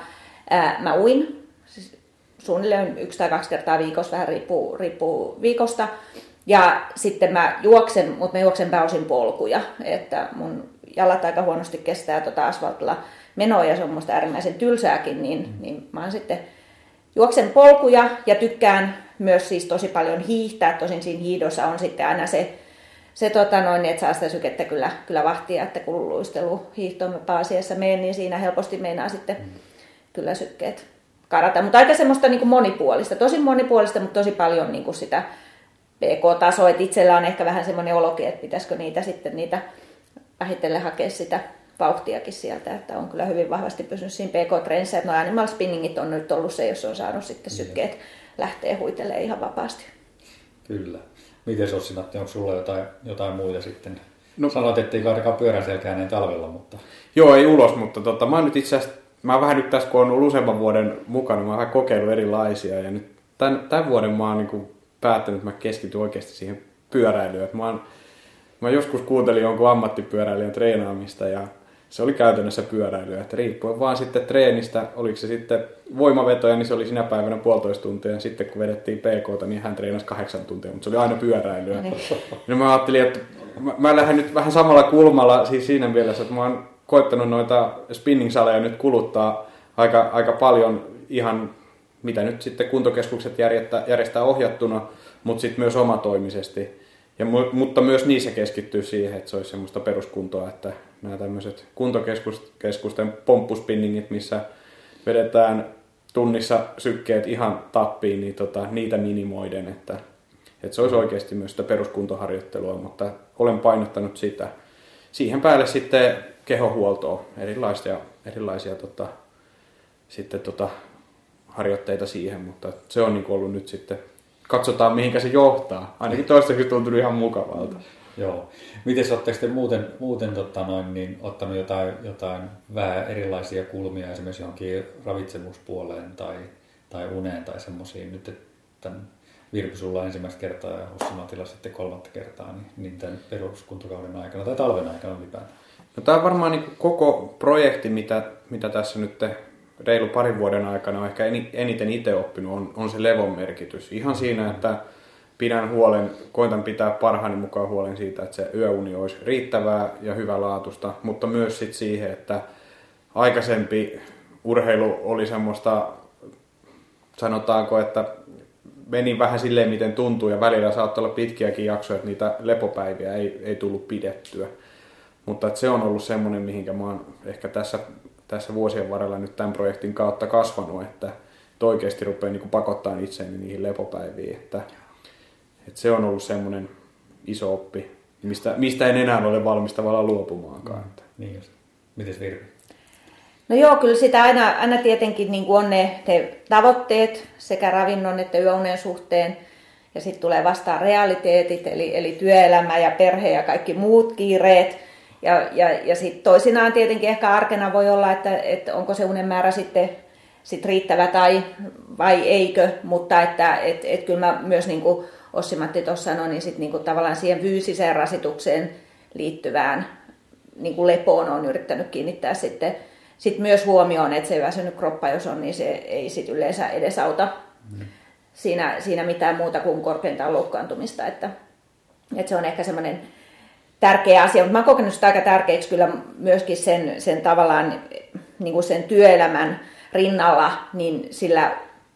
ää, 0.50 0.78
mä 0.80 0.98
uin 0.98 1.48
siis 1.66 1.98
suunnilleen 2.38 2.98
yksi 2.98 3.18
tai 3.18 3.30
kaksi 3.30 3.50
kertaa 3.50 3.80
viikossa, 3.80 4.12
vähän 4.12 4.28
riippuu, 4.28 4.78
riippuu 4.78 5.42
viikosta. 5.42 5.88
Ja 6.46 6.82
sitten 6.96 7.34
mä 7.34 7.60
juoksen, 7.64 8.10
mutta 8.12 8.38
mä 8.38 8.42
juoksen 8.42 8.70
pääosin 8.70 9.06
polkuja, 9.06 9.62
että 9.84 10.30
mun 10.36 10.70
jalat 10.96 11.26
aika 11.26 11.42
huonosti 11.42 11.78
kestää 11.78 12.22
tota 12.22 12.48
asfaltilla 12.48 13.04
menoa 13.36 13.66
ja 13.66 13.76
se 13.76 13.84
on 13.84 13.90
musta 13.90 14.14
äärimmäisen 14.14 14.54
tylsääkin, 14.54 15.22
niin, 15.22 15.40
mm. 15.40 15.62
niin 15.62 15.90
mä 15.92 16.02
oon 16.02 16.12
sitten 16.12 16.40
juoksen 17.16 17.50
polkuja 17.50 18.10
ja 18.26 18.36
tykkään 18.36 19.06
myös 19.20 19.50
siis 19.50 19.66
tosi 19.66 19.88
paljon 19.88 20.20
hiihtää. 20.20 20.74
Tosin 20.74 21.04
siinä 21.04 21.20
hiidossa 21.20 21.66
on 21.66 21.80
sitten 21.80 22.08
aina 22.08 22.28
se, 22.28 22.54
se 23.14 23.30
tota 23.30 23.62
noin, 23.62 23.86
että 23.86 24.00
saa 24.00 24.14
sitä 24.14 24.30
sykettä 24.30 24.64
kyllä, 24.64 24.92
kyllä 25.08 25.24
vahtia, 25.24 25.64
että 25.64 25.80
kun 25.80 26.10
luistelu 26.10 26.68
hiihtoon 26.78 27.22
pääasiassa 27.26 27.76
menen, 27.76 28.02
niin 28.02 28.14
siinä 28.14 28.38
helposti 28.38 28.78
meinaa 28.78 29.10
sitten 29.10 29.38
mm. 29.40 29.60
kyllä 30.14 30.36
sykkeet 30.36 30.86
karata. 31.28 31.62
Mutta 31.62 31.78
aika 31.78 31.94
semmoista 31.94 32.28
niin 32.28 32.40
kuin 32.40 32.50
monipuolista, 32.50 33.16
tosi 33.16 33.40
monipuolista, 33.40 34.00
mutta 34.00 34.20
tosi 34.20 34.32
paljon 34.32 34.72
niin 34.72 34.84
kuin 34.84 34.96
sitä 34.96 35.24
PK-tasoa. 36.00 36.70
Että 36.70 36.84
itsellä 36.84 37.18
on 37.18 37.26
ehkä 37.26 37.46
vähän 37.46 37.66
semmoinen 37.66 37.96
olokin, 37.96 38.28
että 38.28 38.42
pitäisikö 38.42 38.76
niitä 38.76 39.02
sitten 39.02 39.36
niitä 39.36 39.62
vähitellen 40.40 40.82
hakea 40.82 41.10
sitä 41.10 41.40
vauhtiakin 41.80 42.34
sieltä, 42.34 42.76
että 42.76 42.98
on 42.98 43.10
kyllä 43.10 43.26
hyvin 43.26 43.50
vahvasti 43.50 43.84
pysynyt 43.84 44.14
siinä 44.14 44.32
PK-trendissä, 44.32 44.98
että 44.98 45.12
nuo 45.12 45.22
animal 45.22 45.48
spinningit 45.48 45.98
on 45.98 46.12
nyt 46.12 46.32
ollut 46.32 46.54
se, 46.54 46.68
jos 46.68 46.86
on 46.86 46.96
saanut 46.96 47.24
sitten 47.24 47.52
niin. 47.52 47.66
sykkeet 47.66 47.98
lähtee 48.38 48.74
huitelemaan 48.74 49.22
ihan 49.22 49.42
vapaasti. 49.42 49.86
Kyllä. 50.68 51.00
Miten 51.46 51.76
Ossinatti, 51.76 52.18
onko 52.18 52.32
sulla 52.32 52.54
jotain, 52.54 52.86
jotain 53.04 53.34
muita 53.34 53.62
sitten? 53.62 54.02
No, 54.38 54.50
Sanoit, 54.50 54.78
ettei 54.78 55.02
kaadakaan 55.02 55.36
pyörän 55.36 55.66
selkään 55.66 56.08
talvella, 56.08 56.48
mutta... 56.48 56.78
Joo, 57.16 57.36
ei 57.36 57.46
ulos, 57.46 57.76
mutta 57.76 58.02
tota, 58.02 58.26
mä 58.26 58.42
nyt 58.42 58.56
itse 58.56 58.76
asiassa, 58.76 59.00
mä 59.24 59.42
vähän 59.42 59.58
nyt 59.58 59.70
tässä, 59.70 59.90
kun 59.90 60.02
on 60.02 60.12
ollut 60.12 60.28
useamman 60.28 60.60
vuoden 60.60 61.02
mukana, 61.08 61.42
mä 61.42 61.48
oon 61.48 61.58
vähän 61.58 61.74
kokeillut 61.74 62.12
erilaisia, 62.12 62.80
ja 62.80 62.92
nyt 62.92 63.12
tämän, 63.38 63.66
tämän 63.70 63.90
vuoden 63.90 64.12
mä 64.12 64.28
oon 64.28 64.38
niin 64.38 64.68
päättänyt, 65.02 65.38
että 65.38 65.52
mä 65.52 65.58
keskityn 65.60 66.02
oikeasti 66.02 66.32
siihen 66.32 66.62
pyöräilyyn. 66.90 67.44
Että 67.44 67.58
mä, 67.58 67.66
oon, 67.66 67.82
mä 68.62 68.70
joskus 68.70 69.02
kuuntelin 69.02 69.44
jonkun 69.44 69.70
ammattipyöräilijän 69.70 70.52
treenaamista, 70.52 71.28
ja 71.28 71.48
se 71.96 72.04
oli 72.04 72.14
käytännössä 72.14 72.62
pyöräilyä, 72.62 73.22
että 73.22 73.38
riippuen 73.38 73.80
vaan 73.80 73.98
sitten 73.98 74.26
treenistä, 74.26 74.84
oliko 74.96 75.16
se 75.16 75.28
sitten 75.28 75.64
voimavetoja, 75.98 76.56
niin 76.56 76.66
se 76.66 76.74
oli 76.74 76.86
sinä 76.86 77.04
päivänä 77.04 77.38
puolitoista 77.38 77.84
tuntia, 77.84 78.12
ja 78.12 78.20
sitten 78.20 78.48
kun 78.48 78.60
vedettiin 78.60 78.98
PK, 78.98 79.48
niin 79.48 79.62
hän 79.62 79.76
treenasi 79.76 80.06
kahdeksan 80.06 80.46
tuntia, 80.46 80.72
mutta 80.72 80.84
se 80.84 80.90
oli 80.90 80.98
aina 80.98 81.16
pyöräilyä. 81.16 81.82
Niin. 81.82 81.96
Ja 82.48 82.56
mä 82.62 82.74
ajattelin, 82.74 83.02
että 83.02 83.20
mä, 83.60 83.76
mä 83.78 83.96
lähden 83.96 84.18
nyt 84.18 84.34
vähän 84.34 84.52
samalla 84.52 84.84
kulmalla 84.84 85.46
siis 85.46 85.68
siinä 85.68 85.88
mielessä, 85.88 86.22
että 86.22 86.34
mä 86.34 86.42
oon 86.42 86.68
koittanut 86.86 87.30
noita 87.30 87.74
spinning-saleja 87.92 88.60
nyt 88.60 88.76
kuluttaa 88.76 89.52
aika, 89.78 90.10
aika 90.14 90.32
paljon 90.32 90.88
ihan 91.10 91.50
mitä 92.04 92.24
nyt 92.24 92.42
sitten 92.42 92.70
kuntokeskukset 92.70 93.40
järjestää, 93.40 93.84
järjestää 93.88 94.24
ohjattuna, 94.24 94.82
mutta 95.24 95.42
sitten 95.42 95.60
myös 95.60 95.76
omatoimisesti. 95.76 96.70
Ja, 97.20 97.26
mutta 97.52 97.82
myös 97.82 98.06
niissä 98.06 98.32
keskittyy 98.32 98.84
siihen, 98.84 99.18
että 99.18 99.30
se 99.30 99.38
olisi 99.38 99.50
semmoista 99.50 99.80
peruskuntoa, 99.80 100.50
että 100.50 100.74
nämä 101.06 101.18
tämmöiset 101.18 101.66
kuntokeskusten 101.76 103.14
pomppuspinningit, 103.26 104.10
missä 104.10 104.42
vedetään 105.06 105.66
tunnissa 106.14 106.60
sykkeet 106.78 107.28
ihan 107.28 107.64
tappiin, 107.72 108.22
niin 108.22 108.36
tota, 108.36 108.68
niitä 108.72 108.98
minimoiden, 108.98 109.68
että, 109.68 109.94
että 110.64 110.76
se 110.76 110.82
olisi 110.82 110.96
oikeasti 110.96 111.36
myös 111.36 111.52
sitä 111.52 111.64
peruskuntoharjoittelua, 111.64 112.74
mutta 112.74 113.12
olen 113.40 113.60
painottanut 113.60 114.18
sitä. 114.18 114.48
Siihen 115.12 115.42
päälle 115.42 115.66
sitten 115.66 116.18
kehohuoltoa, 116.46 117.26
erilaisia, 117.38 117.98
erilaisia 118.26 118.76
tota, 118.76 119.08
sitten 120.10 120.40
tota, 120.40 120.70
harjoitteita 121.48 122.06
siihen, 122.06 122.42
mutta 122.42 122.74
se 122.90 123.02
on 123.02 123.14
niin 123.14 123.26
ollut 123.28 123.52
nyt 123.52 123.68
sitten, 123.68 124.00
katsotaan 124.48 124.96
mihinkä 124.96 125.20
se 125.20 125.28
johtaa. 125.28 125.96
Ainakin 126.00 126.26
toistaiseksi 126.26 126.70
tuntuu 126.70 126.96
ihan 126.96 127.14
mukavalta. 127.14 127.76
Joo. 128.18 128.50
Miten 128.86 129.12
oletteko 129.12 129.38
te 129.38 129.48
muuten, 129.48 129.88
muuten 130.00 130.34
tota 130.34 130.68
noin, 130.68 130.94
niin, 130.94 131.18
ottanut 131.22 131.58
jotain, 131.58 131.94
jotain 132.04 132.42
vähän 132.76 133.08
erilaisia 133.08 133.64
kulmia 133.64 134.12
esimerkiksi 134.12 134.42
johonkin 134.42 134.84
ravitsemuspuoleen 135.06 136.12
tai, 136.12 136.36
tai 136.90 137.08
uneen 137.08 137.44
tai 137.44 137.60
semmoisiin 137.60 138.12
nyt 138.12 138.40
tämän 138.82 139.08
Virpi 139.54 139.76
sulla 139.76 140.06
ensimmäistä 140.06 140.40
kertaa 140.40 140.72
ja 140.72 140.88
Matila 141.16 141.46
sitten 141.46 141.72
kolmatta 141.72 142.10
kertaa, 142.14 142.52
niin, 142.52 142.66
niin 142.78 142.98
tämän 142.98 143.20
peruskuntokauden 143.30 144.16
aikana 144.16 144.46
tai 144.46 144.56
talven 144.56 144.88
aikana 144.88 145.18
ylipäätään? 145.18 145.54
No, 145.98 146.04
tämä 146.04 146.18
on 146.18 146.24
varmaan 146.24 146.52
niin 146.52 146.64
koko 146.78 147.36
projekti, 147.40 147.90
mitä, 147.90 148.32
mitä 148.50 148.70
tässä 148.70 149.00
nyt 149.00 149.24
reilu 149.80 150.08
parin 150.08 150.40
vuoden 150.40 150.66
aikana 150.66 151.00
on 151.00 151.08
ehkä 151.08 151.26
eniten 151.54 151.90
itse 151.90 152.16
oppinut, 152.16 152.54
on, 152.54 152.74
on 152.76 152.90
se 152.90 153.04
levon 153.04 153.36
merkitys. 153.36 153.92
Ihan 153.92 154.16
siinä, 154.16 154.52
että 154.52 154.78
pidän 155.38 155.72
huolen, 155.72 156.12
koitan 156.32 156.64
pitää 156.64 156.92
parhaani 156.92 157.36
mukaan 157.36 157.70
huolen 157.70 157.98
siitä, 157.98 158.24
että 158.24 158.36
se 158.36 158.50
yöuni 158.54 158.96
olisi 158.96 159.18
riittävää 159.24 159.90
ja 160.02 160.14
hyvälaatusta, 160.14 160.94
mutta 161.04 161.28
myös 161.28 161.60
sit 161.60 161.74
siihen, 161.74 162.12
että 162.12 162.42
aikaisempi 163.16 164.00
urheilu 164.44 165.00
oli 165.04 165.28
semmoista, 165.28 165.88
sanotaanko, 167.18 167.80
että 167.80 168.06
meni 168.90 169.20
vähän 169.20 169.40
silleen, 169.40 169.70
miten 169.70 169.94
tuntuu, 169.94 170.30
ja 170.30 170.40
välillä 170.40 170.72
saattaa 170.72 171.04
olla 171.04 171.14
pitkiäkin 171.14 171.66
jaksoja, 171.66 171.96
että 171.96 172.08
niitä 172.08 172.36
lepopäiviä 172.40 173.14
ei, 173.14 173.42
ei 173.44 173.56
tullut 173.56 173.88
pidettyä. 173.88 174.48
Mutta 175.26 175.48
että 175.48 175.60
se 175.60 175.70
on 175.70 175.82
ollut 175.82 176.04
semmoinen, 176.04 176.42
mihinkä 176.42 176.74
mä 176.74 176.84
oon 176.84 177.06
ehkä 177.26 177.48
tässä, 177.48 177.80
tässä 178.28 178.54
vuosien 178.54 178.90
varrella 178.90 179.18
nyt 179.18 179.36
tämän 179.36 179.54
projektin 179.54 179.94
kautta 179.94 180.28
kasvanut, 180.28 180.82
että, 180.82 181.10
että 181.54 181.66
oikeasti 181.66 182.06
rupeaa 182.06 182.34
niin 182.34 182.50
pakottaa 182.50 183.00
itseäni 183.00 183.38
niihin 183.38 183.64
lepopäiviin. 183.64 184.36
Että, 184.36 184.62
että 185.68 185.80
se 185.80 185.92
on 185.92 186.04
ollut 186.04 186.24
semmoinen 186.24 186.70
iso 187.28 187.54
oppi, 187.54 187.92
mistä, 188.24 188.54
mistä 188.58 188.88
en 188.88 188.98
enää 188.98 189.28
ole 189.28 189.44
valmis 189.44 189.74
tavallaan 189.74 190.08
luopumaankaan. 190.08 190.84
Mm, 190.84 191.04
niin 191.18 191.36
just. 191.36 191.52
Mites 191.96 192.20
Virpi? 192.20 192.46
No 193.50 193.56
joo, 193.56 193.76
kyllä 193.76 193.96
sitä 193.96 194.24
aina, 194.24 194.50
aina 194.50 194.78
tietenkin 194.78 195.32
niin 195.32 195.46
on 195.48 195.70
ne, 195.70 196.00
ne 196.08 196.38
tavoitteet 196.50 197.28
sekä 197.38 197.72
ravinnon 197.72 198.20
että 198.20 198.40
yöunen 198.40 198.78
suhteen. 198.78 199.38
Ja 199.96 200.02
sitten 200.02 200.22
tulee 200.22 200.44
vastaan 200.44 200.82
realiteetit, 200.82 201.68
eli, 201.68 201.98
eli 201.98 202.12
työelämä 202.12 202.78
ja 202.78 202.92
perhe 202.92 203.30
ja 203.30 203.44
kaikki 203.44 203.74
muut 203.74 204.14
kiireet. 204.14 204.78
Ja, 205.22 205.50
ja, 205.52 205.70
ja 205.70 205.96
sitten 205.96 206.22
toisinaan 206.22 206.74
tietenkin 206.74 207.10
ehkä 207.10 207.30
arkena 207.30 207.74
voi 207.74 207.90
olla, 207.90 208.12
että, 208.12 208.38
että 208.38 208.76
onko 208.76 208.94
se 208.94 209.06
unen 209.06 209.26
määrä 209.26 209.52
sitten 209.52 209.90
sit 210.44 210.66
riittävä 210.66 211.08
tai 211.08 211.44
vai 211.98 212.22
eikö, 212.22 212.70
mutta 212.84 213.22
että 213.22 213.56
et, 213.56 213.82
et 213.84 214.04
kyllä 214.04 214.20
mä 214.20 214.40
myös 214.44 214.68
niin 214.68 214.82
kuin 214.82 215.06
Ossi-Matti 215.36 215.82
tuossa 215.82 216.12
sanoi, 216.12 216.30
niin 216.30 216.42
sitten 216.42 216.60
niin 216.60 216.72
kuin 216.72 216.84
tavallaan 216.84 217.16
siihen 217.16 217.40
fyysiseen 217.40 217.96
rasitukseen 217.96 218.70
liittyvään 219.14 219.86
niin 220.56 220.76
kuin 220.76 220.88
lepoon 220.88 221.30
on 221.30 221.46
yrittänyt 221.46 221.88
kiinnittää 221.88 222.34
sitten 222.34 222.76
sit 223.18 223.40
myös 223.40 223.66
huomioon, 223.66 224.14
että 224.14 224.30
se 224.30 224.42
väsynyt 224.42 224.76
kroppa, 224.76 225.10
jos 225.10 225.28
on, 225.28 225.42
niin 225.42 225.54
se 225.54 225.70
ei 225.70 226.10
sit 226.10 226.30
yleensä 226.30 226.68
edesauta 226.68 227.28
mm. 227.72 227.86
siinä, 228.34 228.76
siinä 228.80 229.04
mitään 229.04 229.36
muuta 229.36 229.60
kuin 229.60 229.82
korkeintaan 229.82 230.34
loukkaantumista. 230.34 231.08
Että, 231.08 231.30
että 232.16 232.30
se 232.30 232.36
on 232.36 232.46
ehkä 232.46 232.64
semmoinen 232.64 233.02
tärkeä 233.80 234.24
asia, 234.24 234.44
mutta 234.44 234.52
mä 234.52 234.58
oon 234.58 234.66
kokenut 234.66 234.94
sitä 234.94 235.08
aika 235.08 235.22
tärkeäksi 235.22 235.70
kyllä 235.70 235.90
myöskin 236.18 236.58
sen, 236.58 237.02
sen 237.02 237.22
tavallaan 237.22 237.82
niin 238.40 238.54
kuin 238.54 238.64
sen 238.64 238.84
työelämän 238.84 239.60
rinnalla, 239.94 240.52
niin 240.74 241.08
sillä 241.12 241.52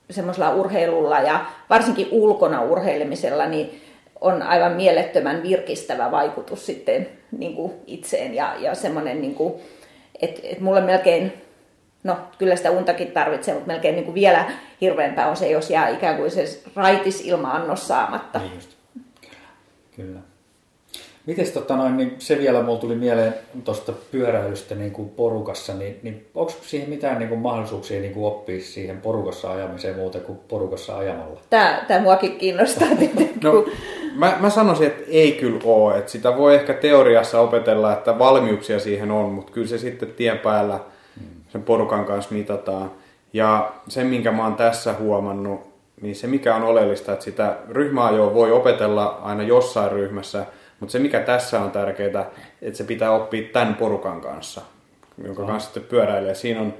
semmoisella 0.09 0.53
urheilulla 0.53 1.19
ja 1.19 1.45
varsinkin 1.69 2.07
ulkona 2.11 2.61
urheilemisella, 2.61 3.45
niin 3.45 3.81
on 4.21 4.41
aivan 4.41 4.71
mielettömän 4.71 5.43
virkistävä 5.43 6.11
vaikutus 6.11 6.65
sitten 6.65 7.07
niin 7.31 7.55
kuin 7.55 7.73
itseen 7.87 8.35
ja, 8.35 8.55
ja 8.59 8.75
semmoinen, 8.75 9.21
niin 9.21 9.35
että, 10.21 10.41
että 10.43 10.63
mulle 10.63 10.81
melkein, 10.81 11.33
no 12.03 12.17
kyllä 12.37 12.55
sitä 12.55 12.71
untakin 12.71 13.11
tarvitsee, 13.11 13.53
mutta 13.53 13.67
melkein 13.67 13.95
niin 13.95 14.05
kuin 14.05 14.15
vielä 14.15 14.51
hirveämpää 14.81 15.29
on 15.29 15.37
se, 15.37 15.49
jos 15.49 15.69
jää 15.69 15.89
ikään 15.89 16.17
kuin 16.17 16.31
se 16.31 16.61
raitis 16.75 17.21
ilma-annos 17.25 17.87
saamatta. 17.87 18.39
Niin 18.39 18.55
just. 18.55 18.69
Kyllä. 19.95 20.19
Miten 21.25 21.51
tota 21.53 21.75
noin, 21.75 21.97
niin 21.97 22.15
se 22.19 22.37
vielä 22.37 22.61
mulla 22.61 22.79
tuli 22.79 22.95
mieleen 22.95 23.33
tuosta 23.63 23.93
pyöräilystä 24.11 24.75
niin 24.75 24.91
kuin 24.91 25.09
porukassa, 25.09 25.73
niin, 25.73 25.99
niin 26.03 26.27
onko 26.35 26.51
siihen 26.61 26.89
mitään 26.89 27.19
niin 27.19 27.29
kuin 27.29 27.41
mahdollisuuksia 27.41 28.01
niin 28.01 28.13
kuin 28.13 28.25
oppia 28.25 28.61
siihen 28.61 29.01
porukassa 29.01 29.51
ajamiseen 29.51 29.95
muuta 29.95 30.19
kuin 30.19 30.39
porukassa 30.47 30.97
ajamalla? 30.97 31.39
Tämä, 31.49 31.83
tämä 31.87 32.01
muakin 32.01 32.37
kiinnostaa. 32.37 32.87
no, 33.43 33.65
mä, 34.15 34.37
mä 34.39 34.49
sanoisin, 34.49 34.87
että 34.87 35.03
ei 35.07 35.31
kyllä 35.31 35.59
ole. 35.63 35.97
Että 35.97 36.11
sitä 36.11 36.37
voi 36.37 36.55
ehkä 36.55 36.73
teoriassa 36.73 37.39
opetella, 37.39 37.93
että 37.93 38.19
valmiuksia 38.19 38.79
siihen 38.79 39.11
on, 39.11 39.31
mutta 39.31 39.51
kyllä 39.51 39.67
se 39.67 39.77
sitten 39.77 40.13
tien 40.13 40.39
päällä 40.39 40.79
hmm. 41.19 41.27
sen 41.49 41.63
porukan 41.63 42.05
kanssa 42.05 42.35
mitataan. 42.35 42.91
Ja 43.33 43.71
se, 43.87 44.03
minkä 44.03 44.31
mä 44.31 44.43
oon 44.43 44.55
tässä 44.55 44.93
huomannut, 44.99 45.69
niin 46.01 46.15
se 46.15 46.27
mikä 46.27 46.55
on 46.55 46.63
oleellista, 46.63 47.13
että 47.13 47.25
sitä 47.25 47.55
ryhmäajoa 47.69 48.33
voi 48.33 48.51
opetella 48.51 49.19
aina 49.23 49.43
jossain 49.43 49.91
ryhmässä– 49.91 50.45
mutta 50.79 50.91
se 50.91 50.99
mikä 50.99 51.19
tässä 51.19 51.59
on 51.61 51.71
tärkeää, 51.71 52.31
että 52.61 52.77
se 52.77 52.83
pitää 52.83 53.11
oppia 53.11 53.47
tämän 53.53 53.75
porukan 53.75 54.21
kanssa, 54.21 54.61
jonka 55.23 55.45
kanssa 55.45 55.67
sitten 55.67 55.89
pyöräilee. 55.89 56.35
Siinä 56.35 56.61
on, 56.61 56.73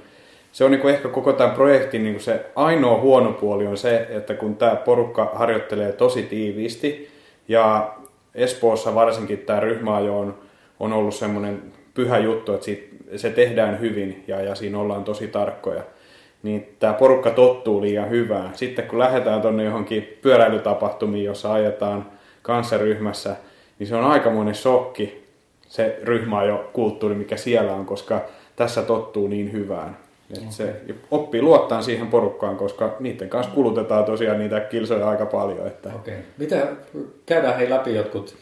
se 0.52 0.64
on 0.64 0.70
niin 0.70 0.80
kuin 0.80 0.94
ehkä 0.94 1.08
koko 1.08 1.32
tämän 1.32 1.54
projektin 1.54 2.02
niin 2.02 2.14
kuin 2.14 2.24
se 2.24 2.46
ainoa 2.56 3.00
huono 3.00 3.32
puoli 3.32 3.66
on 3.66 3.76
se, 3.76 4.06
että 4.10 4.34
kun 4.34 4.56
tämä 4.56 4.76
porukka 4.76 5.30
harjoittelee 5.34 5.92
tosi 5.92 6.22
tiiviisti 6.22 7.10
ja 7.48 7.94
Espoossa 8.34 8.94
varsinkin 8.94 9.38
tämä 9.38 9.60
ryhmäajo 9.60 10.18
on, 10.18 10.38
on 10.80 10.92
ollut 10.92 11.14
semmoinen 11.14 11.62
pyhä 11.94 12.18
juttu, 12.18 12.52
että 12.52 12.64
siitä, 12.64 12.90
se 13.16 13.30
tehdään 13.30 13.80
hyvin 13.80 14.24
ja, 14.26 14.40
ja 14.40 14.54
siinä 14.54 14.78
ollaan 14.78 15.04
tosi 15.04 15.28
tarkkoja, 15.28 15.82
niin 16.42 16.76
tämä 16.78 16.92
porukka 16.92 17.30
tottuu 17.30 17.80
liian 17.80 18.10
hyvään. 18.10 18.50
Sitten 18.54 18.86
kun 18.86 18.98
lähdetään 18.98 19.42
tuonne 19.42 19.64
johonkin 19.64 20.18
pyöräilytapahtumiin, 20.22 21.24
jossa 21.24 21.52
ajetaan 21.52 22.06
kanssaryhmässä, 22.42 23.36
niin 23.80 23.86
se 23.86 23.96
on 23.96 24.04
aikamoinen 24.04 24.54
shokki, 24.54 25.24
se 25.68 25.98
ryhmä 26.02 26.44
jo 26.44 26.70
kulttuuri, 26.72 27.14
mikä 27.14 27.36
siellä 27.36 27.72
on, 27.72 27.86
koska 27.86 28.20
tässä 28.56 28.82
tottuu 28.82 29.28
niin 29.28 29.52
hyvään. 29.52 29.96
Okay. 30.36 30.44
se 30.50 30.76
oppii 31.10 31.42
luottaa 31.42 31.82
siihen 31.82 32.06
porukkaan, 32.06 32.56
koska 32.56 32.96
niiden 33.00 33.28
kanssa 33.28 33.52
kulutetaan 33.52 34.04
tosiaan 34.04 34.38
niitä 34.38 34.60
kilsoja 34.60 35.08
aika 35.08 35.26
paljon. 35.26 35.66
Että... 35.66 35.88
Okay. 35.94 36.14
Mitä, 36.38 36.66
käydään 37.26 37.56
hei 37.56 37.70
läpi 37.70 37.94
jotkut 37.94 38.36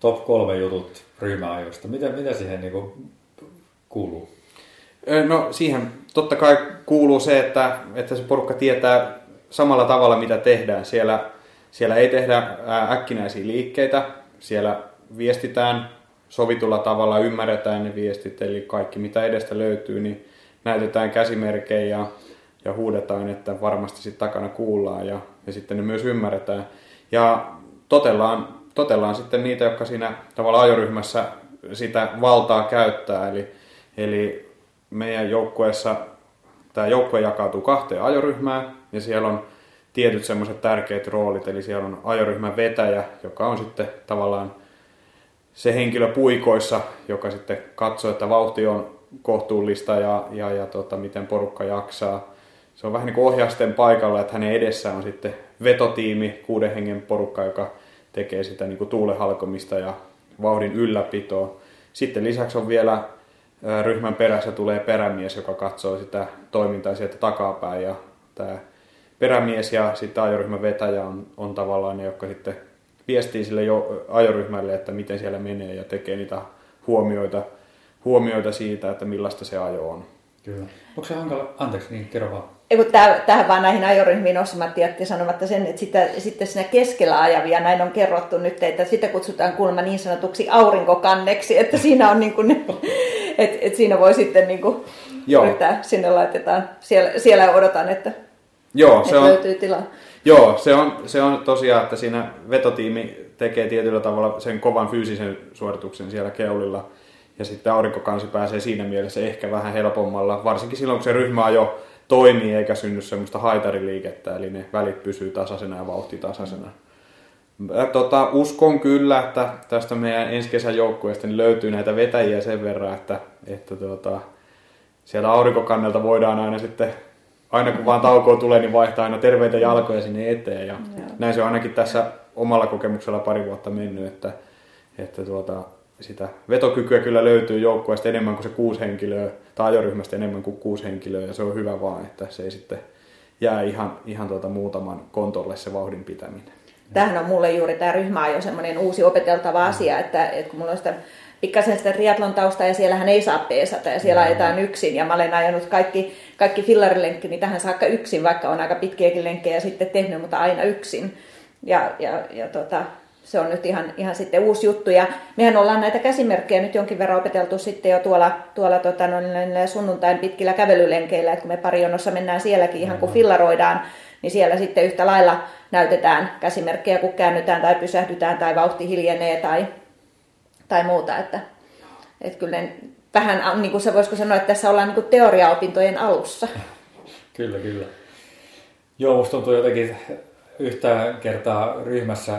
top 0.00 0.24
kolme 0.24 0.56
jutut 0.56 1.04
ryhmäajoista. 1.20 1.88
Mitä, 1.88 2.08
mitä 2.08 2.32
siihen 2.32 2.60
niin 2.60 2.72
kuin 2.72 2.92
kuuluu? 3.88 4.28
No 5.28 5.48
siihen 5.50 5.88
totta 6.14 6.36
kai 6.36 6.58
kuuluu 6.86 7.20
se, 7.20 7.40
että, 7.40 7.76
että 7.94 8.16
se 8.16 8.22
porukka 8.22 8.54
tietää 8.54 9.18
samalla 9.50 9.84
tavalla, 9.84 10.16
mitä 10.16 10.38
tehdään. 10.38 10.84
Siellä, 10.84 11.30
siellä 11.70 11.96
ei 11.96 12.08
tehdä 12.08 12.42
äkkinäisiä 12.90 13.46
liikkeitä, 13.46 14.04
siellä 14.42 14.82
viestitään 15.16 15.88
sovitulla 16.28 16.78
tavalla, 16.78 17.18
ymmärretään 17.18 17.84
ne 17.84 17.94
viestit, 17.94 18.42
eli 18.42 18.60
kaikki 18.60 18.98
mitä 18.98 19.24
edestä 19.24 19.58
löytyy, 19.58 20.00
niin 20.00 20.28
näytetään 20.64 21.10
käsimerkejä 21.10 21.96
ja, 21.96 22.06
ja 22.64 22.72
huudetaan, 22.72 23.28
että 23.28 23.60
varmasti 23.60 24.02
sitten 24.02 24.28
takana 24.28 24.48
kuullaan 24.48 25.06
ja, 25.06 25.20
ja 25.46 25.52
sitten 25.52 25.76
ne 25.76 25.82
myös 25.82 26.04
ymmärretään. 26.04 26.66
Ja 27.12 27.52
totellaan, 27.88 28.48
totellaan 28.74 29.14
sitten 29.14 29.44
niitä, 29.44 29.64
jotka 29.64 29.84
siinä 29.84 30.12
tavalla 30.34 30.60
ajoryhmässä 30.60 31.24
sitä 31.72 32.08
valtaa 32.20 32.62
käyttää, 32.62 33.28
eli, 33.28 33.48
eli 33.96 34.52
meidän 34.90 35.30
joukkueessa 35.30 35.96
tämä 36.72 36.86
joukkue 36.86 37.20
jakautuu 37.20 37.60
kahteen 37.60 38.02
ajoryhmään 38.02 38.76
ja 38.92 39.00
siellä 39.00 39.28
on 39.28 39.46
tietyt 39.92 40.24
semmoiset 40.24 40.60
tärkeät 40.60 41.06
roolit, 41.06 41.48
eli 41.48 41.62
siellä 41.62 41.86
on 41.86 42.00
ajoryhmän 42.04 42.56
vetäjä, 42.56 43.04
joka 43.22 43.46
on 43.46 43.58
sitten 43.58 43.88
tavallaan 44.06 44.54
se 45.54 45.74
henkilö 45.74 46.08
puikoissa, 46.08 46.80
joka 47.08 47.30
sitten 47.30 47.58
katsoo, 47.74 48.10
että 48.10 48.28
vauhti 48.28 48.66
on 48.66 48.98
kohtuullista 49.22 49.94
ja, 49.94 50.24
ja, 50.30 50.50
ja 50.50 50.66
tota, 50.66 50.96
miten 50.96 51.26
porukka 51.26 51.64
jaksaa. 51.64 52.32
Se 52.74 52.86
on 52.86 52.92
vähän 52.92 53.06
niin 53.06 53.14
kuin 53.14 53.26
ohjasten 53.26 53.72
paikalla, 53.72 54.20
että 54.20 54.32
hänen 54.32 54.52
edessä 54.52 54.92
on 54.92 55.02
sitten 55.02 55.34
vetotiimi, 55.62 56.40
kuuden 56.46 56.74
hengen 56.74 57.02
porukka, 57.02 57.44
joka 57.44 57.70
tekee 58.12 58.44
sitä 58.44 58.66
niin 58.66 58.78
kuin 58.78 58.90
tuulehalkomista 58.90 59.78
ja 59.78 59.94
vauhdin 60.42 60.72
ylläpitoa. 60.72 61.56
Sitten 61.92 62.24
lisäksi 62.24 62.58
on 62.58 62.68
vielä 62.68 63.02
ryhmän 63.82 64.14
perässä 64.14 64.52
tulee 64.52 64.78
perämies, 64.80 65.36
joka 65.36 65.54
katsoo 65.54 65.98
sitä 65.98 66.26
toimintaa 66.50 66.94
sieltä 66.94 67.16
takapäin 67.16 67.82
ja 67.82 67.94
tämä 68.34 68.58
perämies 69.22 69.72
ja 69.72 69.94
sitten 69.94 70.22
ajoryhmän 70.22 70.62
vetäjä 70.62 71.04
on, 71.04 71.26
on 71.36 71.54
tavallaan 71.54 71.96
ne, 71.96 72.04
jotka 72.04 72.26
sitten 72.26 72.56
viestii 73.08 73.44
sille 73.44 73.62
jo 73.62 74.04
ajoryhmälle, 74.08 74.74
että 74.74 74.92
miten 74.92 75.18
siellä 75.18 75.38
menee 75.38 75.74
ja 75.74 75.84
tekee 75.84 76.16
niitä 76.16 76.38
huomioita, 76.86 77.42
huomioita 78.04 78.52
siitä, 78.52 78.90
että 78.90 79.04
millaista 79.04 79.44
se 79.44 79.58
ajo 79.58 79.90
on. 79.90 80.04
Kyllä. 80.44 80.66
Onko 80.96 81.04
se 81.04 81.14
hankala? 81.14 81.54
Anteeksi, 81.58 81.94
niin 81.94 82.08
kerro 82.08 82.30
vaan. 82.30 82.44
Ei, 82.70 82.76
kun 82.76 82.86
tähän 83.26 83.48
vaan 83.48 83.62
näihin 83.62 83.84
ajoryhmiin 83.84 84.38
Osmatti 84.38 84.80
jätti 84.80 85.06
sanomatta 85.06 85.46
sen, 85.46 85.66
että 85.66 85.80
sitä, 85.80 86.08
sitten 86.18 86.46
siinä 86.46 86.68
keskellä 86.68 87.20
ajavia, 87.20 87.60
näin 87.60 87.82
on 87.82 87.90
kerrottu 87.90 88.38
nyt, 88.38 88.62
että 88.62 88.84
sitä 88.84 89.08
kutsutaan 89.08 89.52
kuulemma 89.52 89.82
niin 89.82 89.98
sanotuksi 89.98 90.48
aurinkokanneksi, 90.50 91.58
että 91.58 91.78
siinä 91.78 92.10
on 92.10 92.20
niin 92.20 92.32
kuin, 92.32 92.50
että, 93.38 93.58
että 93.60 93.76
siinä 93.76 94.00
voi 94.00 94.14
sitten 94.14 94.48
niin 94.48 94.60
kuin 94.60 94.84
Joo. 95.26 95.44
yrittää, 95.44 95.82
sinne 95.82 96.10
laitetaan, 96.10 96.68
siellä, 96.80 97.18
siellä 97.18 97.50
odotan, 97.50 97.88
että 97.88 98.12
Joo, 98.74 99.04
se 99.04 99.18
on, 99.18 99.24
löytyy 99.24 99.54
tilaa. 99.54 99.82
Joo, 100.24 100.58
se 100.58 100.74
on, 100.74 100.96
se 101.06 101.22
on 101.22 101.38
tosiaan, 101.44 101.82
että 101.82 101.96
siinä 101.96 102.30
vetotiimi 102.50 103.16
tekee 103.38 103.68
tietyllä 103.68 104.00
tavalla 104.00 104.40
sen 104.40 104.60
kovan 104.60 104.88
fyysisen 104.88 105.38
suorituksen 105.54 106.10
siellä 106.10 106.30
keulilla. 106.30 106.88
Ja 107.38 107.44
sitten 107.44 107.72
aurinkokansi 107.72 108.26
pääsee 108.26 108.60
siinä 108.60 108.84
mielessä 108.84 109.20
ehkä 109.20 109.50
vähän 109.50 109.72
helpommalla, 109.72 110.44
varsinkin 110.44 110.78
silloin 110.78 110.98
kun 110.98 111.04
se 111.04 111.12
ryhmä 111.12 111.50
jo 111.50 111.78
toimii 112.08 112.54
eikä 112.54 112.74
synny 112.74 113.00
semmoista 113.00 113.38
haitariliikettä, 113.38 114.36
eli 114.36 114.50
ne 114.50 114.64
välit 114.72 115.02
pysyy 115.02 115.30
tasaisena 115.30 115.76
ja 115.76 115.86
vauhti 115.86 116.16
tasaisena. 116.16 116.68
Tota, 117.92 118.28
uskon 118.32 118.80
kyllä, 118.80 119.18
että 119.18 119.48
tästä 119.68 119.94
meidän 119.94 120.34
ensi 120.34 120.48
kesän 120.48 120.76
joukkueesta 120.76 121.26
niin 121.26 121.36
löytyy 121.36 121.70
näitä 121.70 121.96
vetäjiä 121.96 122.40
sen 122.40 122.62
verran, 122.62 122.94
että, 122.94 123.20
että 123.46 123.76
tuota, 123.76 124.20
sieltä 125.04 125.30
aurinkokannelta 125.30 126.02
voidaan 126.02 126.40
aina 126.40 126.58
sitten, 126.58 126.94
aina 127.52 127.72
kun 127.72 127.84
vaan 127.84 128.00
taukoa 128.00 128.36
tulee, 128.36 128.60
niin 128.60 128.72
vaihtaa 128.72 129.04
aina 129.04 129.18
terveitä 129.18 129.58
jalkoja 129.58 130.02
sinne 130.02 130.30
eteen. 130.30 130.66
Ja 130.66 130.74
näin 131.18 131.34
se 131.34 131.40
on 131.40 131.46
ainakin 131.46 131.74
tässä 131.74 132.04
omalla 132.36 132.66
kokemuksella 132.66 133.18
pari 133.18 133.46
vuotta 133.46 133.70
mennyt, 133.70 134.06
että, 134.06 134.32
että 134.98 135.22
tuota, 135.22 135.62
sitä 136.00 136.28
vetokykyä 136.48 137.00
kyllä 137.00 137.24
löytyy 137.24 137.58
joukkueesta 137.58 138.08
enemmän 138.08 138.34
kuin 138.34 138.42
se 138.42 138.48
kuusi 138.48 138.80
henkilöä, 138.80 139.30
tai 139.54 139.70
ajoryhmästä 139.70 140.16
enemmän 140.16 140.42
kuin 140.42 140.56
kuusi 140.56 140.84
henkilöä, 140.84 141.26
ja 141.26 141.34
se 141.34 141.42
on 141.42 141.54
hyvä 141.54 141.80
vaan, 141.80 142.02
että 142.02 142.26
se 142.30 142.42
ei 142.42 142.50
sitten 142.50 142.78
jää 143.40 143.62
ihan, 143.62 143.98
ihan 144.06 144.28
tuota 144.28 144.48
muutaman 144.48 145.00
kontolle 145.12 145.56
se 145.56 145.72
vauhdin 145.72 146.04
pitäminen. 146.04 146.52
Tämähän 146.92 147.18
on 147.18 147.26
mulle 147.26 147.52
juuri 147.52 147.74
tämä 147.74 147.92
ryhmä 147.92 148.28
jo 148.28 148.40
semmoinen 148.40 148.78
uusi 148.78 149.04
opeteltava 149.04 149.66
asia, 149.66 149.98
että, 149.98 150.28
että 150.28 150.50
kun 150.50 150.58
mulla 150.58 150.70
on 150.72 150.76
sitä 150.76 150.94
pikkasen 151.42 151.78
sitä 151.78 151.92
triatlon 151.92 152.34
tausta 152.34 152.64
ja 152.64 152.74
siellähän 152.74 153.08
ei 153.08 153.22
saa 153.22 153.38
peesata 153.38 153.88
ja 153.88 154.00
siellä 154.00 154.22
ajetaan 154.22 154.58
yksin 154.58 154.94
ja 154.94 155.04
mä 155.04 155.14
olen 155.14 155.34
ajanut 155.34 155.66
kaikki, 155.66 156.16
kaikki 156.36 156.62
fillarilenkki 156.62 157.28
niin 157.28 157.40
tähän 157.40 157.60
saakka 157.60 157.86
yksin, 157.86 158.22
vaikka 158.22 158.48
on 158.48 158.60
aika 158.60 158.74
pitkiäkin 158.74 159.24
lenkkejä 159.24 159.60
sitten 159.60 159.90
tehnyt, 159.90 160.20
mutta 160.20 160.38
aina 160.38 160.62
yksin. 160.62 161.18
Ja, 161.62 161.90
ja, 161.98 162.22
ja 162.30 162.48
tota, 162.48 162.82
se 163.24 163.40
on 163.40 163.50
nyt 163.50 163.66
ihan, 163.66 163.94
ihan 163.96 164.14
sitten 164.14 164.42
uusi 164.42 164.66
juttu. 164.66 164.90
Ja 164.90 165.06
mehän 165.36 165.56
ollaan 165.56 165.80
näitä 165.80 165.98
käsimerkkejä 165.98 166.62
nyt 166.62 166.74
jonkin 166.74 166.98
verran 166.98 167.18
opeteltu 167.18 167.58
sitten 167.58 167.92
jo 167.92 167.98
tuolla, 167.98 168.38
tuolla 168.54 168.78
tota, 168.78 169.06
no, 169.06 169.16
sunnuntain 169.66 170.18
pitkillä 170.18 170.52
kävelylenkeillä, 170.52 171.32
että 171.32 171.42
kun 171.42 171.48
me 171.48 171.56
parionossa 171.56 172.10
mennään 172.10 172.40
sielläkin 172.40 172.80
ihan 172.80 172.98
kun 172.98 173.12
fillaroidaan, 173.12 173.82
niin 174.22 174.30
siellä 174.30 174.56
sitten 174.56 174.84
yhtä 174.84 175.06
lailla 175.06 175.44
näytetään 175.70 176.30
käsimerkkejä, 176.40 176.98
kun 176.98 177.12
käännytään 177.12 177.62
tai 177.62 177.74
pysähdytään 177.74 178.38
tai 178.38 178.54
vauhti 178.54 178.88
hiljenee 178.88 179.36
tai, 179.36 179.66
tai 180.72 180.84
muuta. 180.84 181.18
Että, 181.18 181.40
että 182.20 182.38
kyllä 182.38 182.60
ne, 182.60 182.76
vähän, 183.14 183.62
niin 183.62 183.70
kuin 183.70 183.80
se 183.80 183.94
voisiko 183.94 184.16
sanoa, 184.16 184.36
että 184.36 184.46
tässä 184.46 184.70
ollaan 184.70 184.88
niin 184.88 185.04
teoriaopintojen 185.04 185.98
alussa. 185.98 186.48
Kyllä, 187.36 187.58
kyllä. 187.58 187.86
Joo, 188.98 189.16
musta 189.16 189.30
tuntuu 189.30 189.54
jotenkin 189.54 189.96
yhtä 190.58 191.14
kertaa 191.20 191.74
ryhmässä 191.84 192.38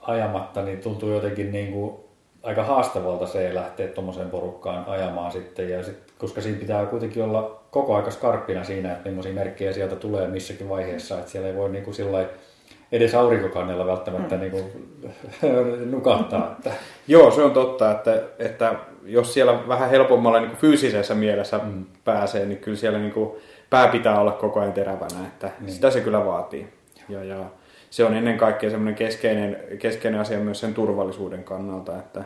ajamatta, 0.00 0.62
niin 0.62 0.80
tuntuu 0.80 1.10
jotenkin 1.10 1.52
niin 1.52 1.72
kuin 1.72 1.94
aika 2.42 2.62
haastavalta 2.62 3.26
se 3.26 3.54
lähteä 3.54 3.88
tuommoiseen 3.88 4.30
porukkaan 4.30 4.84
ajamaan 4.88 5.32
sitten. 5.32 5.70
Ja 5.70 5.82
sit, 5.82 6.12
koska 6.18 6.40
siinä 6.40 6.58
pitää 6.58 6.86
kuitenkin 6.86 7.22
olla 7.22 7.62
koko 7.70 7.96
aika 7.96 8.10
skarppina 8.10 8.64
siinä, 8.64 8.92
että 8.92 9.08
millaisia 9.08 9.32
merkkejä 9.34 9.72
sieltä 9.72 9.96
tulee 9.96 10.28
missäkin 10.28 10.68
vaiheessa. 10.68 11.18
Että 11.18 11.30
siellä 11.30 11.48
ei 11.48 11.56
voi 11.56 11.70
niin 11.70 11.84
kuin 11.84 11.94
sillai, 11.94 12.28
edes 12.92 13.14
aurinkokannella 13.14 13.86
välttämättä 13.86 14.34
mm. 14.34 14.40
niin 14.40 14.50
kuin, 14.50 14.64
nukahtaa. 15.94 16.56
Että. 16.58 16.70
Joo, 17.08 17.30
se 17.30 17.42
on 17.42 17.50
totta, 17.50 17.90
että, 17.90 18.22
että 18.38 18.74
jos 19.04 19.34
siellä 19.34 19.68
vähän 19.68 19.90
helpommalla 19.90 20.40
niin 20.40 20.50
kuin 20.50 20.60
fyysisessä 20.60 21.14
mielessä 21.14 21.58
mm. 21.58 21.84
pääsee, 22.04 22.46
niin 22.46 22.58
kyllä 22.58 22.76
siellä 22.76 22.98
niin 22.98 23.12
kuin 23.12 23.30
pää 23.70 23.88
pitää 23.88 24.20
olla 24.20 24.32
koko 24.32 24.60
ajan 24.60 24.72
terävänä, 24.72 25.26
että 25.26 25.50
niin. 25.60 25.72
sitä 25.72 25.90
se 25.90 26.00
kyllä 26.00 26.26
vaatii. 26.26 26.68
Ja, 27.08 27.24
ja 27.24 27.36
se 27.90 28.04
on 28.04 28.14
ennen 28.14 28.38
kaikkea 28.38 28.70
semmoinen 28.70 28.94
keskeinen, 28.94 29.56
keskeinen 29.78 30.20
asia 30.20 30.38
myös 30.38 30.60
sen 30.60 30.74
turvallisuuden 30.74 31.44
kannalta, 31.44 31.98
että 31.98 32.24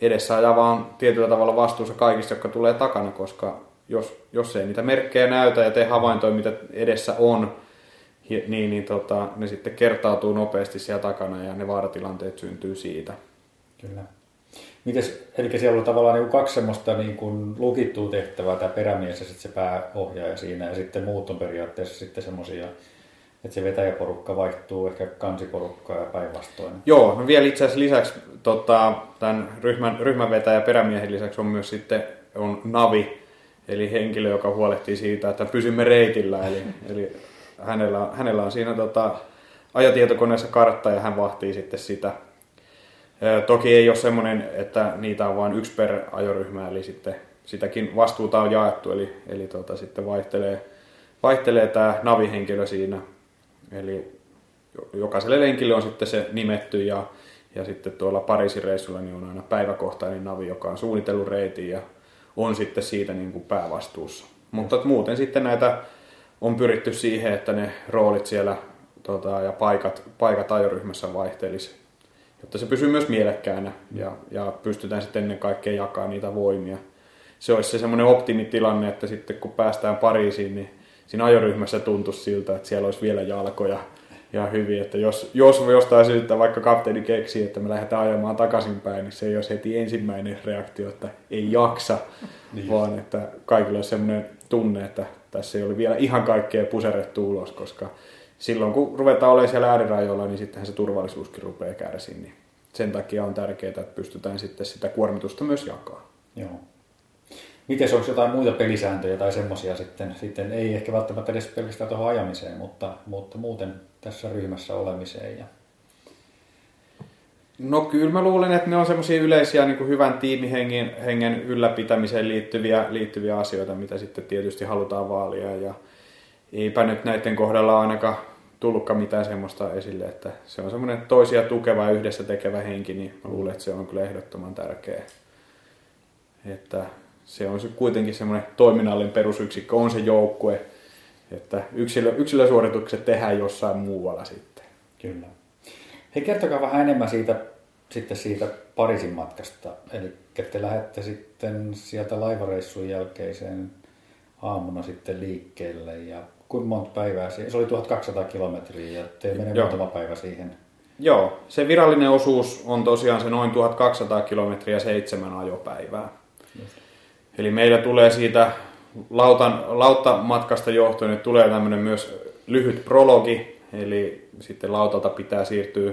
edessä 0.00 0.36
ajaa 0.36 0.56
vaan 0.56 0.86
tietyllä 0.98 1.28
tavalla 1.28 1.56
vastuussa 1.56 1.94
kaikista, 1.94 2.34
jotka 2.34 2.48
tulee 2.48 2.74
takana, 2.74 3.10
koska 3.10 3.60
jos, 3.88 4.20
jos 4.32 4.56
ei 4.56 4.66
niitä 4.66 4.82
merkkejä 4.82 5.26
näytä 5.26 5.60
ja 5.60 5.70
tee 5.70 5.84
havaintoja, 5.84 6.34
mitä 6.34 6.52
edessä 6.72 7.14
on, 7.18 7.54
niin, 8.28 8.70
niin 8.70 8.84
tota, 8.84 9.28
ne 9.36 9.46
sitten 9.46 9.74
kertautuu 9.74 10.32
nopeasti 10.32 10.78
siellä 10.78 11.02
takana 11.02 11.44
ja 11.44 11.54
ne 11.54 11.66
vaaratilanteet 11.66 12.38
syntyy 12.38 12.76
siitä. 12.76 13.12
Kyllä. 13.80 14.02
Mites, 14.84 15.28
eli 15.38 15.58
siellä 15.58 15.78
on 15.78 15.84
tavallaan 15.84 16.18
niin 16.18 16.30
kaksi 16.30 16.54
semmoista 16.54 16.96
niin 16.96 17.16
kuin 17.16 17.54
lukittua 17.58 18.10
tehtävää, 18.10 18.56
tämä 18.56 18.68
perämies 18.68 19.20
ja 19.20 19.26
sitten 19.26 19.42
se 19.42 19.48
pääohjaaja 19.48 20.36
siinä, 20.36 20.64
ja 20.64 20.74
sitten 20.74 21.04
muut 21.04 21.30
on 21.30 21.38
periaatteessa 21.38 21.98
sitten 21.98 22.24
semmoisia 22.24 22.66
että 23.44 23.54
se 23.54 23.64
vetäjäporukka 23.64 24.36
vaihtuu 24.36 24.86
ehkä 24.86 25.06
kansiporukkaa 25.06 25.96
ja 25.96 26.04
päinvastoin. 26.04 26.72
Joo, 26.86 27.14
no 27.14 27.26
vielä 27.26 27.46
itse 27.46 27.64
asiassa 27.64 27.80
lisäksi 27.80 28.12
tota, 28.42 28.92
tämän 29.18 29.48
ryhmän, 29.62 30.00
ryhmän 30.00 30.30
vetäjä 30.30 30.60
perämiehen 30.60 31.12
lisäksi 31.12 31.40
on 31.40 31.46
myös 31.46 31.68
sitten 31.68 32.02
on 32.34 32.60
Navi, 32.64 33.18
eli 33.68 33.92
henkilö, 33.92 34.28
joka 34.28 34.54
huolehtii 34.54 34.96
siitä, 34.96 35.30
että 35.30 35.44
pysymme 35.44 35.84
reitillä. 35.84 36.46
Eli, 36.46 36.62
eli 36.88 37.16
hänellä, 37.62 38.08
hänellä 38.12 38.42
on 38.42 38.52
siinä 38.52 38.74
tota, 38.74 39.14
ajotietokoneessa 39.74 40.48
kartta 40.48 40.90
ja 40.90 41.00
hän 41.00 41.16
vahtii 41.16 41.54
sitten 41.54 41.78
sitä. 41.78 42.12
Toki 43.46 43.74
ei 43.74 43.88
ole 43.88 43.96
semmoinen, 43.96 44.50
että 44.54 44.92
niitä 44.96 45.28
on 45.28 45.36
vain 45.36 45.52
yksi 45.52 45.72
per 45.72 46.00
ajoryhmä, 46.12 46.68
eli 46.68 46.82
sitten 46.82 47.14
sitäkin 47.44 47.96
vastuuta 47.96 48.42
on 48.42 48.52
jaettu, 48.52 48.92
eli, 48.92 49.16
eli 49.26 49.46
tota, 49.46 49.76
sitten 49.76 50.06
vaihtelee, 50.06 50.66
vaihtelee 51.22 51.66
tämä 51.66 51.98
navihenkilö 52.02 52.66
siinä 52.66 52.98
Eli 53.72 54.18
jokaiselle 54.92 55.40
lenkille 55.40 55.74
on 55.74 55.82
sitten 55.82 56.08
se 56.08 56.28
nimetty 56.32 56.84
ja, 56.84 57.06
ja 57.54 57.64
sitten 57.64 57.92
tuolla 57.92 58.20
Pariisin 58.20 58.64
reissulla 58.64 59.00
niin 59.00 59.14
on 59.14 59.28
aina 59.28 59.42
päiväkohtainen 59.42 60.24
navi, 60.24 60.46
joka 60.46 60.68
on 60.70 60.78
suunnitellut 60.78 61.28
reitin 61.28 61.68
ja 61.68 61.80
on 62.36 62.54
sitten 62.54 62.82
siitä 62.82 63.12
niin 63.12 63.32
kuin 63.32 63.44
päävastuussa. 63.44 64.26
Mutta 64.50 64.80
muuten 64.84 65.16
sitten 65.16 65.44
näitä 65.44 65.78
on 66.40 66.56
pyritty 66.56 66.92
siihen, 66.92 67.32
että 67.32 67.52
ne 67.52 67.72
roolit 67.88 68.26
siellä 68.26 68.56
tota, 69.02 69.28
ja 69.28 69.52
paikat, 69.52 70.02
paikat 70.18 70.52
ajoryhmässä 70.52 71.14
vaihtelis, 71.14 71.76
jotta 72.40 72.58
se 72.58 72.66
pysyy 72.66 72.88
myös 72.88 73.08
mielekkäänä 73.08 73.72
ja, 73.94 74.12
ja 74.30 74.52
pystytään 74.62 75.02
sitten 75.02 75.22
ennen 75.22 75.38
kaikkea 75.38 75.72
jakamaan 75.72 76.10
niitä 76.10 76.34
voimia. 76.34 76.76
Se 77.38 77.52
olisi 77.52 77.70
se 77.70 77.78
semmoinen 77.78 78.06
optimitilanne, 78.06 78.88
että 78.88 79.06
sitten 79.06 79.36
kun 79.36 79.52
päästään 79.52 79.96
Pariisiin, 79.96 80.54
niin 80.54 80.70
siinä 81.06 81.24
ajoryhmässä 81.24 81.80
tuntuisi 81.80 82.22
siltä, 82.22 82.56
että 82.56 82.68
siellä 82.68 82.86
olisi 82.86 83.02
vielä 83.02 83.22
jalkoja 83.22 83.78
ja 84.32 84.46
hyvin, 84.46 84.82
että 84.82 84.98
jos, 84.98 85.30
jos 85.34 85.64
jostain 85.68 86.06
syystä 86.06 86.38
vaikka 86.38 86.60
kapteeni 86.60 87.02
keksii, 87.02 87.42
että 87.42 87.60
me 87.60 87.68
lähdetään 87.68 88.02
ajamaan 88.02 88.36
takaisinpäin, 88.36 89.04
niin 89.04 89.12
se 89.12 89.26
ei 89.26 89.36
olisi 89.36 89.50
heti 89.50 89.78
ensimmäinen 89.78 90.38
reaktio, 90.44 90.88
että 90.88 91.08
ei 91.30 91.52
jaksa, 91.52 91.98
niin 92.52 92.70
vaan 92.70 92.98
että 92.98 93.28
kaikilla 93.46 93.78
olisi 93.78 93.90
sellainen 93.90 94.26
tunne, 94.48 94.84
että 94.84 95.06
tässä 95.30 95.58
ei 95.58 95.64
ole 95.64 95.76
vielä 95.76 95.96
ihan 95.96 96.22
kaikkea 96.22 96.64
puserettu 96.64 97.30
ulos, 97.30 97.52
koska 97.52 97.90
silloin 98.38 98.72
kun 98.72 98.98
ruvetaan 98.98 99.32
olemaan 99.32 99.50
siellä 99.50 99.70
äärirajoilla, 99.70 100.26
niin 100.26 100.38
sittenhän 100.38 100.66
se 100.66 100.72
turvallisuuskin 100.72 101.42
rupeaa 101.42 101.74
kärsiin, 101.74 102.22
niin 102.22 102.34
sen 102.72 102.92
takia 102.92 103.24
on 103.24 103.34
tärkeää, 103.34 103.70
että 103.70 103.82
pystytään 103.82 104.38
sitten 104.38 104.66
sitä 104.66 104.88
kuormitusta 104.88 105.44
myös 105.44 105.66
jakaa. 105.66 106.10
Joo. 106.36 106.60
Miten 107.68 107.94
onko 107.94 108.08
jotain 108.08 108.30
muita 108.30 108.52
pelisääntöjä 108.52 109.16
tai 109.16 109.32
semmoisia 109.32 109.76
sitten, 109.76 110.14
sitten, 110.20 110.52
ei 110.52 110.74
ehkä 110.74 110.92
välttämättä 110.92 111.32
edes 111.32 111.46
pelkästään 111.46 111.88
tuohon 111.88 112.08
ajamiseen, 112.08 112.56
mutta, 112.56 112.94
mutta 113.06 113.38
muuten 113.38 113.74
tässä 114.00 114.28
ryhmässä 114.32 114.74
olemiseen 114.74 115.38
ja 115.38 115.44
No 117.58 117.80
kyllä 117.80 118.12
mä 118.12 118.22
luulen, 118.22 118.52
että 118.52 118.70
ne 118.70 118.76
on 118.76 118.86
semmoisia 118.86 119.22
yleisiä 119.22 119.64
niin 119.64 119.76
kuin 119.76 119.88
hyvän 119.88 120.18
tiimihengen 120.18 120.96
hengen 121.04 121.42
ylläpitämiseen 121.42 122.28
liittyviä, 122.28 122.86
liittyviä 122.90 123.38
asioita, 123.38 123.74
mitä 123.74 123.98
sitten 123.98 124.24
tietysti 124.24 124.64
halutaan 124.64 125.08
vaalia. 125.08 125.56
Ja 125.56 125.74
eipä 126.52 126.84
nyt 126.84 127.04
näiden 127.04 127.36
kohdalla 127.36 127.80
ainakaan 127.80 128.16
tullutkaan 128.60 129.00
mitään 129.00 129.24
semmoista 129.24 129.72
esille, 129.72 130.04
että 130.04 130.30
se 130.46 130.62
on 130.62 130.70
semmoinen 130.70 131.02
toisia 131.02 131.42
tukeva 131.42 131.84
ja 131.84 131.90
yhdessä 131.90 132.24
tekevä 132.24 132.60
henki, 132.60 132.94
niin 132.94 133.20
mä 133.24 133.30
luulen, 133.30 133.52
että 133.52 133.64
se 133.64 133.72
on 133.72 133.86
kyllä 133.86 134.02
ehdottoman 134.02 134.54
tärkeä. 134.54 135.02
Että 136.46 136.84
se 137.24 137.48
on 137.48 137.60
se 137.60 137.68
kuitenkin 137.68 138.14
semmoinen 138.14 138.46
toiminnallinen 138.56 139.12
perusyksikkö, 139.12 139.76
on 139.76 139.90
se 139.90 139.98
joukkue, 139.98 140.60
että 141.32 141.62
yksilö, 141.72 142.14
yksilösuoritukset 142.16 143.04
tehdään 143.04 143.38
jossain 143.38 143.76
muualla 143.76 144.24
sitten. 144.24 144.64
Kyllä. 145.02 145.37
Hei, 146.14 146.24
kertokaa 146.24 146.60
vähän 146.60 146.80
enemmän 146.80 147.08
siitä, 147.08 147.36
sitten 147.90 148.16
siitä 148.16 148.46
Pariisin 148.76 149.12
matkasta. 149.12 149.68
Eli 149.92 150.12
te 150.50 150.62
lähdette 150.62 151.02
sitten 151.02 151.74
sieltä 151.74 152.20
laivareissun 152.20 152.88
jälkeiseen 152.88 153.70
aamuna 154.42 154.82
sitten 154.82 155.20
liikkeelle 155.20 155.98
ja 155.98 156.22
kuinka 156.48 156.68
monta 156.68 156.90
päivää 156.90 157.30
se, 157.30 157.50
se 157.50 157.56
oli 157.56 157.66
1200 157.66 158.24
kilometriä 158.24 159.00
ja 159.00 159.04
te 159.18 159.34
menee 159.34 159.54
muutama 159.54 159.86
päivä 159.86 160.14
siihen. 160.14 160.56
Joo, 161.00 161.40
se 161.48 161.68
virallinen 161.68 162.10
osuus 162.10 162.62
on 162.66 162.84
tosiaan 162.84 163.20
se 163.20 163.30
noin 163.30 163.50
1200 163.50 164.20
kilometriä 164.20 164.78
seitsemän 164.78 165.38
ajopäivää. 165.38 166.08
Just. 166.60 166.72
Eli 167.38 167.50
meillä 167.50 167.78
tulee 167.78 168.10
siitä 168.10 168.52
lautan, 169.10 169.64
lauttamatkasta 169.66 170.70
johtuen, 170.70 171.10
että 171.10 171.24
tulee 171.24 171.48
tämmöinen 171.48 171.78
myös 171.78 172.20
lyhyt 172.46 172.84
prologi, 172.84 173.60
eli 173.72 174.27
sitten 174.40 174.72
lautalta 174.72 175.08
pitää 175.08 175.44
siirtyä 175.44 175.92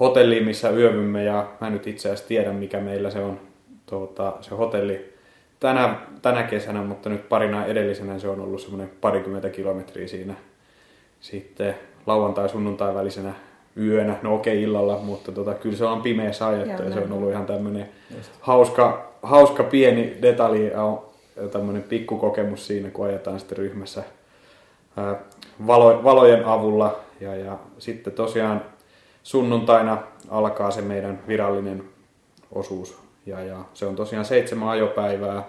hotelliin, 0.00 0.44
missä 0.44 0.70
yövymme, 0.70 1.24
ja 1.24 1.46
mä 1.60 1.70
nyt 1.70 1.86
itse 1.86 2.08
asiassa 2.08 2.28
tiedän, 2.28 2.54
mikä 2.54 2.80
meillä 2.80 3.10
se 3.10 3.18
on 3.18 3.40
tuota, 3.86 4.32
se 4.40 4.54
hotelli 4.54 5.12
tänä, 5.60 5.94
tänä 6.22 6.42
kesänä, 6.42 6.82
mutta 6.82 7.08
nyt 7.08 7.28
parina 7.28 7.66
edellisenä 7.66 8.18
se 8.18 8.28
on 8.28 8.40
ollut 8.40 8.60
semmoinen 8.60 8.90
parikymmentä 9.00 9.50
kilometriä 9.50 10.08
siinä 10.08 10.34
sitten 11.20 11.74
lauantai-sunnuntai 12.06 12.94
välisenä 12.94 13.34
yönä, 13.76 14.16
no 14.22 14.34
okei 14.34 14.62
illalla, 14.62 14.98
mutta 14.98 15.32
tota, 15.32 15.54
kyllä 15.54 15.76
se 15.76 15.84
on 15.84 16.02
pimeässä 16.02 16.46
ajettu 16.46 16.82
ja 16.82 16.92
se 16.92 17.00
on 17.00 17.12
ollut 17.12 17.30
ihan 17.30 17.46
tämmöinen 17.46 17.88
hauska, 18.40 19.12
hauska 19.22 19.62
pieni 19.62 20.16
detalji 20.22 20.66
ja 20.66 20.98
tämmöinen 21.48 21.82
pikkukokemus 21.82 22.66
siinä, 22.66 22.90
kun 22.90 23.06
ajetaan 23.06 23.40
sitten 23.40 23.58
ryhmässä 23.58 24.02
ää, 24.96 25.16
valo, 25.66 26.04
valojen 26.04 26.44
avulla 26.44 27.00
ja, 27.20 27.36
ja 27.36 27.58
sitten 27.78 28.12
tosiaan 28.12 28.64
sunnuntaina 29.22 30.02
alkaa 30.28 30.70
se 30.70 30.82
meidän 30.82 31.22
virallinen 31.28 31.84
osuus 32.52 32.98
ja, 33.26 33.40
ja 33.44 33.56
se 33.74 33.86
on 33.86 33.96
tosiaan 33.96 34.24
seitsemän 34.24 34.68
ajopäivää. 34.68 35.44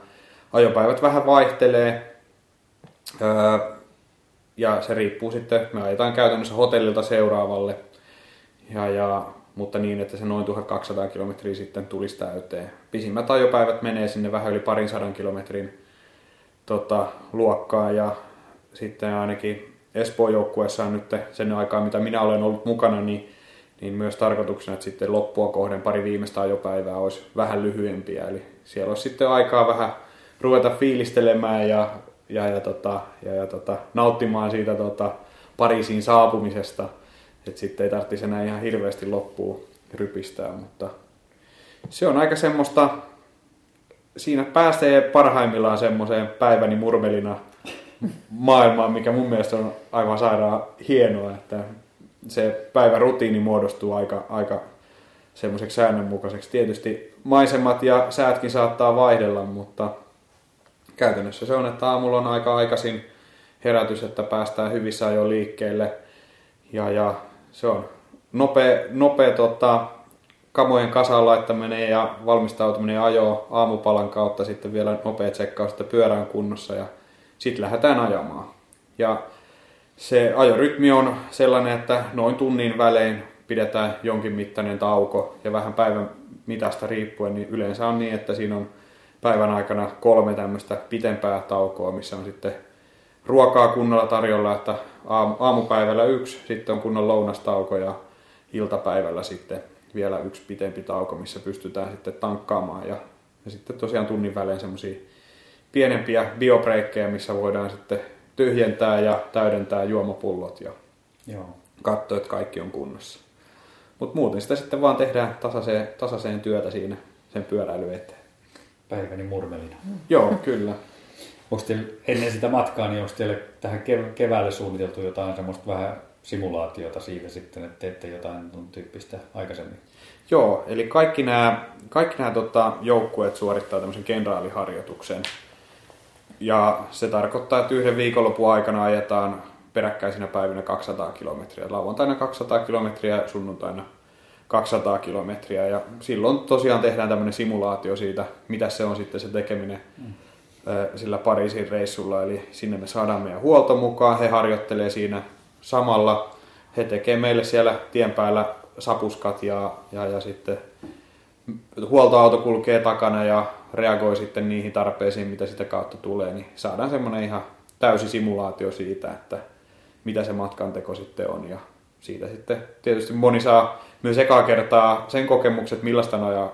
Ajopäivät 0.54 1.02
vähän 1.02 1.26
vaihtelee 1.26 2.16
öö, 3.22 3.60
ja 4.58 4.82
se 4.82 4.94
riippuu 4.94 5.32
sitten, 5.32 5.68
me 5.74 5.82
ajetaan 5.82 6.14
käytännössä 6.14 6.54
hotellilta 6.54 7.02
seuraavalle, 7.02 7.76
ja, 8.74 8.90
ja, 8.90 9.26
mutta 9.56 9.80
niin, 9.80 10.02
että 10.02 10.18
se 10.18 10.26
noin 10.26 10.46
1200 10.46 11.08
kilometriä 11.08 11.56
sitten 11.56 11.88
tulisi 11.88 12.18
täyteen. 12.18 12.72
Pisimmät 12.92 13.32
ajopäivät 13.32 13.82
menee 13.82 14.08
sinne 14.08 14.32
vähän 14.32 14.52
yli 14.52 14.60
parin 14.60 14.90
sadan 14.90 15.14
kilometrin 15.14 15.80
tota, 16.66 17.08
luokkaan 17.34 17.96
ja 17.96 18.16
sitten 18.74 19.14
ainakin 19.14 19.69
Espoon 20.02 20.34
joukkueessa 20.34 20.86
on 20.86 20.94
nyt 20.94 21.22
sen 21.32 21.54
aikaa, 21.54 21.84
mitä 21.84 22.00
minä 22.00 22.22
olen 22.22 22.44
ollut 22.44 22.66
mukana, 22.66 23.02
niin, 23.02 23.30
niin 23.82 23.94
myös 23.94 24.16
tarkoituksena, 24.16 24.74
että 24.74 24.84
sitten 24.84 25.12
loppua 25.12 25.52
kohden 25.52 25.82
pari 25.82 26.04
viimeistä 26.04 26.42
ajopäivää 26.42 26.98
olisi 26.98 27.22
vähän 27.36 27.64
lyhyempiä. 27.64 28.28
Eli 28.28 28.42
siellä 28.64 28.90
olisi 28.90 29.10
sitten 29.10 29.30
aikaa 29.30 29.68
vähän 29.68 29.94
ruveta 30.42 30.70
fiilistelemään 30.70 31.70
ja 31.70 31.90
ja, 32.30 32.48
ja, 32.48 32.60
tota, 32.60 33.00
ja, 33.26 33.34
ja 33.34 33.48
tota, 33.48 33.78
nauttimaan 33.94 34.52
siitä 34.52 34.76
tota, 34.76 35.12
Pariisiin 35.58 36.04
saapumisesta. 36.04 36.90
Että 37.48 37.60
sitten 37.60 37.84
ei 37.84 37.90
tarvitsisi 37.90 38.26
enää 38.26 38.44
ihan 38.44 38.62
hirveästi 38.62 39.06
loppuun 39.06 39.60
rypistää, 39.94 40.52
mutta 40.52 40.90
se 41.90 42.08
on 42.08 42.18
aika 42.18 42.36
semmoista, 42.36 42.90
siinä 44.18 44.44
pääsee 44.44 45.02
parhaimmillaan 45.02 45.78
semmoiseen 45.78 46.28
päiväni 46.28 46.76
murmelina 46.76 47.38
maailmaan, 48.30 48.92
mikä 48.92 49.12
mun 49.12 49.30
mielestä 49.30 49.56
on 49.56 49.74
aivan 49.92 50.20
sairaan 50.20 50.64
hienoa, 50.88 51.32
että 51.32 51.60
se 52.28 52.70
päivärutiini 52.74 53.40
muodostuu 53.40 53.94
aika, 53.94 54.26
aika 54.30 54.62
semmoiseksi 55.34 55.76
säännönmukaiseksi. 55.76 56.50
Tietysti 56.50 57.16
maisemat 57.24 57.84
ja 57.84 58.08
säätkin 58.10 58.52
saattaa 58.52 58.96
vaihdella, 58.96 59.44
mutta 59.44 59.90
käytännössä 60.98 61.46
se 61.46 61.56
on, 61.56 61.66
että 61.66 61.90
aamulla 61.90 62.18
on 62.18 62.28
aika 62.28 62.56
aikaisin 62.56 63.06
herätys, 63.64 64.04
että 64.04 64.24
päästään 64.24 64.72
hyvissä 64.72 65.08
ajoin 65.08 65.30
liikkeelle. 65.30 65.94
Ja, 66.74 66.92
ja 66.92 67.14
se 67.52 67.68
on 67.68 67.90
nopea, 68.34 68.80
nopea 68.92 69.32
tota, 69.32 69.88
kamojen 70.52 70.90
kasaan 70.90 71.26
laittaminen 71.26 71.90
ja 71.90 72.16
valmistautuminen 72.26 73.02
ajo 73.02 73.48
aamupalan 73.52 74.10
kautta 74.10 74.46
sitten 74.46 74.74
vielä 74.74 74.98
nopea 75.06 75.32
tsekkaus, 75.32 75.72
että 75.72 76.26
kunnossa 76.32 76.76
ja 76.76 76.86
sitten 77.40 77.62
lähdetään 77.62 78.00
ajamaan. 78.00 78.46
Ja 78.98 79.24
se 79.98 80.34
ajorytmi 80.36 80.92
on 80.92 81.16
sellainen, 81.32 81.80
että 81.80 82.04
noin 82.14 82.36
tunnin 82.36 82.78
välein 82.78 83.24
pidetään 83.48 83.96
jonkin 84.04 84.32
mittainen 84.32 84.80
tauko 84.80 85.38
ja 85.44 85.52
vähän 85.52 85.74
päivän 85.74 86.10
mitasta 86.46 86.88
riippuen, 86.88 87.36
niin 87.36 87.50
yleensä 87.50 87.88
on 87.88 88.00
niin, 88.00 88.14
että 88.14 88.34
siinä 88.34 88.58
on 88.58 88.70
päivän 89.22 89.50
aikana 89.50 89.92
kolme 90.00 90.34
tämmöistä 90.34 90.76
pitempää 90.76 91.40
taukoa, 91.40 91.92
missä 91.92 92.16
on 92.16 92.26
sitten 92.26 92.54
ruokaa 93.26 93.68
kunnolla 93.68 94.08
tarjolla, 94.08 94.56
että 94.56 94.76
aamupäivällä 95.40 96.04
yksi, 96.04 96.40
sitten 96.48 96.76
on 96.76 96.82
kunnon 96.82 97.08
lounastauko 97.08 97.78
ja 97.78 97.96
iltapäivällä 98.54 99.24
sitten 99.24 99.64
vielä 99.96 100.20
yksi 100.20 100.42
pitempi 100.48 100.82
tauko, 100.82 101.16
missä 101.16 101.40
pystytään 101.40 101.92
sitten 101.92 102.14
tankkaamaan 102.14 102.88
ja, 102.88 102.96
ja 103.46 103.52
sitten 103.52 103.78
tosiaan 103.78 104.06
tunnin 104.06 104.36
välein 104.36 104.60
semmoisia 104.60 105.00
pienempiä 105.72 106.32
biobreikkejä, 106.40 107.08
missä 107.08 107.36
voidaan 107.36 107.70
sitten 107.70 108.00
tyhjentää 108.36 109.00
ja 109.00 109.24
täydentää 109.32 109.84
juomapullot 109.84 110.62
ja 110.62 110.72
Joo. 111.28 111.58
katsoa, 111.82 112.18
että 112.18 112.30
kaikki 112.30 112.62
on 112.62 112.72
kunnossa. 112.72 113.20
Mutta 114.00 114.16
muuten 114.16 114.42
sitä 114.42 114.56
sitten 114.56 114.82
vaan 114.82 114.96
tehdään 114.96 115.38
tasaiseen, 115.42 115.88
tasaiseen 115.98 116.42
työtä 116.42 116.72
siinä 116.72 116.96
sen 117.34 117.44
pyöräily 117.44 117.94
eteen 117.94 118.20
päiväni 118.90 119.24
murmelina. 119.24 119.76
Mm. 119.84 119.98
Joo, 120.10 120.34
kyllä. 120.44 120.72
Onko 121.52 121.66
teillä, 121.66 121.84
ennen 122.08 122.32
sitä 122.32 122.50
matkaa, 122.50 122.88
niin 122.88 123.02
onko 123.02 123.14
teille 123.18 123.40
tähän 123.62 123.84
keväälle 124.16 124.52
suunniteltu 124.52 125.02
jotain 125.02 125.36
semmoista 125.36 125.68
vähän 125.68 126.02
simulaatiota 126.24 127.00
siitä 127.00 127.30
sitten, 127.30 127.64
että 127.64 127.80
teette 127.80 128.08
jotain 128.08 128.52
tyyppistä 128.72 129.18
aikaisemmin? 129.34 129.78
Joo, 130.32 130.64
eli 130.68 130.88
kaikki 130.88 131.24
nämä, 131.24 131.66
kaikki 131.90 132.16
nämä 132.18 132.32
tota, 132.32 132.74
joukkueet 132.82 133.36
suorittaa 133.36 133.80
tämmöisen 133.80 134.04
kenraaliharjoituksen. 134.04 135.24
Ja 136.40 136.80
se 136.92 137.08
tarkoittaa, 137.08 137.60
että 137.60 137.74
yhden 137.74 137.98
viikonlopun 137.98 138.54
aikana 138.54 138.84
ajetaan 138.84 139.44
peräkkäisinä 139.74 140.28
päivinä 140.28 140.62
200 140.62 141.12
kilometriä. 141.12 141.66
Lauantaina 141.70 142.16
200 142.16 142.60
kilometriä, 142.60 143.24
sunnuntaina 143.28 143.84
200 144.48 144.98
kilometriä 144.98 145.68
ja 145.68 145.82
silloin 146.00 146.40
tosiaan 146.40 146.82
tehdään 146.82 147.10
tämmöinen 147.10 147.34
simulaatio 147.34 147.96
siitä, 147.96 148.26
mitä 148.48 148.70
se 148.70 148.86
on 148.86 148.96
sitten 148.96 149.20
se 149.20 149.28
tekeminen 149.28 149.82
mm. 149.98 150.14
sillä 150.96 151.18
Pariisin 151.18 151.70
reissulla. 151.70 152.24
Eli 152.24 152.48
sinne 152.52 152.78
me 152.78 152.88
saadaan 152.88 153.22
meidän 153.22 153.42
huolto 153.42 153.76
mukaan, 153.76 154.20
he 154.20 154.28
harjoittelee 154.28 154.90
siinä 154.90 155.22
samalla, 155.62 156.36
he 156.78 156.84
tekee 156.84 157.18
meille 157.18 157.44
siellä 157.44 157.80
tien 157.92 158.12
päällä 158.12 158.46
sapuskat 158.80 159.44
ja, 159.44 159.72
ja, 159.92 160.06
ja 160.06 160.22
sitten 160.22 160.58
huoltoauto 161.90 162.38
kulkee 162.38 162.80
takana 162.80 163.24
ja 163.24 163.46
reagoi 163.74 164.16
sitten 164.16 164.50
niihin 164.50 164.72
tarpeisiin, 164.72 165.28
mitä 165.28 165.46
sitä 165.46 165.66
kautta 165.66 165.98
tulee, 165.98 166.34
niin 166.34 166.46
saadaan 166.56 166.90
semmoinen 166.90 167.24
ihan 167.24 167.44
täysi 167.80 168.10
simulaatio 168.10 168.72
siitä, 168.72 169.12
että 169.12 169.38
mitä 170.04 170.24
se 170.24 170.34
matkanteko 170.34 170.96
sitten 170.96 171.32
on 171.32 171.50
ja 171.50 171.58
siitä 172.00 172.28
sitten 172.28 172.64
tietysti 172.82 173.14
moni 173.14 173.42
saa 173.42 173.86
myös 174.04 174.18
ekaa 174.18 174.44
kertaa 174.44 175.06
sen 175.08 175.28
kokemukset, 175.28 175.84
millaista 175.84 176.18
nojaa 176.18 176.52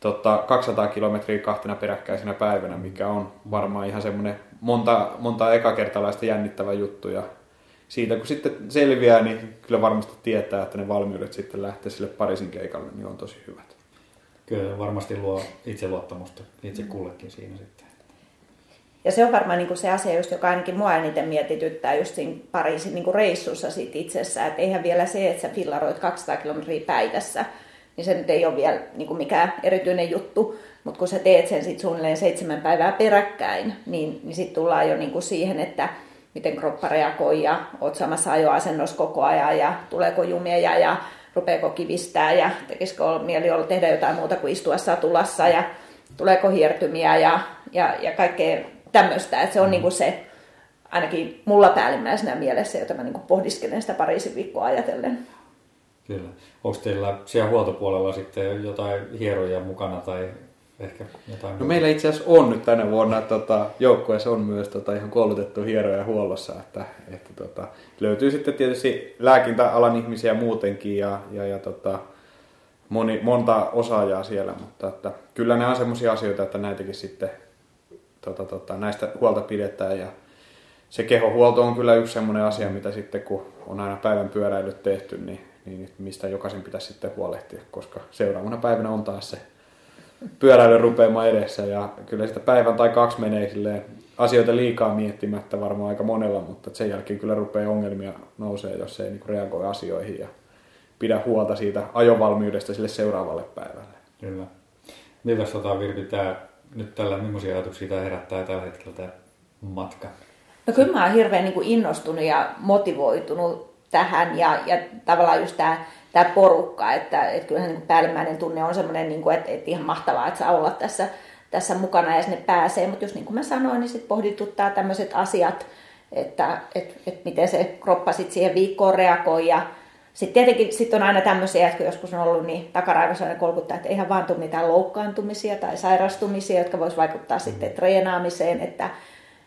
tota, 0.00 0.44
200 0.46 0.86
kilometriä 0.86 1.38
kahtena 1.38 1.74
peräkkäisenä 1.74 2.34
päivänä, 2.34 2.76
mikä 2.76 3.08
on 3.08 3.32
varmaan 3.50 3.86
ihan 3.86 4.02
semmoinen 4.02 4.40
monta, 4.60 5.10
monta 5.18 5.54
ekakertalaista 5.54 6.26
jännittävä 6.26 6.72
juttu. 6.72 7.08
Ja 7.08 7.22
siitä 7.88 8.16
kun 8.16 8.26
sitten 8.26 8.52
selviää, 8.68 9.22
niin 9.22 9.54
kyllä 9.62 9.80
varmasti 9.80 10.12
tietää, 10.22 10.62
että 10.62 10.78
ne 10.78 10.88
valmiudet 10.88 11.32
sitten 11.32 11.62
lähtee 11.62 11.90
sille 11.90 12.08
Pariisin 12.08 12.50
keikalle, 12.50 12.90
niin 12.94 13.06
on 13.06 13.16
tosi 13.16 13.36
hyvät. 13.46 13.75
Kyllä 14.46 14.78
varmasti 14.78 15.16
luo 15.16 15.42
itseluottamusta 15.66 16.42
itse 16.62 16.82
kullekin 16.82 17.30
siinä 17.30 17.56
sitten. 17.56 17.86
Ja 19.04 19.12
se 19.12 19.24
on 19.24 19.32
varmaan 19.32 19.58
niin 19.58 19.68
kuin 19.68 19.78
se 19.78 19.90
asia, 19.90 20.16
just, 20.16 20.30
joka 20.30 20.48
ainakin 20.48 20.76
mua 20.76 20.94
eniten 20.94 21.28
mietityttää 21.28 21.94
just 21.94 22.14
siinä 22.14 22.36
Pariisin 22.52 22.94
niin 22.94 23.04
kuin 23.04 23.14
reissussa 23.14 23.70
sit 23.70 23.96
itsessä. 23.96 24.46
Että 24.46 24.62
eihän 24.62 24.82
vielä 24.82 25.06
se, 25.06 25.30
että 25.30 25.42
sä 25.42 25.48
fillaroit 25.48 25.98
200 25.98 26.36
kilometriä 26.36 26.80
päivässä, 26.86 27.44
niin 27.96 28.04
se 28.04 28.14
nyt 28.14 28.30
ei 28.30 28.46
ole 28.46 28.56
vielä 28.56 28.80
niin 28.94 29.08
kuin 29.08 29.18
mikään 29.18 29.52
erityinen 29.62 30.10
juttu. 30.10 30.58
Mutta 30.84 30.98
kun 30.98 31.08
sä 31.08 31.18
teet 31.18 31.48
sen 31.48 31.64
sit 31.64 31.80
suunnilleen 31.80 32.16
seitsemän 32.16 32.60
päivää 32.60 32.92
peräkkäin, 32.92 33.72
niin, 33.86 34.20
niin 34.24 34.34
sitten 34.34 34.54
tullaan 34.54 34.88
jo 34.88 34.96
niin 34.96 35.10
kuin 35.10 35.22
siihen, 35.22 35.60
että 35.60 35.88
miten 36.34 36.56
kroppa 36.56 36.88
reagoi 36.88 37.42
ja 37.42 37.60
oot 37.80 37.94
samassa 37.94 38.32
ajoasennossa 38.32 38.96
koko 38.96 39.22
ajan 39.22 39.58
ja 39.58 39.74
tuleeko 39.90 40.22
jumia 40.22 40.78
ja 40.78 40.96
rupeeko 41.36 41.70
kivistää 41.70 42.32
ja 42.32 42.50
tekisikö 42.68 43.04
mieli 43.24 43.50
olla 43.50 43.66
tehdä 43.66 43.88
jotain 43.88 44.16
muuta 44.16 44.36
kuin 44.36 44.52
istua 44.52 44.78
satulassa 44.78 45.48
ja 45.48 45.64
tuleeko 46.16 46.48
hiertymiä 46.48 47.16
ja, 47.16 47.40
ja, 47.72 47.94
ja 48.02 48.12
kaikkea 48.12 48.64
tämmöistä, 48.92 49.42
että 49.42 49.54
se 49.54 49.60
on 49.60 49.66
mm. 49.66 49.70
niinku 49.70 49.90
se, 49.90 50.26
ainakin 50.90 51.42
mulla 51.44 51.68
päällimmäisenä 51.68 52.34
mielessä, 52.34 52.78
jota 52.78 52.94
mä 52.94 53.02
niinku 53.02 53.20
pohdiskelen 53.20 53.80
sitä 53.80 53.94
Pariisin 53.94 54.34
viikkoa 54.34 54.64
ajatellen. 54.64 55.18
Kyllä. 56.06 56.28
Onko 56.64 56.78
teillä 56.78 57.18
siellä 57.24 57.50
huoltopuolella 57.50 58.12
sitten 58.12 58.64
jotain 58.64 59.18
hieroja 59.18 59.60
mukana 59.60 59.96
tai 59.96 60.30
ehkä 60.80 61.04
jotain? 61.28 61.58
No 61.58 61.66
meillä 61.66 61.88
itse 61.88 62.08
asiassa 62.08 62.30
on 62.30 62.50
nyt 62.50 62.64
tänä 62.64 62.90
vuonna, 62.90 63.20
tota, 63.20 63.66
joukkueessa 63.78 64.30
on 64.30 64.40
myös 64.40 64.68
tota, 64.68 64.94
ihan 64.94 65.10
koulutettu 65.10 65.62
hieroja 65.62 66.04
huollossa, 66.04 66.52
että, 66.52 66.84
että 67.08 67.30
tota, 67.36 67.68
löytyy 68.00 68.30
sitten 68.30 68.54
tietysti 68.54 69.16
lääkintäalan 69.18 69.96
ihmisiä 69.96 70.34
muutenkin 70.34 70.96
ja, 70.96 71.20
ja, 71.32 71.46
ja 71.46 71.58
tota, 71.58 71.98
moni, 72.88 73.20
monta 73.22 73.70
osaajaa 73.70 74.22
siellä, 74.22 74.52
mutta 74.60 74.88
että, 74.88 75.12
kyllä 75.34 75.56
ne 75.56 75.66
on 75.66 75.76
sellaisia 75.76 76.12
asioita, 76.12 76.42
että 76.42 76.58
näitäkin 76.58 76.94
sitten 76.94 77.30
tota, 78.20 78.44
tota, 78.44 78.76
näistä 78.76 79.08
huolta 79.20 79.40
pidetään 79.40 79.98
ja 79.98 80.06
se 80.90 81.02
kehohuolto 81.02 81.62
on 81.62 81.74
kyllä 81.74 81.94
yksi 81.94 82.12
semmoinen 82.12 82.42
asia, 82.42 82.70
mitä 82.70 82.92
sitten 82.92 83.22
kun 83.22 83.46
on 83.66 83.80
aina 83.80 83.96
päivän 83.96 84.28
pyöräilyt 84.28 84.82
tehty, 84.82 85.18
niin, 85.18 85.40
niin 85.64 85.90
mistä 85.98 86.28
jokaisen 86.28 86.62
pitäisi 86.62 86.86
sitten 86.86 87.10
huolehtia, 87.16 87.60
koska 87.70 88.00
seuraavana 88.10 88.56
päivänä 88.56 88.90
on 88.90 89.04
taas 89.04 89.30
se 89.30 89.38
pyöräily 90.38 90.78
rupeamaan 90.78 91.28
edessä 91.28 91.62
ja 91.62 91.88
kyllä 92.06 92.26
sitä 92.26 92.40
päivän 92.40 92.76
tai 92.76 92.88
kaksi 92.88 93.20
menee 93.20 93.50
silleen 93.50 93.84
asioita 94.18 94.56
liikaa 94.56 94.94
miettimättä 94.94 95.60
varmaan 95.60 95.88
aika 95.88 96.02
monella, 96.02 96.40
mutta 96.40 96.70
sen 96.72 96.90
jälkeen 96.90 97.18
kyllä 97.18 97.34
rupeaa 97.34 97.70
ongelmia 97.70 98.12
nousee, 98.38 98.76
jos 98.76 99.00
ei 99.00 99.10
niinku 99.10 99.28
reagoi 99.28 99.66
asioihin 99.66 100.18
ja 100.18 100.28
pidä 100.98 101.20
huolta 101.26 101.56
siitä 101.56 101.82
ajovalmiudesta 101.94 102.74
sille 102.74 102.88
seuraavalle 102.88 103.42
päivälle. 103.42 103.96
Kyllä. 104.20 104.44
Miltä 105.24 105.44
tota 105.44 105.78
Virpi 105.78 106.04
tämä 106.04 106.36
nyt 106.74 106.94
tällä, 106.94 107.18
millaisia 107.18 107.54
ajatuksia 107.54 107.88
tämä 107.88 108.00
herättää 108.00 108.44
tällä 108.44 108.62
hetkellä 108.62 108.92
tämä 108.96 109.08
matka? 109.60 110.08
No 110.66 110.72
kyllä 110.72 110.92
mä 110.92 111.04
oon 111.04 111.14
hirveän 111.14 111.44
niin 111.44 111.54
kuin 111.54 111.68
innostunut 111.68 112.24
ja 112.24 112.50
motivoitunut 112.58 113.74
tähän 113.90 114.38
ja, 114.38 114.58
ja 114.66 114.78
tavallaan 115.04 115.40
just 115.40 115.56
tämä 115.56 115.84
tämä 116.16 116.34
porukka, 116.34 116.92
että, 116.92 117.30
että 117.30 117.48
kyllähän 117.48 117.70
niin 117.70 117.82
päällimmäinen 117.82 118.36
tunne 118.36 118.64
on 118.64 118.74
semmoinen, 118.74 119.08
niin 119.08 119.22
kuin, 119.22 119.36
että, 119.36 119.50
että 119.50 119.70
ihan 119.70 119.84
mahtavaa, 119.84 120.28
että 120.28 120.38
saa 120.38 120.56
olla 120.56 120.70
tässä, 120.70 121.08
tässä 121.50 121.74
mukana 121.74 122.16
ja 122.16 122.22
sinne 122.22 122.36
pääsee, 122.36 122.86
mutta 122.86 123.04
just 123.04 123.14
niin 123.14 123.24
kuin 123.24 123.34
mä 123.34 123.42
sanoin, 123.42 123.80
niin 123.80 123.88
sitten 123.88 124.08
pohdituttaa 124.08 124.70
tämmöiset 124.70 125.10
asiat, 125.14 125.66
että, 126.12 126.58
että, 126.74 126.94
että 127.06 127.20
miten 127.24 127.48
se 127.48 127.78
kroppa 127.80 128.12
sitten 128.12 128.34
siihen 128.34 128.54
viikkoon 128.54 128.94
reagoi 128.94 129.46
ja 129.46 129.66
sitten 130.14 130.44
tietenkin 130.44 130.72
sit 130.72 130.94
on 130.94 131.02
aina 131.02 131.20
tämmöisiä, 131.20 131.68
että 131.68 131.84
joskus 131.84 132.14
on 132.14 132.20
ollut 132.20 132.46
niin 132.46 132.72
takaraivossa 132.72 133.34
kolkuttaa, 133.34 133.76
että 133.76 133.88
eihän 133.88 134.08
vaan 134.08 134.24
tule 134.24 134.38
mitään 134.38 134.68
loukkaantumisia 134.68 135.56
tai 135.56 135.76
sairastumisia, 135.76 136.58
jotka 136.58 136.78
voisi 136.78 136.96
vaikuttaa 136.96 137.38
sitten 137.38 137.72
treenaamiseen, 137.72 138.60
että, 138.60 138.90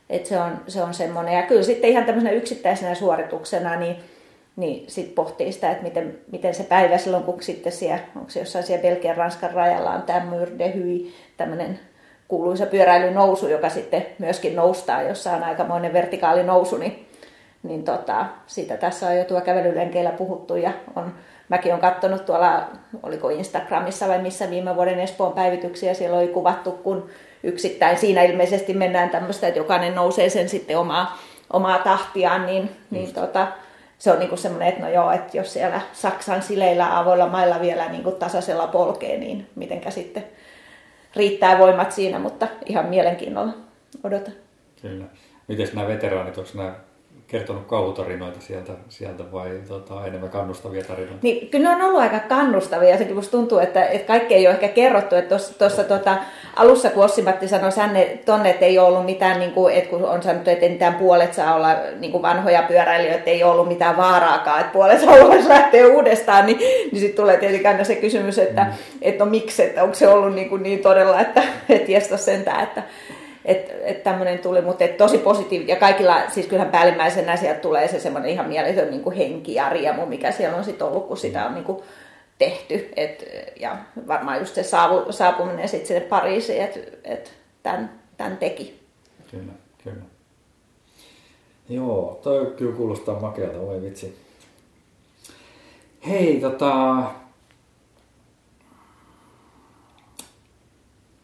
että 0.09 0.29
se 0.29 0.39
on, 0.39 0.51
se 0.67 0.81
on 0.83 0.93
semmoinen. 0.93 1.33
Ja 1.33 1.43
kyllä 1.43 1.63
sitten 1.63 1.89
ihan 1.89 2.05
tämmöisenä 2.05 2.33
yksittäisenä 2.33 2.95
suorituksena, 2.95 3.75
niin 3.75 3.95
niin 4.59 4.83
sitten 4.87 5.15
pohtii 5.15 5.51
sitä, 5.51 5.71
että 5.71 5.83
miten, 5.83 6.19
miten 6.31 6.53
se 6.53 6.63
päivä 6.63 6.97
silloin, 6.97 7.23
kun 7.23 7.43
sitten 7.43 7.71
siellä, 7.71 7.99
onko 8.15 8.29
se 8.29 8.39
jossain 8.39 8.65
siellä 8.65 8.81
Belgian 8.81 9.17
Ranskan 9.17 9.53
rajalla 9.53 9.91
on 9.91 10.01
tämä 10.01 10.25
Myrdehyi, 10.25 11.13
tämmöinen 11.37 11.79
kuuluisa 12.27 12.65
pyöräilynousu, 12.65 13.47
joka 13.47 13.69
sitten 13.69 14.05
myöskin 14.19 14.55
noustaa, 14.55 15.01
jossa 15.01 15.31
on 15.31 15.43
aikamoinen 15.43 15.93
vertikaali 15.93 16.43
nousu, 16.43 16.77
niin, 16.77 17.07
niin 17.63 17.83
tota, 17.83 18.25
siitä 18.47 18.77
tässä 18.77 19.07
on 19.07 19.17
jo 19.17 19.23
tuo 19.23 19.41
kävelylenkeillä 19.41 20.11
puhuttu 20.11 20.55
ja 20.55 20.71
on, 20.95 21.13
mäkin 21.49 21.71
olen 21.71 21.81
katsonut 21.81 22.25
tuolla, 22.25 22.67
oliko 23.03 23.29
Instagramissa 23.29 24.07
vai 24.07 24.21
missä 24.21 24.49
viime 24.49 24.75
vuoden 24.75 24.99
Espoon 24.99 25.33
päivityksiä, 25.33 25.93
siellä 25.93 26.17
oli 26.17 26.27
kuvattu, 26.27 26.71
kun 26.71 27.09
yksittäin 27.43 27.97
siinä 27.97 28.23
ilmeisesti 28.23 28.73
mennään 28.73 29.09
tämmöistä, 29.09 29.47
että 29.47 29.59
jokainen 29.59 29.95
nousee 29.95 30.29
sen 30.29 30.49
sitten 30.49 30.77
omaa, 30.77 31.17
omaa 31.53 31.79
tahtiaan, 31.79 32.45
niin, 32.45 32.69
niin 32.89 33.13
tota, 33.13 33.47
se 33.99 34.11
on 34.11 34.19
niin 34.19 34.29
kuin 34.29 34.39
semmoinen, 34.39 34.69
että 34.69 34.81
no 34.81 34.89
joo, 34.89 35.11
että 35.11 35.37
jos 35.37 35.53
siellä 35.53 35.81
Saksan 35.93 36.41
sileillä 36.41 36.99
avoilla 36.99 37.27
mailla 37.27 37.61
vielä 37.61 37.89
niin 37.89 38.03
kuin 38.03 38.15
tasaisella 38.15 38.67
polkee, 38.67 39.17
niin 39.17 39.47
mitenkä 39.55 39.91
sitten 39.91 40.23
riittää 41.15 41.59
voimat 41.59 41.91
siinä, 41.91 42.19
mutta 42.19 42.47
ihan 42.65 42.85
mielenkiinnolla 42.85 43.53
odotan. 44.03 44.33
Kyllä. 44.81 45.05
Miten 45.47 45.69
nämä 45.73 45.87
veteraanit, 45.87 46.37
onko 46.37 46.49
nämä 46.53 46.75
kertonut 47.31 47.65
kauhutarinoita 47.67 48.41
sieltä, 48.41 48.71
sieltä 48.89 49.23
vai 49.31 49.49
tota, 49.67 50.07
enemmän 50.07 50.29
kannustavia 50.29 50.83
tarinoita? 50.83 51.19
Niin, 51.21 51.49
kyllä 51.49 51.69
ne 51.69 51.75
on 51.75 51.89
ollut 51.89 52.01
aika 52.01 52.19
kannustavia. 52.19 52.97
Sekin 52.97 53.15
musta 53.15 53.31
tuntuu, 53.31 53.59
että, 53.59 53.85
että 53.85 54.07
kaikki 54.07 54.33
ei 54.33 54.47
ole 54.47 54.53
ehkä 54.53 54.67
kerrottu. 54.67 55.15
Että 55.15 55.35
tuossa 55.57 55.83
tota, 55.83 56.17
alussa, 56.55 56.89
kun 56.89 57.03
Ossi-Matti 57.03 57.47
sanoi 57.47 57.71
tänne, 57.71 58.19
tonne, 58.25 58.49
että 58.49 58.65
ei 58.65 58.79
ollut 58.79 59.05
mitään, 59.05 59.39
niin 59.39 59.51
kuin, 59.51 59.73
että 59.73 59.89
kun 59.89 60.05
on 60.05 60.23
sanottu, 60.23 60.49
että 60.49 60.69
mitään 60.69 60.95
puolet 60.95 61.33
saa 61.33 61.55
olla 61.55 61.75
niin 61.99 62.11
kuin 62.11 62.21
vanhoja 62.21 62.61
pyöräilijöitä, 62.61 63.29
ei 63.29 63.43
ollut 63.43 63.67
mitään 63.67 63.97
vaaraakaan, 63.97 64.59
että 64.59 64.73
puolet 64.73 65.03
olla 65.03 65.35
lähteä 65.47 65.87
uudestaan, 65.87 66.45
niin, 66.45 66.57
niin 66.57 66.99
sitten 66.99 67.15
tulee 67.15 67.37
tietenkin 67.37 67.67
aina 67.67 67.83
se 67.83 67.95
kysymys, 67.95 68.39
että, 68.39 68.63
mm. 68.63 68.71
että 69.01 69.25
no 69.25 69.31
miksi, 69.31 69.63
että 69.63 69.83
onko 69.83 69.95
se 69.95 70.07
ollut 70.07 70.35
niin, 70.35 70.49
kuin 70.49 70.63
niin 70.63 70.79
todella, 70.79 71.21
että 71.21 71.43
et 71.69 71.89
jästä 71.89 72.17
sentään, 72.17 72.63
että 72.63 72.83
että 73.49 73.73
et 73.83 74.03
tämmöinen 74.03 74.39
tuli, 74.39 74.61
mutta 74.61 74.83
et 74.83 74.97
tosi 74.97 75.17
positiivinen. 75.17 75.73
Ja 75.73 75.79
kaikilla, 75.79 76.29
siis 76.29 76.47
kyllähän 76.47 76.71
päällimmäisenä 76.71 77.35
sieltä 77.35 77.59
tulee 77.59 77.87
se 77.87 77.99
semmoinen 77.99 78.31
ihan 78.31 78.47
mieletön 78.47 78.89
niin 78.89 79.03
kuin 79.03 79.15
henki 79.15 79.53
ja 79.53 79.69
riemu, 79.69 80.05
mikä 80.05 80.31
siellä 80.31 80.57
on 80.57 80.63
sitten 80.63 80.87
ollut, 80.87 81.07
kun 81.07 81.17
sitä 81.17 81.45
on 81.45 81.53
niin 81.53 81.63
kuin 81.63 81.83
tehty. 82.37 82.89
Et, 82.95 83.25
ja 83.59 83.77
varmaan 84.07 84.39
just 84.39 84.55
se 84.55 84.63
saavu, 84.63 85.11
saapuminen 85.11 85.69
sitten 85.69 85.87
sinne 85.87 86.01
Pariisiin, 86.01 86.63
että 86.63 86.79
et 87.03 87.33
tämän, 87.63 87.99
tämän 88.17 88.37
teki. 88.37 88.79
Kyllä, 89.31 89.53
kyllä. 89.83 90.03
Joo, 91.69 92.19
toi 92.23 92.53
kyllä 92.57 92.75
kuulostaa 92.75 93.19
makealta, 93.19 93.59
voi 93.59 93.81
vitsi. 93.81 94.17
Hei, 96.07 96.39
tota, 96.41 96.95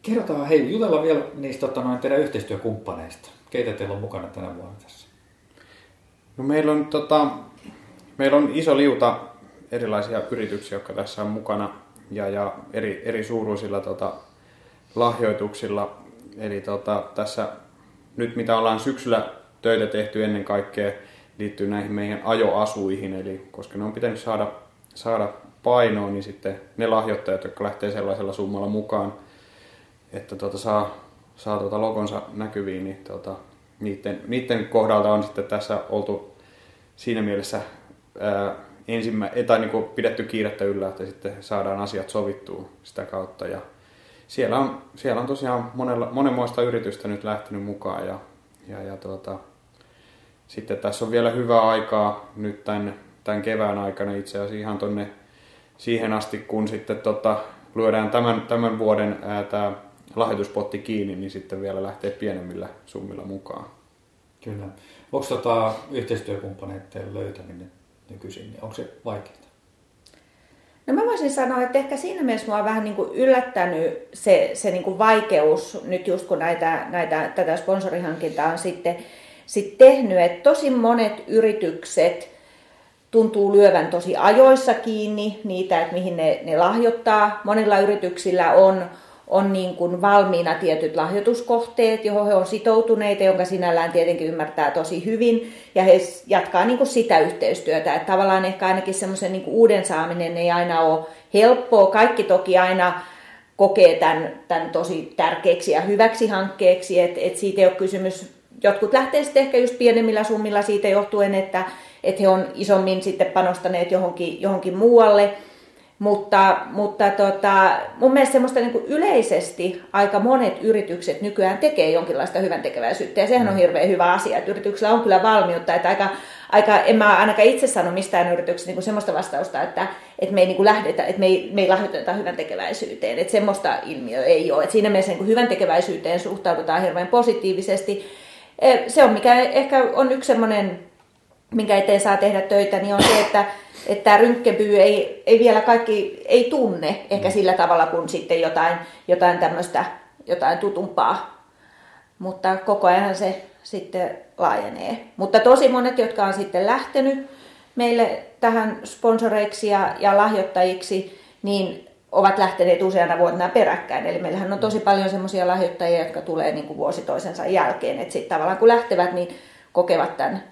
Kerrotaan, 0.06 0.46
hei, 0.46 0.72
jutellaan 0.72 1.02
vielä 1.02 1.20
niistä 1.34 1.66
tota, 1.66 1.80
noin 1.80 1.98
teidän 1.98 2.20
yhteistyökumppaneista. 2.20 3.30
Keitä 3.50 3.72
teillä 3.72 3.94
on 3.94 4.00
mukana 4.00 4.28
tänä 4.28 4.56
vuonna 4.56 4.74
tässä? 4.82 5.08
No 6.36 6.44
meillä 6.44 6.72
on, 6.72 6.86
tota, 6.86 7.26
meillä 8.18 8.36
on 8.36 8.50
iso 8.54 8.76
liuta 8.76 9.20
erilaisia 9.72 10.22
yrityksiä, 10.30 10.76
jotka 10.76 10.92
tässä 10.92 11.22
on 11.22 11.28
mukana 11.28 11.70
ja, 12.10 12.28
ja 12.28 12.54
eri, 12.72 13.02
eri 13.04 13.24
suuruisilla 13.24 13.80
tota, 13.80 14.12
lahjoituksilla. 14.94 15.96
Eli 16.38 16.60
tota, 16.60 17.04
tässä 17.14 17.48
nyt 18.16 18.36
mitä 18.36 18.58
ollaan 18.58 18.80
syksyllä 18.80 19.32
töitä 19.62 19.86
tehty 19.86 20.24
ennen 20.24 20.44
kaikkea 20.44 20.92
liittyy 21.38 21.68
näihin 21.68 21.92
meidän 21.92 22.22
ajoasuihin, 22.24 23.14
eli 23.14 23.48
koska 23.50 23.78
ne 23.78 23.84
on 23.84 23.92
pitänyt 23.92 24.18
saada, 24.18 24.52
saada 24.94 25.32
painoon, 25.62 26.12
niin 26.12 26.22
sitten 26.22 26.60
ne 26.76 26.86
lahjoittajat, 26.86 27.44
jotka 27.44 27.64
lähtee 27.64 27.90
sellaisella 27.90 28.32
summalla 28.32 28.68
mukaan, 28.68 29.25
että 30.12 30.36
tuota, 30.36 30.58
saa, 30.58 30.94
saa 31.36 31.58
tuota 31.58 31.80
logonsa 31.80 32.22
näkyviin, 32.32 32.84
niin 32.84 32.96
tuota, 32.96 33.34
niiden, 33.80 34.20
niiden 34.26 34.66
kohdalta 34.68 35.12
on 35.12 35.22
sitten 35.22 35.44
tässä 35.44 35.80
oltu 35.88 36.36
siinä 36.96 37.22
mielessä 37.22 37.60
ää, 38.20 38.54
ensimmä, 38.88 39.30
tai 39.46 39.58
niin 39.58 39.70
kuin 39.70 39.84
pidetty 39.84 40.24
kiirettä 40.24 40.64
yllä, 40.64 40.88
että 40.88 41.06
sitten 41.06 41.42
saadaan 41.42 41.80
asiat 41.80 42.08
sovittua 42.08 42.68
sitä 42.82 43.04
kautta. 43.04 43.46
Ja 43.46 43.60
siellä 44.28 44.58
on, 44.58 44.82
siellä 44.94 45.20
on 45.20 45.26
tosiaan 45.26 45.70
monella, 45.74 46.08
monenmoista 46.12 46.62
yritystä 46.62 47.08
nyt 47.08 47.24
lähtenyt 47.24 47.64
mukaan 47.64 48.06
ja, 48.06 48.18
ja, 48.68 48.82
ja 48.82 48.96
tuota, 48.96 49.38
sitten 50.48 50.76
tässä 50.76 51.04
on 51.04 51.10
vielä 51.10 51.30
hyvää 51.30 51.60
aikaa 51.60 52.32
nyt 52.36 52.64
tämän, 52.64 52.94
tämän 53.24 53.42
kevään 53.42 53.78
aikana 53.78 54.14
itse 54.14 54.38
asiassa 54.38 54.56
ihan 54.56 54.78
tonne 54.78 55.10
siihen 55.78 56.12
asti, 56.12 56.38
kun 56.38 56.68
sitten 56.68 56.98
tota, 56.98 57.38
lyödään 57.74 58.10
tämän, 58.10 58.40
tämän 58.40 58.78
vuoden 58.78 59.18
ää, 59.22 59.42
tämä 59.42 59.72
lahjoituspotti 60.16 60.78
kiinni, 60.78 61.16
niin 61.16 61.30
sitten 61.30 61.60
vielä 61.60 61.82
lähtee 61.82 62.10
pienemmillä 62.10 62.68
summilla 62.86 63.24
mukaan. 63.24 63.66
Kyllä. 64.44 64.66
Onko 65.12 65.26
tota 65.26 65.74
yhteistyökumppaneiden 65.90 67.14
löytäminen 67.14 67.72
nykyisin, 68.10 68.50
niin 68.50 68.62
onko 68.62 68.74
se 68.74 68.88
vaikeaa? 69.04 69.36
No 70.86 70.94
mä 70.94 71.06
voisin 71.06 71.30
sanoa, 71.30 71.62
että 71.62 71.78
ehkä 71.78 71.96
siinä 71.96 72.22
mielessä 72.22 72.46
mua 72.46 72.58
on 72.58 72.64
vähän 72.64 72.84
niin 72.84 72.96
kuin 72.96 73.14
yllättänyt 73.14 74.08
se, 74.14 74.50
se 74.54 74.70
niin 74.70 74.82
kuin 74.82 74.98
vaikeus 74.98 75.84
nyt 75.84 76.08
just 76.08 76.26
kun 76.26 76.38
näitä, 76.38 76.86
näitä, 76.90 77.32
tätä 77.34 77.56
sponsorihankintaa 77.56 78.52
on 78.52 78.58
sitten 78.58 78.96
sit 79.46 79.78
tehnyt, 79.78 80.18
että 80.18 80.50
tosi 80.50 80.70
monet 80.70 81.24
yritykset 81.26 82.28
tuntuu 83.10 83.52
lyövän 83.52 83.86
tosi 83.86 84.16
ajoissa 84.16 84.74
kiinni 84.74 85.40
niitä, 85.44 85.80
että 85.80 85.94
mihin 85.94 86.16
ne, 86.16 86.40
ne 86.44 86.58
lahjoittaa. 86.58 87.40
Monilla 87.44 87.78
yrityksillä 87.78 88.52
on, 88.52 88.84
on 89.28 89.52
niin 89.52 89.76
kuin 89.76 90.02
valmiina 90.02 90.54
tietyt 90.54 90.96
lahjoituskohteet, 90.96 92.04
johon 92.04 92.26
he 92.26 92.34
on 92.34 92.46
sitoutuneita, 92.46 93.22
jonka 93.22 93.44
sinällään 93.44 93.92
tietenkin 93.92 94.26
ymmärtää 94.26 94.70
tosi 94.70 95.04
hyvin, 95.04 95.52
ja 95.74 95.82
he 95.82 96.00
jatkaa 96.26 96.64
niin 96.64 96.78
kuin 96.78 96.88
sitä 96.88 97.18
yhteistyötä. 97.18 97.94
Että 97.94 98.12
tavallaan 98.12 98.44
ehkä 98.44 98.66
ainakin 98.66 98.94
semmoisen 98.94 99.32
niin 99.32 99.44
uuden 99.46 99.84
saaminen 99.84 100.36
ei 100.36 100.50
aina 100.50 100.80
ole 100.80 101.04
helppoa. 101.34 101.86
Kaikki 101.86 102.22
toki 102.22 102.58
aina 102.58 103.00
kokee 103.56 103.94
tämän, 103.94 104.40
tämän 104.48 104.70
tosi 104.70 105.12
tärkeäksi 105.16 105.70
ja 105.70 105.80
hyväksi 105.80 106.26
hankkeeksi, 106.26 107.00
että 107.00 107.20
et 107.20 107.36
siitä 107.36 107.60
ei 107.60 107.66
ole 107.66 107.74
kysymys. 107.74 108.32
Jotkut 108.62 108.92
lähtee 108.92 109.24
sitten 109.24 109.42
ehkä 109.42 109.58
just 109.58 109.78
pienemmillä 109.78 110.24
summilla 110.24 110.62
siitä 110.62 110.88
johtuen, 110.88 111.34
että, 111.34 111.64
että 112.04 112.22
he 112.22 112.28
on 112.28 112.46
isommin 112.54 113.02
sitten 113.02 113.26
panostaneet 113.26 113.90
johonkin, 113.90 114.42
johonkin 114.42 114.76
muualle, 114.76 115.34
mutta, 115.98 116.56
mutta 116.72 117.10
tota, 117.10 117.70
mun 117.98 118.12
mielestä 118.12 118.32
semmoista 118.32 118.60
niin 118.60 118.84
yleisesti 118.86 119.82
aika 119.92 120.20
monet 120.20 120.62
yritykset 120.62 121.22
nykyään 121.22 121.58
tekee 121.58 121.90
jonkinlaista 121.90 122.38
hyvän 122.38 122.62
tekeväisyyttä 122.62 123.20
ja 123.20 123.26
sehän 123.26 123.48
on 123.48 123.54
mm. 123.54 123.60
hirveän 123.60 123.88
hyvä 123.88 124.12
asia, 124.12 124.38
että 124.38 124.50
yrityksellä 124.50 124.94
on 124.94 125.00
kyllä 125.00 125.22
valmiutta, 125.22 125.74
että 125.74 125.88
aika, 125.88 126.08
aika 126.50 126.78
en 126.78 126.96
mä 126.96 127.16
ainakaan 127.16 127.48
itse 127.48 127.66
sano 127.66 127.90
mistään 127.90 128.32
yrityksestä 128.32 128.72
niin 128.72 128.82
semmoista 128.82 129.14
vastausta, 129.14 129.62
että, 129.62 129.86
että 130.18 130.34
me 130.34 130.40
ei 130.40 130.46
niin 130.46 130.64
lähdetä, 130.64 131.04
että 131.04 131.20
me 131.20 131.26
ei, 131.26 131.50
me 131.54 131.62
ei 131.62 131.68
lahjoiteta 131.68 132.12
hyvän 132.12 132.36
tekeväisyyteen, 132.36 133.18
että 133.18 133.32
semmoista 133.32 133.76
ilmiöä 133.86 134.24
ei 134.24 134.52
ole. 134.52 134.62
Että 134.62 134.72
siinä 134.72 134.90
mielessä 134.90 135.12
niin 135.12 135.26
hyvän 135.26 135.48
tekeväisyyteen 135.48 136.20
suhtaudutaan 136.20 136.82
hirveän 136.82 137.06
positiivisesti 137.06 138.06
se 138.88 139.04
on 139.04 139.12
mikä 139.12 139.34
ehkä 139.34 139.84
on 139.94 140.12
yksi 140.12 140.26
semmoinen, 140.26 140.78
minkä 141.54 141.76
eteen 141.76 142.00
saa 142.00 142.16
tehdä 142.16 142.40
töitä, 142.40 142.78
niin 142.78 142.94
on 142.94 143.02
se, 143.02 143.20
että 143.20 143.44
että 143.86 144.04
tämä 144.04 144.18
rynkkepyy 144.18 144.82
ei, 144.82 145.22
ei 145.26 145.38
vielä 145.38 145.60
kaikki 145.60 146.22
ei 146.28 146.44
tunne 146.50 147.06
ehkä 147.10 147.30
sillä 147.30 147.52
tavalla 147.52 147.86
kuin 147.86 148.08
sitten 148.08 148.40
jotain, 148.40 148.78
jotain 149.08 149.38
tämmöistä, 149.38 149.84
jotain 150.26 150.58
tutumpaa. 150.58 151.44
Mutta 152.18 152.56
koko 152.56 152.86
ajan 152.86 153.14
se 153.14 153.42
sitten 153.62 154.18
laajenee. 154.38 155.06
Mutta 155.16 155.40
tosi 155.40 155.68
monet, 155.68 155.98
jotka 155.98 156.24
on 156.24 156.32
sitten 156.32 156.66
lähtenyt 156.66 157.30
meille 157.76 158.22
tähän 158.40 158.80
sponsoreiksi 158.84 159.66
ja, 159.66 159.94
ja 159.98 160.16
lahjoittajiksi, 160.16 161.20
niin 161.42 161.88
ovat 162.12 162.38
lähteneet 162.38 162.82
useana 162.82 163.18
vuotena 163.18 163.48
peräkkäin. 163.48 164.06
Eli 164.06 164.18
meillähän 164.18 164.52
on 164.52 164.58
tosi 164.58 164.80
paljon 164.80 165.10
semmoisia 165.10 165.46
lahjoittajia, 165.46 165.98
jotka 165.98 166.20
tulee 166.20 166.52
niin 166.52 166.66
kuin 166.66 166.76
vuosi 166.76 167.02
toisensa 167.02 167.46
jälkeen. 167.46 168.00
Että 168.00 168.12
sitten 168.12 168.28
tavallaan 168.28 168.58
kun 168.58 168.68
lähtevät, 168.68 169.12
niin 169.12 169.28
kokevat 169.72 170.16
tämän 170.16 170.42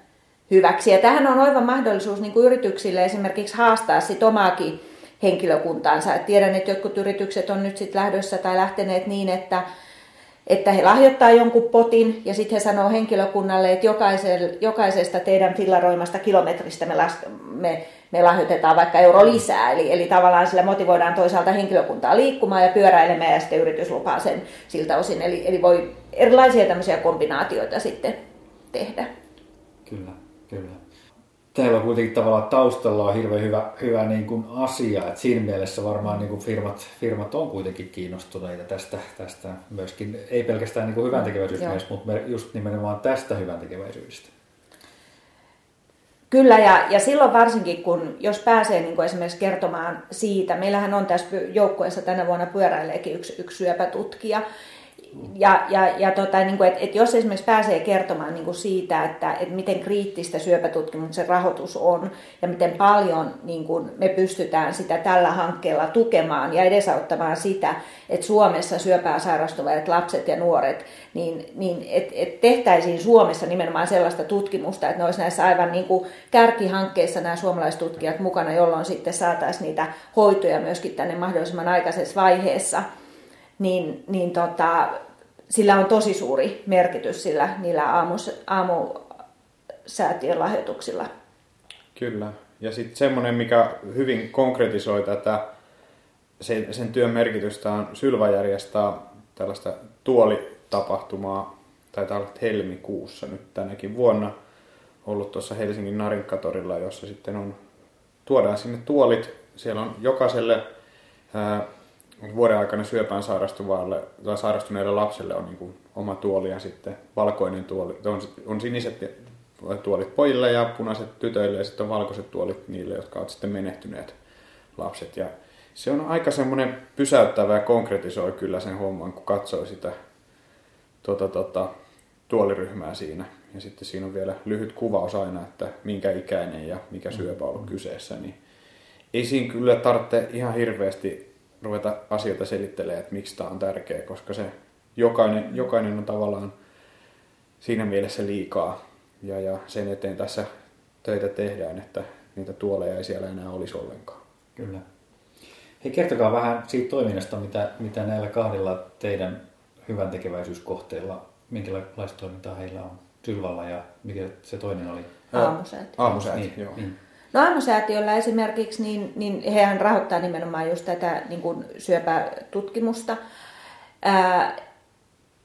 hyväksi. 0.51 0.91
Ja 0.91 0.99
tähän 0.99 1.27
on 1.27 1.41
oiva 1.41 1.61
mahdollisuus 1.61 2.21
niin 2.21 2.33
kuin 2.33 2.47
yrityksille 2.47 3.05
esimerkiksi 3.05 3.57
haastaa 3.57 4.01
sit 4.01 4.23
omaakin 4.23 4.81
henkilökuntaansa. 5.23 6.15
Et 6.15 6.27
tiedän, 6.27 6.55
että 6.55 6.71
jotkut 6.71 6.99
yritykset 6.99 7.51
on 7.51 7.63
nyt 7.63 7.77
sitten 7.77 8.03
lähdössä 8.03 8.39
tai 8.39 8.57
lähteneet 8.57 9.07
niin, 9.07 9.29
että, 9.29 9.63
että 10.47 10.73
he 10.73 10.83
lahjoittaa 10.83 11.31
jonkun 11.31 11.63
potin 11.63 12.23
ja 12.25 12.35
sitten 12.35 12.57
he 12.57 12.61
sanoo 12.61 12.91
henkilökunnalle, 12.91 13.73
että 13.73 13.87
jokaisesta 14.61 15.21
teidän 15.21 15.55
fillaroimasta 15.55 16.19
kilometristä 16.19 16.87
me, 16.87 16.95
las, 16.95 17.19
me, 17.51 17.87
me 18.11 18.23
lahjoitetaan 18.23 18.77
vaikka 18.77 18.99
euro 18.99 19.27
lisää. 19.27 19.73
Eli, 19.73 19.93
eli 19.93 20.07
tavallaan 20.07 20.47
sillä 20.47 20.63
motivoidaan 20.63 21.15
toisaalta 21.15 21.53
henkilökuntaa 21.53 22.17
liikkumaan 22.17 22.63
ja 22.63 22.69
pyöräilemään 22.69 23.33
ja 23.33 23.41
sitten 23.41 23.61
yritys 23.61 23.91
lupaa 23.91 24.19
sen 24.19 24.43
siltä 24.69 24.97
osin. 24.97 25.23
Eli, 25.23 25.49
eli 25.49 25.63
voi 25.63 25.93
erilaisia 26.13 26.65
tämmöisiä 26.67 26.97
kombinaatioita 26.97 27.81
sitten 27.81 28.15
tehdä. 28.73 29.07
Kyllä. 29.91 30.24
Teillä 31.55 31.77
on 31.77 31.83
kuitenkin 31.83 32.15
tavallaan 32.15 32.49
taustalla 32.49 33.05
on 33.05 33.15
hirveän 33.15 33.43
hyvä, 33.43 33.73
hyvä 33.81 34.05
niin 34.05 34.27
kuin 34.27 34.45
asia, 34.51 35.07
että 35.07 35.21
siinä 35.21 35.41
mielessä 35.41 35.85
varmaan 35.85 36.19
niin 36.19 36.29
kuin 36.29 36.41
firmat, 36.41 36.87
firmat 37.01 37.35
on 37.35 37.51
kuitenkin 37.51 37.89
kiinnostuneita 37.89 38.65
tästä, 38.65 38.99
tästä 39.19 39.49
myöskin, 39.71 40.19
ei 40.31 40.43
pelkästään 40.43 40.87
niin 40.87 40.95
kuin 40.95 41.07
hyvän 41.07 41.25
tekeväisyysmies, 41.25 41.91
mutta 41.91 42.13
just 42.27 42.55
nimenomaan 42.55 43.01
tästä 43.01 43.35
hyvän 43.35 43.61
tekeväisyydestä. 43.61 44.29
Kyllä, 46.31 46.59
ja, 46.59 46.87
ja 46.91 47.01
silloin 47.01 47.33
varsinkin, 47.33 47.83
kun 47.83 48.17
jos 48.21 48.39
pääsee 48.39 48.81
niin 48.81 48.97
kuin 48.97 49.07
esimerkiksi 49.07 49.39
kertomaan 49.39 50.03
siitä, 50.11 50.57
meillähän 50.57 50.95
on 50.95 51.07
tässä 51.07 51.37
joukkueessa 51.53 52.03
tänä 52.03 52.27
vuonna 52.27 52.47
pyöräileekin 52.47 53.15
yksi, 53.15 53.35
yksi 53.39 53.57
syöpätutkija, 53.57 54.43
ja, 55.35 55.67
ja, 55.69 55.89
ja 55.99 56.11
tota, 56.11 56.45
niin 56.45 56.57
kuin, 56.57 56.69
et, 56.69 56.79
et 56.81 56.95
jos 56.95 57.15
esimerkiksi 57.15 57.45
pääsee 57.45 57.81
kertomaan 57.81 58.35
niin 58.35 58.45
kuin 58.45 58.55
siitä, 58.55 59.05
että, 59.05 59.33
että 59.33 59.55
miten 59.55 59.81
kriittistä 59.81 60.39
syöpätutkimuksen 60.39 61.29
rahoitus 61.29 61.77
on 61.77 62.11
ja 62.43 62.49
miten 62.49 62.71
paljon 62.71 63.35
niin 63.45 63.65
kuin 63.65 63.91
me 63.99 64.09
pystytään 64.09 64.75
sitä 64.75 64.99
tällä 64.99 65.31
hankkeella 65.31 65.87
tukemaan 65.87 66.55
ja 66.55 66.62
edesauttamaan 66.62 67.37
sitä, 67.37 67.75
että 68.09 68.27
Suomessa 68.27 68.79
syöpää 68.79 69.19
sairastuvat 69.19 69.89
lapset 69.89 70.29
ja 70.29 70.37
nuoret, 70.37 70.85
niin, 71.15 71.47
niin 71.55 71.87
et, 71.91 72.09
et 72.12 72.41
tehtäisiin 72.41 73.01
Suomessa 73.01 73.47
nimenomaan 73.47 73.87
sellaista 73.87 74.25
tutkimusta, 74.25 74.89
että 74.89 74.99
ne 74.99 75.05
olisi 75.05 75.21
näissä 75.21 75.45
aivan 75.45 75.73
niin 75.73 75.85
kuin 75.85 76.07
kärkihankkeissa 76.31 77.21
nämä 77.21 77.37
suomalaistutkijat 77.37 78.21
mukana, 78.21 78.53
jolloin 78.53 78.85
sitten 78.85 79.12
saataisiin 79.12 79.67
niitä 79.67 79.87
hoitoja 80.17 80.61
myöskin 80.61 80.95
tänne 80.95 81.15
mahdollisimman 81.15 81.69
aikaisessa 81.69 82.21
vaiheessa– 82.21 82.83
niin, 83.59 84.05
niin 84.09 84.31
tota, 84.31 84.89
sillä 85.49 85.77
on 85.77 85.87
tosi 85.87 86.15
suuri 86.15 86.63
merkitys 86.67 87.23
sillä 87.23 87.49
niillä 87.59 87.93
aamus, 87.93 88.43
aamusäätiön 88.47 90.39
lahjoituksilla. 90.39 91.07
Kyllä. 91.99 92.33
Ja 92.61 92.73
sitten 92.73 92.97
semmoinen, 92.97 93.35
mikä 93.35 93.71
hyvin 93.95 94.31
konkretisoi 94.31 95.03
tätä 95.03 95.47
sen, 96.41 96.75
sen 96.75 96.93
työn 96.93 97.11
merkitystä 97.11 97.73
on 97.73 97.89
Sylva 97.93 98.29
järjestää 98.29 98.93
tällaista 99.35 99.73
tuolitapahtumaa, 100.05 101.59
taitaa 101.93 102.19
olla 102.19 102.31
helmikuussa 102.43 103.27
nyt 103.27 103.55
tänäkin 103.55 103.97
vuonna, 103.97 104.31
ollut 105.07 105.33
tuossa 105.33 105.55
Helsingin 105.55 105.99
Narinkatorilla, 105.99 106.79
jossa 106.79 107.07
sitten 107.07 107.37
on, 107.37 107.55
tuodaan 108.25 108.59
sinne 108.59 108.79
tuolit, 108.85 109.35
siellä 109.57 109.81
on 109.81 109.97
jokaiselle 110.01 110.63
ää, 111.35 111.67
vuoden 112.35 112.59
aikana 112.59 112.85
syöpään 112.85 113.22
sairastuvalle 113.22 114.03
tai 114.25 114.39
sairastuneelle 114.39 114.93
lapselle 114.93 115.35
on 115.35 115.45
niin 115.45 115.57
kuin 115.57 115.79
oma 115.97 116.14
tuoli 116.14 116.51
ja 116.51 116.59
sitten 116.59 116.97
valkoinen 117.16 117.64
tuoli. 117.64 117.99
On, 118.05 118.22
on 118.47 118.61
siniset 118.61 119.14
tuolit 119.83 120.16
pojille 120.16 120.53
ja 120.53 120.75
punaiset 120.79 121.18
tytöille 121.18 121.59
ja 121.59 121.64
sitten 121.64 121.85
on 121.85 121.91
valkoiset 121.91 122.31
tuolit 122.31 122.68
niille, 122.68 122.95
jotka 122.95 123.18
ovat 123.18 123.31
sitten 123.31 123.51
menehtyneet 123.51 124.14
lapset. 124.79 125.16
Ja 125.16 125.27
se 125.75 125.91
on 125.91 126.01
aika 126.01 126.31
semmoinen 126.31 126.79
pysäyttävä 126.97 127.55
ja 127.55 127.61
konkretisoi 127.61 128.33
kyllä 128.33 128.61
sen 128.61 128.79
homman, 128.79 129.12
kun 129.12 129.25
katsoo 129.25 129.66
sitä 129.66 129.93
tuota, 131.03 131.29
tuota, 131.29 131.68
tuoliryhmää 132.29 132.95
siinä. 132.95 133.25
Ja 133.55 133.61
sitten 133.61 133.89
siinä 133.89 134.07
on 134.07 134.14
vielä 134.14 134.35
lyhyt 134.45 134.72
kuvaus 134.72 135.14
aina, 135.14 135.41
että 135.41 135.68
minkä 135.85 136.11
ikäinen 136.11 136.68
ja 136.68 136.77
mikä 136.91 137.11
syöpä 137.11 137.45
on 137.45 137.51
ollut 137.51 137.70
kyseessä. 137.70 138.16
Niin 138.16 138.35
ei 139.14 139.25
siinä 139.25 139.53
kyllä 139.53 139.77
tarvitse 139.77 140.29
ihan 140.33 140.55
hirveästi 140.55 141.34
ruveta 141.65 141.97
asioita 142.11 142.47
selittelemään, 142.47 143.01
että 143.01 143.15
miksi 143.15 143.37
tämä 143.37 143.51
on 143.51 143.59
tärkeä, 143.59 144.03
koska 144.03 144.35
se 144.35 144.47
jokainen, 144.97 145.57
jokainen 145.57 145.99
on 145.99 146.05
tavallaan 146.05 146.53
siinä 147.61 147.85
mielessä 147.85 148.27
liikaa. 148.27 148.89
Ja, 149.23 149.41
ja 149.41 149.59
sen 149.67 149.89
eteen 149.89 150.17
tässä 150.17 150.45
töitä 151.03 151.29
tehdään, 151.29 151.79
että 151.79 152.03
niitä 152.37 152.53
tuoleja 152.53 152.97
ei 152.97 153.05
siellä 153.05 153.29
enää 153.29 153.51
olisi 153.51 153.77
ollenkaan. 153.79 154.21
Kyllä. 154.55 154.79
Hei, 155.85 155.93
kertokaa 155.93 156.33
vähän 156.33 156.62
siitä 156.67 156.91
toiminnasta, 156.91 157.37
mitä, 157.37 157.71
mitä 157.79 158.07
näillä 158.07 158.29
kahdella 158.29 158.87
teidän 158.99 159.41
hyvän 159.89 160.11
tekeväisyyskohteilla, 160.11 161.27
minkälaista 161.51 162.19
toimintaa 162.19 162.55
heillä 162.55 162.83
on 162.83 162.99
Sylvalla 163.23 163.69
ja 163.69 163.83
mikä 164.05 164.29
se 164.43 164.57
toinen 164.57 164.91
oli? 164.91 165.01
Aamusäätiö. 165.33 165.95
Aamusäätiö, 165.99 166.45
niin, 166.45 166.61
joo. 166.61 166.73
Niin. 166.77 166.99
No 167.35 167.41
aamusäätiöllä 167.41 168.16
esimerkiksi, 168.16 168.82
niin, 168.82 169.12
niin 169.16 169.53
hehän 169.53 169.80
rahoittaa 169.80 170.18
nimenomaan 170.18 170.68
just 170.68 170.85
tätä 170.85 171.22
niin 171.28 171.43
kuin 171.43 171.64
syöpätutkimusta. 171.78 173.16
Ää, 174.03 174.57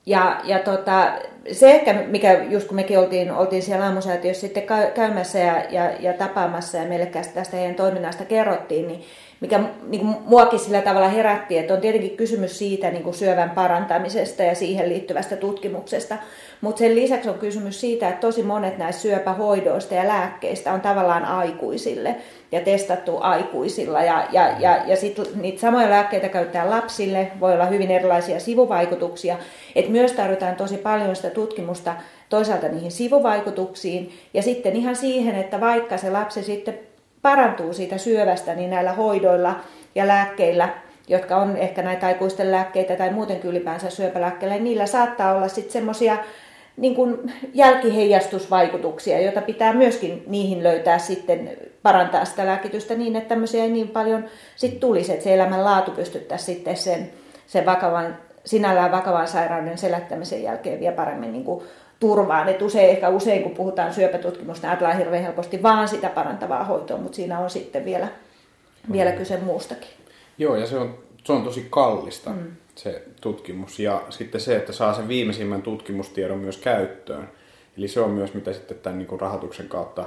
ja, 0.05 0.41
ja 0.43 0.59
tota, 0.59 1.13
se 1.52 1.72
ehkä, 1.72 1.93
mikä 1.93 2.43
just 2.50 2.68
kun 2.68 2.76
mekin 2.76 3.00
oltiin, 3.00 3.32
oltiin 3.32 3.62
siellä 3.62 3.86
aamusäätiössä 3.86 4.41
sitten 4.41 4.64
käymässä 4.95 5.39
ja, 5.39 5.64
ja, 5.70 5.91
ja 6.00 6.14
tapaamassa 6.14 6.78
ja 6.78 6.86
meille 6.86 7.06
tästä 7.06 7.58
heidän 7.58 7.76
toiminnasta 7.76 8.26
kerrottiin, 8.26 8.88
niin 8.88 9.04
mikä 9.39 9.60
niin 9.88 10.02
kuin 10.02 10.16
muakin 10.26 10.60
sillä 10.60 10.82
tavalla 10.82 11.08
herätti, 11.08 11.58
että 11.58 11.74
on 11.74 11.82
tietenkin 11.82 12.18
kysymys 12.18 12.58
siitä 12.58 12.91
niin 12.91 13.04
kuin 13.04 13.14
syövän 13.14 13.50
parantamisesta 13.50 14.43
ja 14.43 14.56
siihen 14.56 14.89
liittyvästä 14.89 15.36
tutkimuksesta, 15.36 16.18
mutta 16.62 16.80
sen 16.80 16.95
lisäksi 16.95 17.30
on 17.30 17.39
kysymys 17.39 17.82
siitä, 17.82 18.10
että 18.10 18.22
tosi 18.22 18.43
monet 18.43 18.78
näistä 18.78 19.02
syöpähoidoista 19.02 19.95
ja 19.95 20.08
lääkkeistä 20.08 20.74
on 20.74 20.82
tavallaan 20.82 21.26
aikuisille 21.26 22.16
ja 22.52 22.62
testattu 22.62 23.18
aikuisilla. 23.22 24.02
Ja, 24.02 24.28
ja, 24.32 24.50
ja, 24.60 24.80
ja 24.86 24.95
sitten 24.95 25.26
niitä 25.36 25.60
samoja 25.60 25.89
lääkkeitä 25.89 26.30
käytetään 26.30 26.70
lapsille, 26.70 27.32
voi 27.39 27.54
olla 27.54 27.66
hyvin 27.66 27.91
erilaisia 27.91 28.39
sivuvaikutuksia, 28.39 29.38
että 29.76 29.91
myös 29.91 30.12
tarvitaan 30.12 30.56
tosi 30.56 30.78
paljon 30.78 31.16
sitä 31.16 31.30
tutkimusta 31.39 31.95
toisaalta 32.29 32.67
niihin 32.67 32.91
sivuvaikutuksiin 32.91 34.13
ja 34.33 34.41
sitten 34.41 34.75
ihan 34.75 34.95
siihen, 34.95 35.35
että 35.35 35.59
vaikka 35.59 35.97
se 35.97 36.09
lapsi 36.09 36.43
sitten 36.43 36.79
parantuu 37.21 37.73
siitä 37.73 37.97
syövästä, 37.97 38.55
niin 38.55 38.69
näillä 38.69 38.93
hoidoilla 38.93 39.55
ja 39.95 40.07
lääkkeillä, 40.07 40.69
jotka 41.07 41.37
on 41.37 41.57
ehkä 41.57 41.81
näitä 41.81 42.07
aikuisten 42.07 42.51
lääkkeitä 42.51 42.95
tai 42.95 43.11
muutenkin 43.11 43.49
ylipäänsä 43.49 43.89
syöpälääkkeillä, 43.89 44.55
niin 44.55 44.63
niillä 44.63 44.85
saattaa 44.85 45.35
olla 45.35 45.47
sitten 45.47 45.73
semmoisia 45.73 46.17
niin 46.77 46.95
kuin 46.95 47.33
jälkiheijastusvaikutuksia, 47.53 49.21
joita 49.21 49.41
pitää 49.41 49.73
myöskin 49.73 50.23
niihin 50.27 50.63
löytää 50.63 50.99
sitten 50.99 51.57
parantaa 51.83 52.25
sitä 52.25 52.45
lääkitystä 52.45 52.95
niin, 52.95 53.15
että 53.15 53.29
tämmöisiä 53.29 53.63
ei 53.63 53.71
niin 53.71 53.87
paljon 53.87 54.25
sit 54.55 54.79
tulisi, 54.79 55.11
että 55.11 55.23
se 55.23 55.33
elämän 55.33 55.63
laatu 55.63 55.91
pystyttäisiin 55.91 56.55
sitten 56.55 56.77
sen, 56.77 57.11
sen 57.47 57.65
vakavan, 57.65 58.17
sinällään 58.50 58.91
vakavan 58.91 59.28
sairauden 59.28 59.78
selättämisen 59.78 60.43
jälkeen 60.43 60.80
vielä 60.80 60.95
paremmin 60.95 61.32
niin 61.32 61.43
kuin 61.43 61.64
turvaan. 62.00 62.50
Et 62.50 62.62
usein, 62.62 62.89
ehkä 62.89 63.10
usein 63.10 63.43
kun 63.43 63.52
puhutaan 63.52 63.93
syöpätutkimusta, 63.93 64.68
ajatellaan 64.68 64.97
hirveän 64.97 65.24
helposti 65.24 65.64
vaan 65.64 65.88
sitä 65.88 66.10
parantavaa 66.10 66.64
hoitoa, 66.64 66.97
mutta 66.97 67.16
siinä 67.16 67.39
on 67.39 67.50
sitten 67.50 67.86
vielä, 67.86 68.06
mm. 68.88 68.93
vielä 68.93 69.12
kyse 69.12 69.38
muustakin. 69.38 69.89
Joo, 70.38 70.56
ja 70.56 70.68
se 70.68 70.78
on, 70.78 70.97
se 71.24 71.32
on 71.34 71.43
tosi 71.43 71.68
kallista 71.70 72.30
mm. 72.30 72.52
se 72.76 73.04
tutkimus. 73.22 73.80
Ja 73.80 74.02
sitten 74.10 74.41
se, 74.41 74.56
että 74.56 74.74
saa 74.74 74.93
sen 74.93 75.08
viimeisimmän 75.08 75.62
tutkimustiedon 75.62 76.39
myös 76.39 76.58
käyttöön. 76.58 77.30
Eli 77.78 77.88
se 77.88 78.02
on 78.02 78.12
myös, 78.12 78.34
mitä 78.34 78.54
sitten 78.54 78.78
tämän 78.78 78.97
niin 78.97 79.08
kuin 79.08 79.22
rahoituksen 79.22 79.68
kautta 79.68 80.06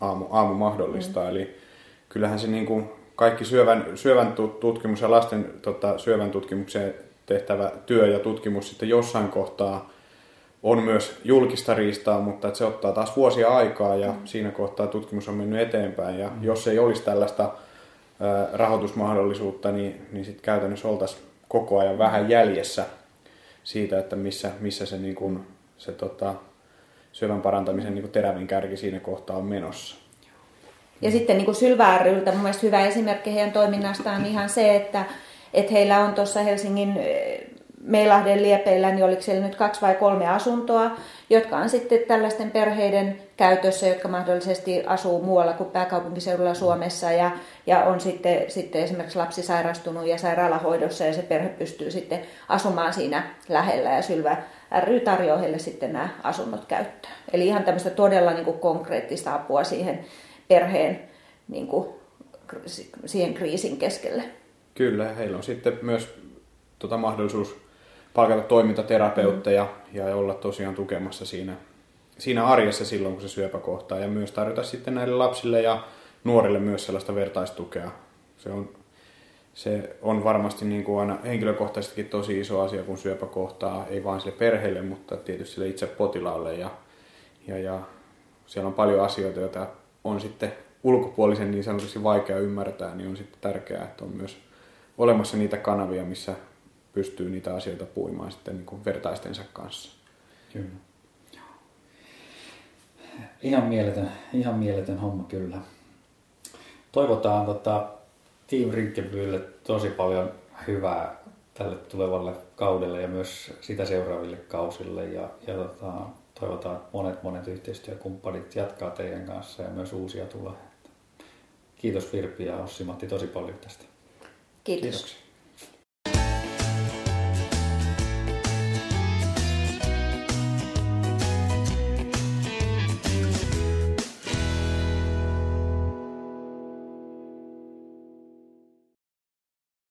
aamu, 0.00 0.26
aamu 0.30 0.54
mahdollistaa. 0.54 1.24
Mm. 1.24 1.30
Eli 1.30 1.56
kyllähän 2.08 2.38
se 2.38 2.46
niin 2.46 2.66
kuin 2.66 2.90
kaikki 3.16 3.44
syövän, 3.44 3.86
syövän 3.94 4.34
tutkimus 4.60 5.00
ja 5.00 5.10
lasten 5.10 5.54
tota, 5.62 5.98
syövän 5.98 6.30
tutkimukseen 6.30 6.94
tehtävä 7.26 7.70
työ 7.86 8.06
ja 8.06 8.18
tutkimus 8.18 8.68
sitten 8.68 8.88
jossain 8.88 9.28
kohtaa 9.28 9.90
on 10.62 10.82
myös 10.82 11.20
julkista 11.24 11.74
riistaa, 11.74 12.20
mutta 12.20 12.48
että 12.48 12.58
se 12.58 12.64
ottaa 12.64 12.92
taas 12.92 13.16
vuosia 13.16 13.48
aikaa 13.48 13.96
ja 13.96 14.12
mm. 14.12 14.18
siinä 14.24 14.50
kohtaa 14.50 14.86
tutkimus 14.86 15.28
on 15.28 15.34
mennyt 15.34 15.60
eteenpäin. 15.60 16.18
Ja 16.18 16.28
mm. 16.28 16.44
jos 16.44 16.68
ei 16.68 16.78
olisi 16.78 17.02
tällaista 17.02 17.52
rahoitusmahdollisuutta, 18.52 19.72
niin, 19.72 20.06
niin 20.12 20.24
sitten 20.24 20.44
käytännössä 20.44 20.88
oltaisiin 20.88 21.22
koko 21.48 21.78
ajan 21.78 21.98
vähän 21.98 22.30
jäljessä 22.30 22.84
siitä, 23.64 23.98
että 23.98 24.16
missä, 24.16 24.50
missä 24.60 24.86
se, 24.86 24.98
niin 24.98 25.14
kuin, 25.14 25.40
se 25.78 25.92
tota, 25.92 26.34
syövän 27.12 27.42
parantamisen 27.42 27.94
niin 27.94 28.02
kuin 28.02 28.12
terävin 28.12 28.46
kärki 28.46 28.76
siinä 28.76 29.00
kohtaa 29.00 29.36
on 29.36 29.44
menossa. 29.44 29.96
Ja 31.02 31.10
sitten 31.10 31.36
niin 31.36 31.44
kuin 31.44 31.54
Sylvä 31.54 31.98
ryltä 31.98 32.32
mun 32.32 32.40
mielestä 32.40 32.66
hyvä 32.66 32.86
esimerkki 32.86 33.34
heidän 33.34 33.52
toiminnastaan 33.52 34.20
on 34.20 34.26
ihan 34.26 34.48
se, 34.48 34.76
että, 34.76 35.04
että 35.54 35.72
heillä 35.72 35.98
on 35.98 36.14
tuossa 36.14 36.40
Helsingin 36.40 36.98
Meilahden 37.82 38.42
liepeillä, 38.42 38.90
niin 38.90 39.04
oliko 39.04 39.22
siellä 39.22 39.46
nyt 39.46 39.56
kaksi 39.56 39.80
vai 39.80 39.94
kolme 39.94 40.28
asuntoa, 40.28 40.90
jotka 41.30 41.56
on 41.56 41.68
sitten 41.68 41.98
tällaisten 42.08 42.50
perheiden 42.50 43.18
käytössä, 43.36 43.86
jotka 43.86 44.08
mahdollisesti 44.08 44.82
asuu 44.86 45.22
muualla 45.22 45.52
kuin 45.52 45.70
pääkaupunkiseudulla 45.70 46.54
Suomessa 46.54 47.12
ja, 47.12 47.30
ja 47.66 47.84
on 47.84 48.00
sitten, 48.00 48.44
sitten 48.48 48.82
esimerkiksi 48.82 49.18
lapsi 49.18 49.42
sairastunut 49.42 50.06
ja 50.06 50.18
sairaalahoidossa 50.18 51.04
ja 51.04 51.12
se 51.12 51.22
perhe 51.22 51.48
pystyy 51.48 51.90
sitten 51.90 52.20
asumaan 52.48 52.92
siinä 52.92 53.22
lähellä 53.48 53.90
ja 53.90 54.02
Sylvä 54.02 54.36
ry 54.80 55.00
tarjoaa 55.00 55.38
heille 55.38 55.58
sitten 55.58 55.92
nämä 55.92 56.08
asunnot 56.22 56.64
käyttöön. 56.64 57.14
Eli 57.32 57.46
ihan 57.46 57.64
tämmöistä 57.64 57.90
todella 57.90 58.32
niin 58.32 58.44
kuin 58.44 58.58
konkreettista 58.58 59.34
apua 59.34 59.64
siihen 59.64 60.04
perheen 60.48 61.00
niin 61.48 61.66
kuin, 61.66 61.88
siihen 63.06 63.34
kriisin 63.34 63.76
keskelle. 63.76 64.41
Kyllä, 64.74 65.08
heillä 65.08 65.36
on 65.36 65.42
sitten 65.42 65.78
myös 65.82 66.14
tota, 66.78 66.96
mahdollisuus 66.96 67.56
palkata 68.14 68.42
toimintaterapeutteja 68.42 69.66
ja 69.92 70.16
olla 70.16 70.34
tosiaan 70.34 70.74
tukemassa 70.74 71.26
siinä, 71.26 71.56
siinä 72.18 72.46
arjessa 72.46 72.84
silloin, 72.84 73.14
kun 73.14 73.22
se 73.22 73.28
syöpä 73.28 73.58
kohtaa. 73.58 73.98
Ja 73.98 74.08
myös 74.08 74.32
tarjota 74.32 74.62
sitten 74.62 74.94
näille 74.94 75.14
lapsille 75.14 75.62
ja 75.62 75.84
nuorille 76.24 76.58
myös 76.58 76.86
sellaista 76.86 77.14
vertaistukea. 77.14 77.90
Se 78.38 78.50
on, 78.50 78.68
se 79.54 79.96
on 80.02 80.24
varmasti 80.24 80.64
niin 80.64 80.84
kuin 80.84 81.00
aina 81.00 81.18
henkilökohtaisestikin 81.24 82.08
tosi 82.08 82.40
iso 82.40 82.60
asia, 82.60 82.82
kun 82.82 82.98
syöpä 82.98 83.26
kohtaa, 83.26 83.86
ei 83.86 84.04
vain 84.04 84.20
sille 84.20 84.36
perheelle, 84.38 84.82
mutta 84.82 85.16
tietysti 85.16 85.54
sille 85.54 85.68
itse 85.68 85.86
potilaalle. 85.86 86.54
Ja, 86.54 86.70
ja, 87.46 87.58
ja 87.58 87.80
siellä 88.46 88.68
on 88.68 88.74
paljon 88.74 89.04
asioita, 89.04 89.40
joita 89.40 89.66
on 90.04 90.20
sitten 90.20 90.52
ulkopuolisen 90.82 91.50
niin 91.50 91.64
sanotusti 91.64 92.02
vaikea 92.02 92.38
ymmärtää, 92.38 92.94
niin 92.94 93.08
on 93.08 93.16
sitten 93.16 93.40
tärkeää, 93.40 93.84
että 93.84 94.04
on 94.04 94.10
myös 94.16 94.36
olemassa 94.98 95.36
niitä 95.36 95.56
kanavia, 95.56 96.04
missä 96.04 96.34
pystyy 96.92 97.30
niitä 97.30 97.54
asioita 97.54 97.84
puimaan 97.84 98.32
sitten 98.32 98.56
niin 98.56 98.66
kuin 98.66 98.84
vertaistensa 98.84 99.42
kanssa. 99.52 99.90
Kyllä. 100.52 100.68
Ihan 103.42 103.64
mieletön, 103.64 104.10
ihan 104.32 104.54
mieletön 104.54 104.98
homma 104.98 105.24
kyllä. 105.24 105.58
Toivotaan 106.92 107.46
tota, 107.46 107.88
Team 108.46 108.70
Rinkkebylle 108.70 109.40
tosi 109.64 109.88
paljon 109.88 110.32
hyvää 110.66 111.16
tälle 111.54 111.76
tulevalle 111.76 112.32
kaudelle 112.56 113.02
ja 113.02 113.08
myös 113.08 113.52
sitä 113.60 113.84
seuraaville 113.84 114.36
kausille. 114.36 115.04
Ja, 115.04 115.30
ja 115.46 115.54
tota, 115.54 115.92
toivotaan, 116.40 116.76
että 116.76 116.88
monet 116.92 117.22
monet 117.22 117.48
yhteistyökumppanit 117.48 118.56
jatkaa 118.56 118.90
teidän 118.90 119.26
kanssa 119.26 119.62
ja 119.62 119.68
myös 119.68 119.92
uusia 119.92 120.26
tulee. 120.26 120.52
Kiitos 121.76 122.12
Virpi 122.12 122.44
ja 122.44 122.56
Ossi 122.56 122.84
Matti 122.84 123.06
tosi 123.06 123.26
paljon 123.26 123.58
tästä. 123.58 123.84
Kiitos. 124.64 124.82
Kiitoksia. 124.90 125.21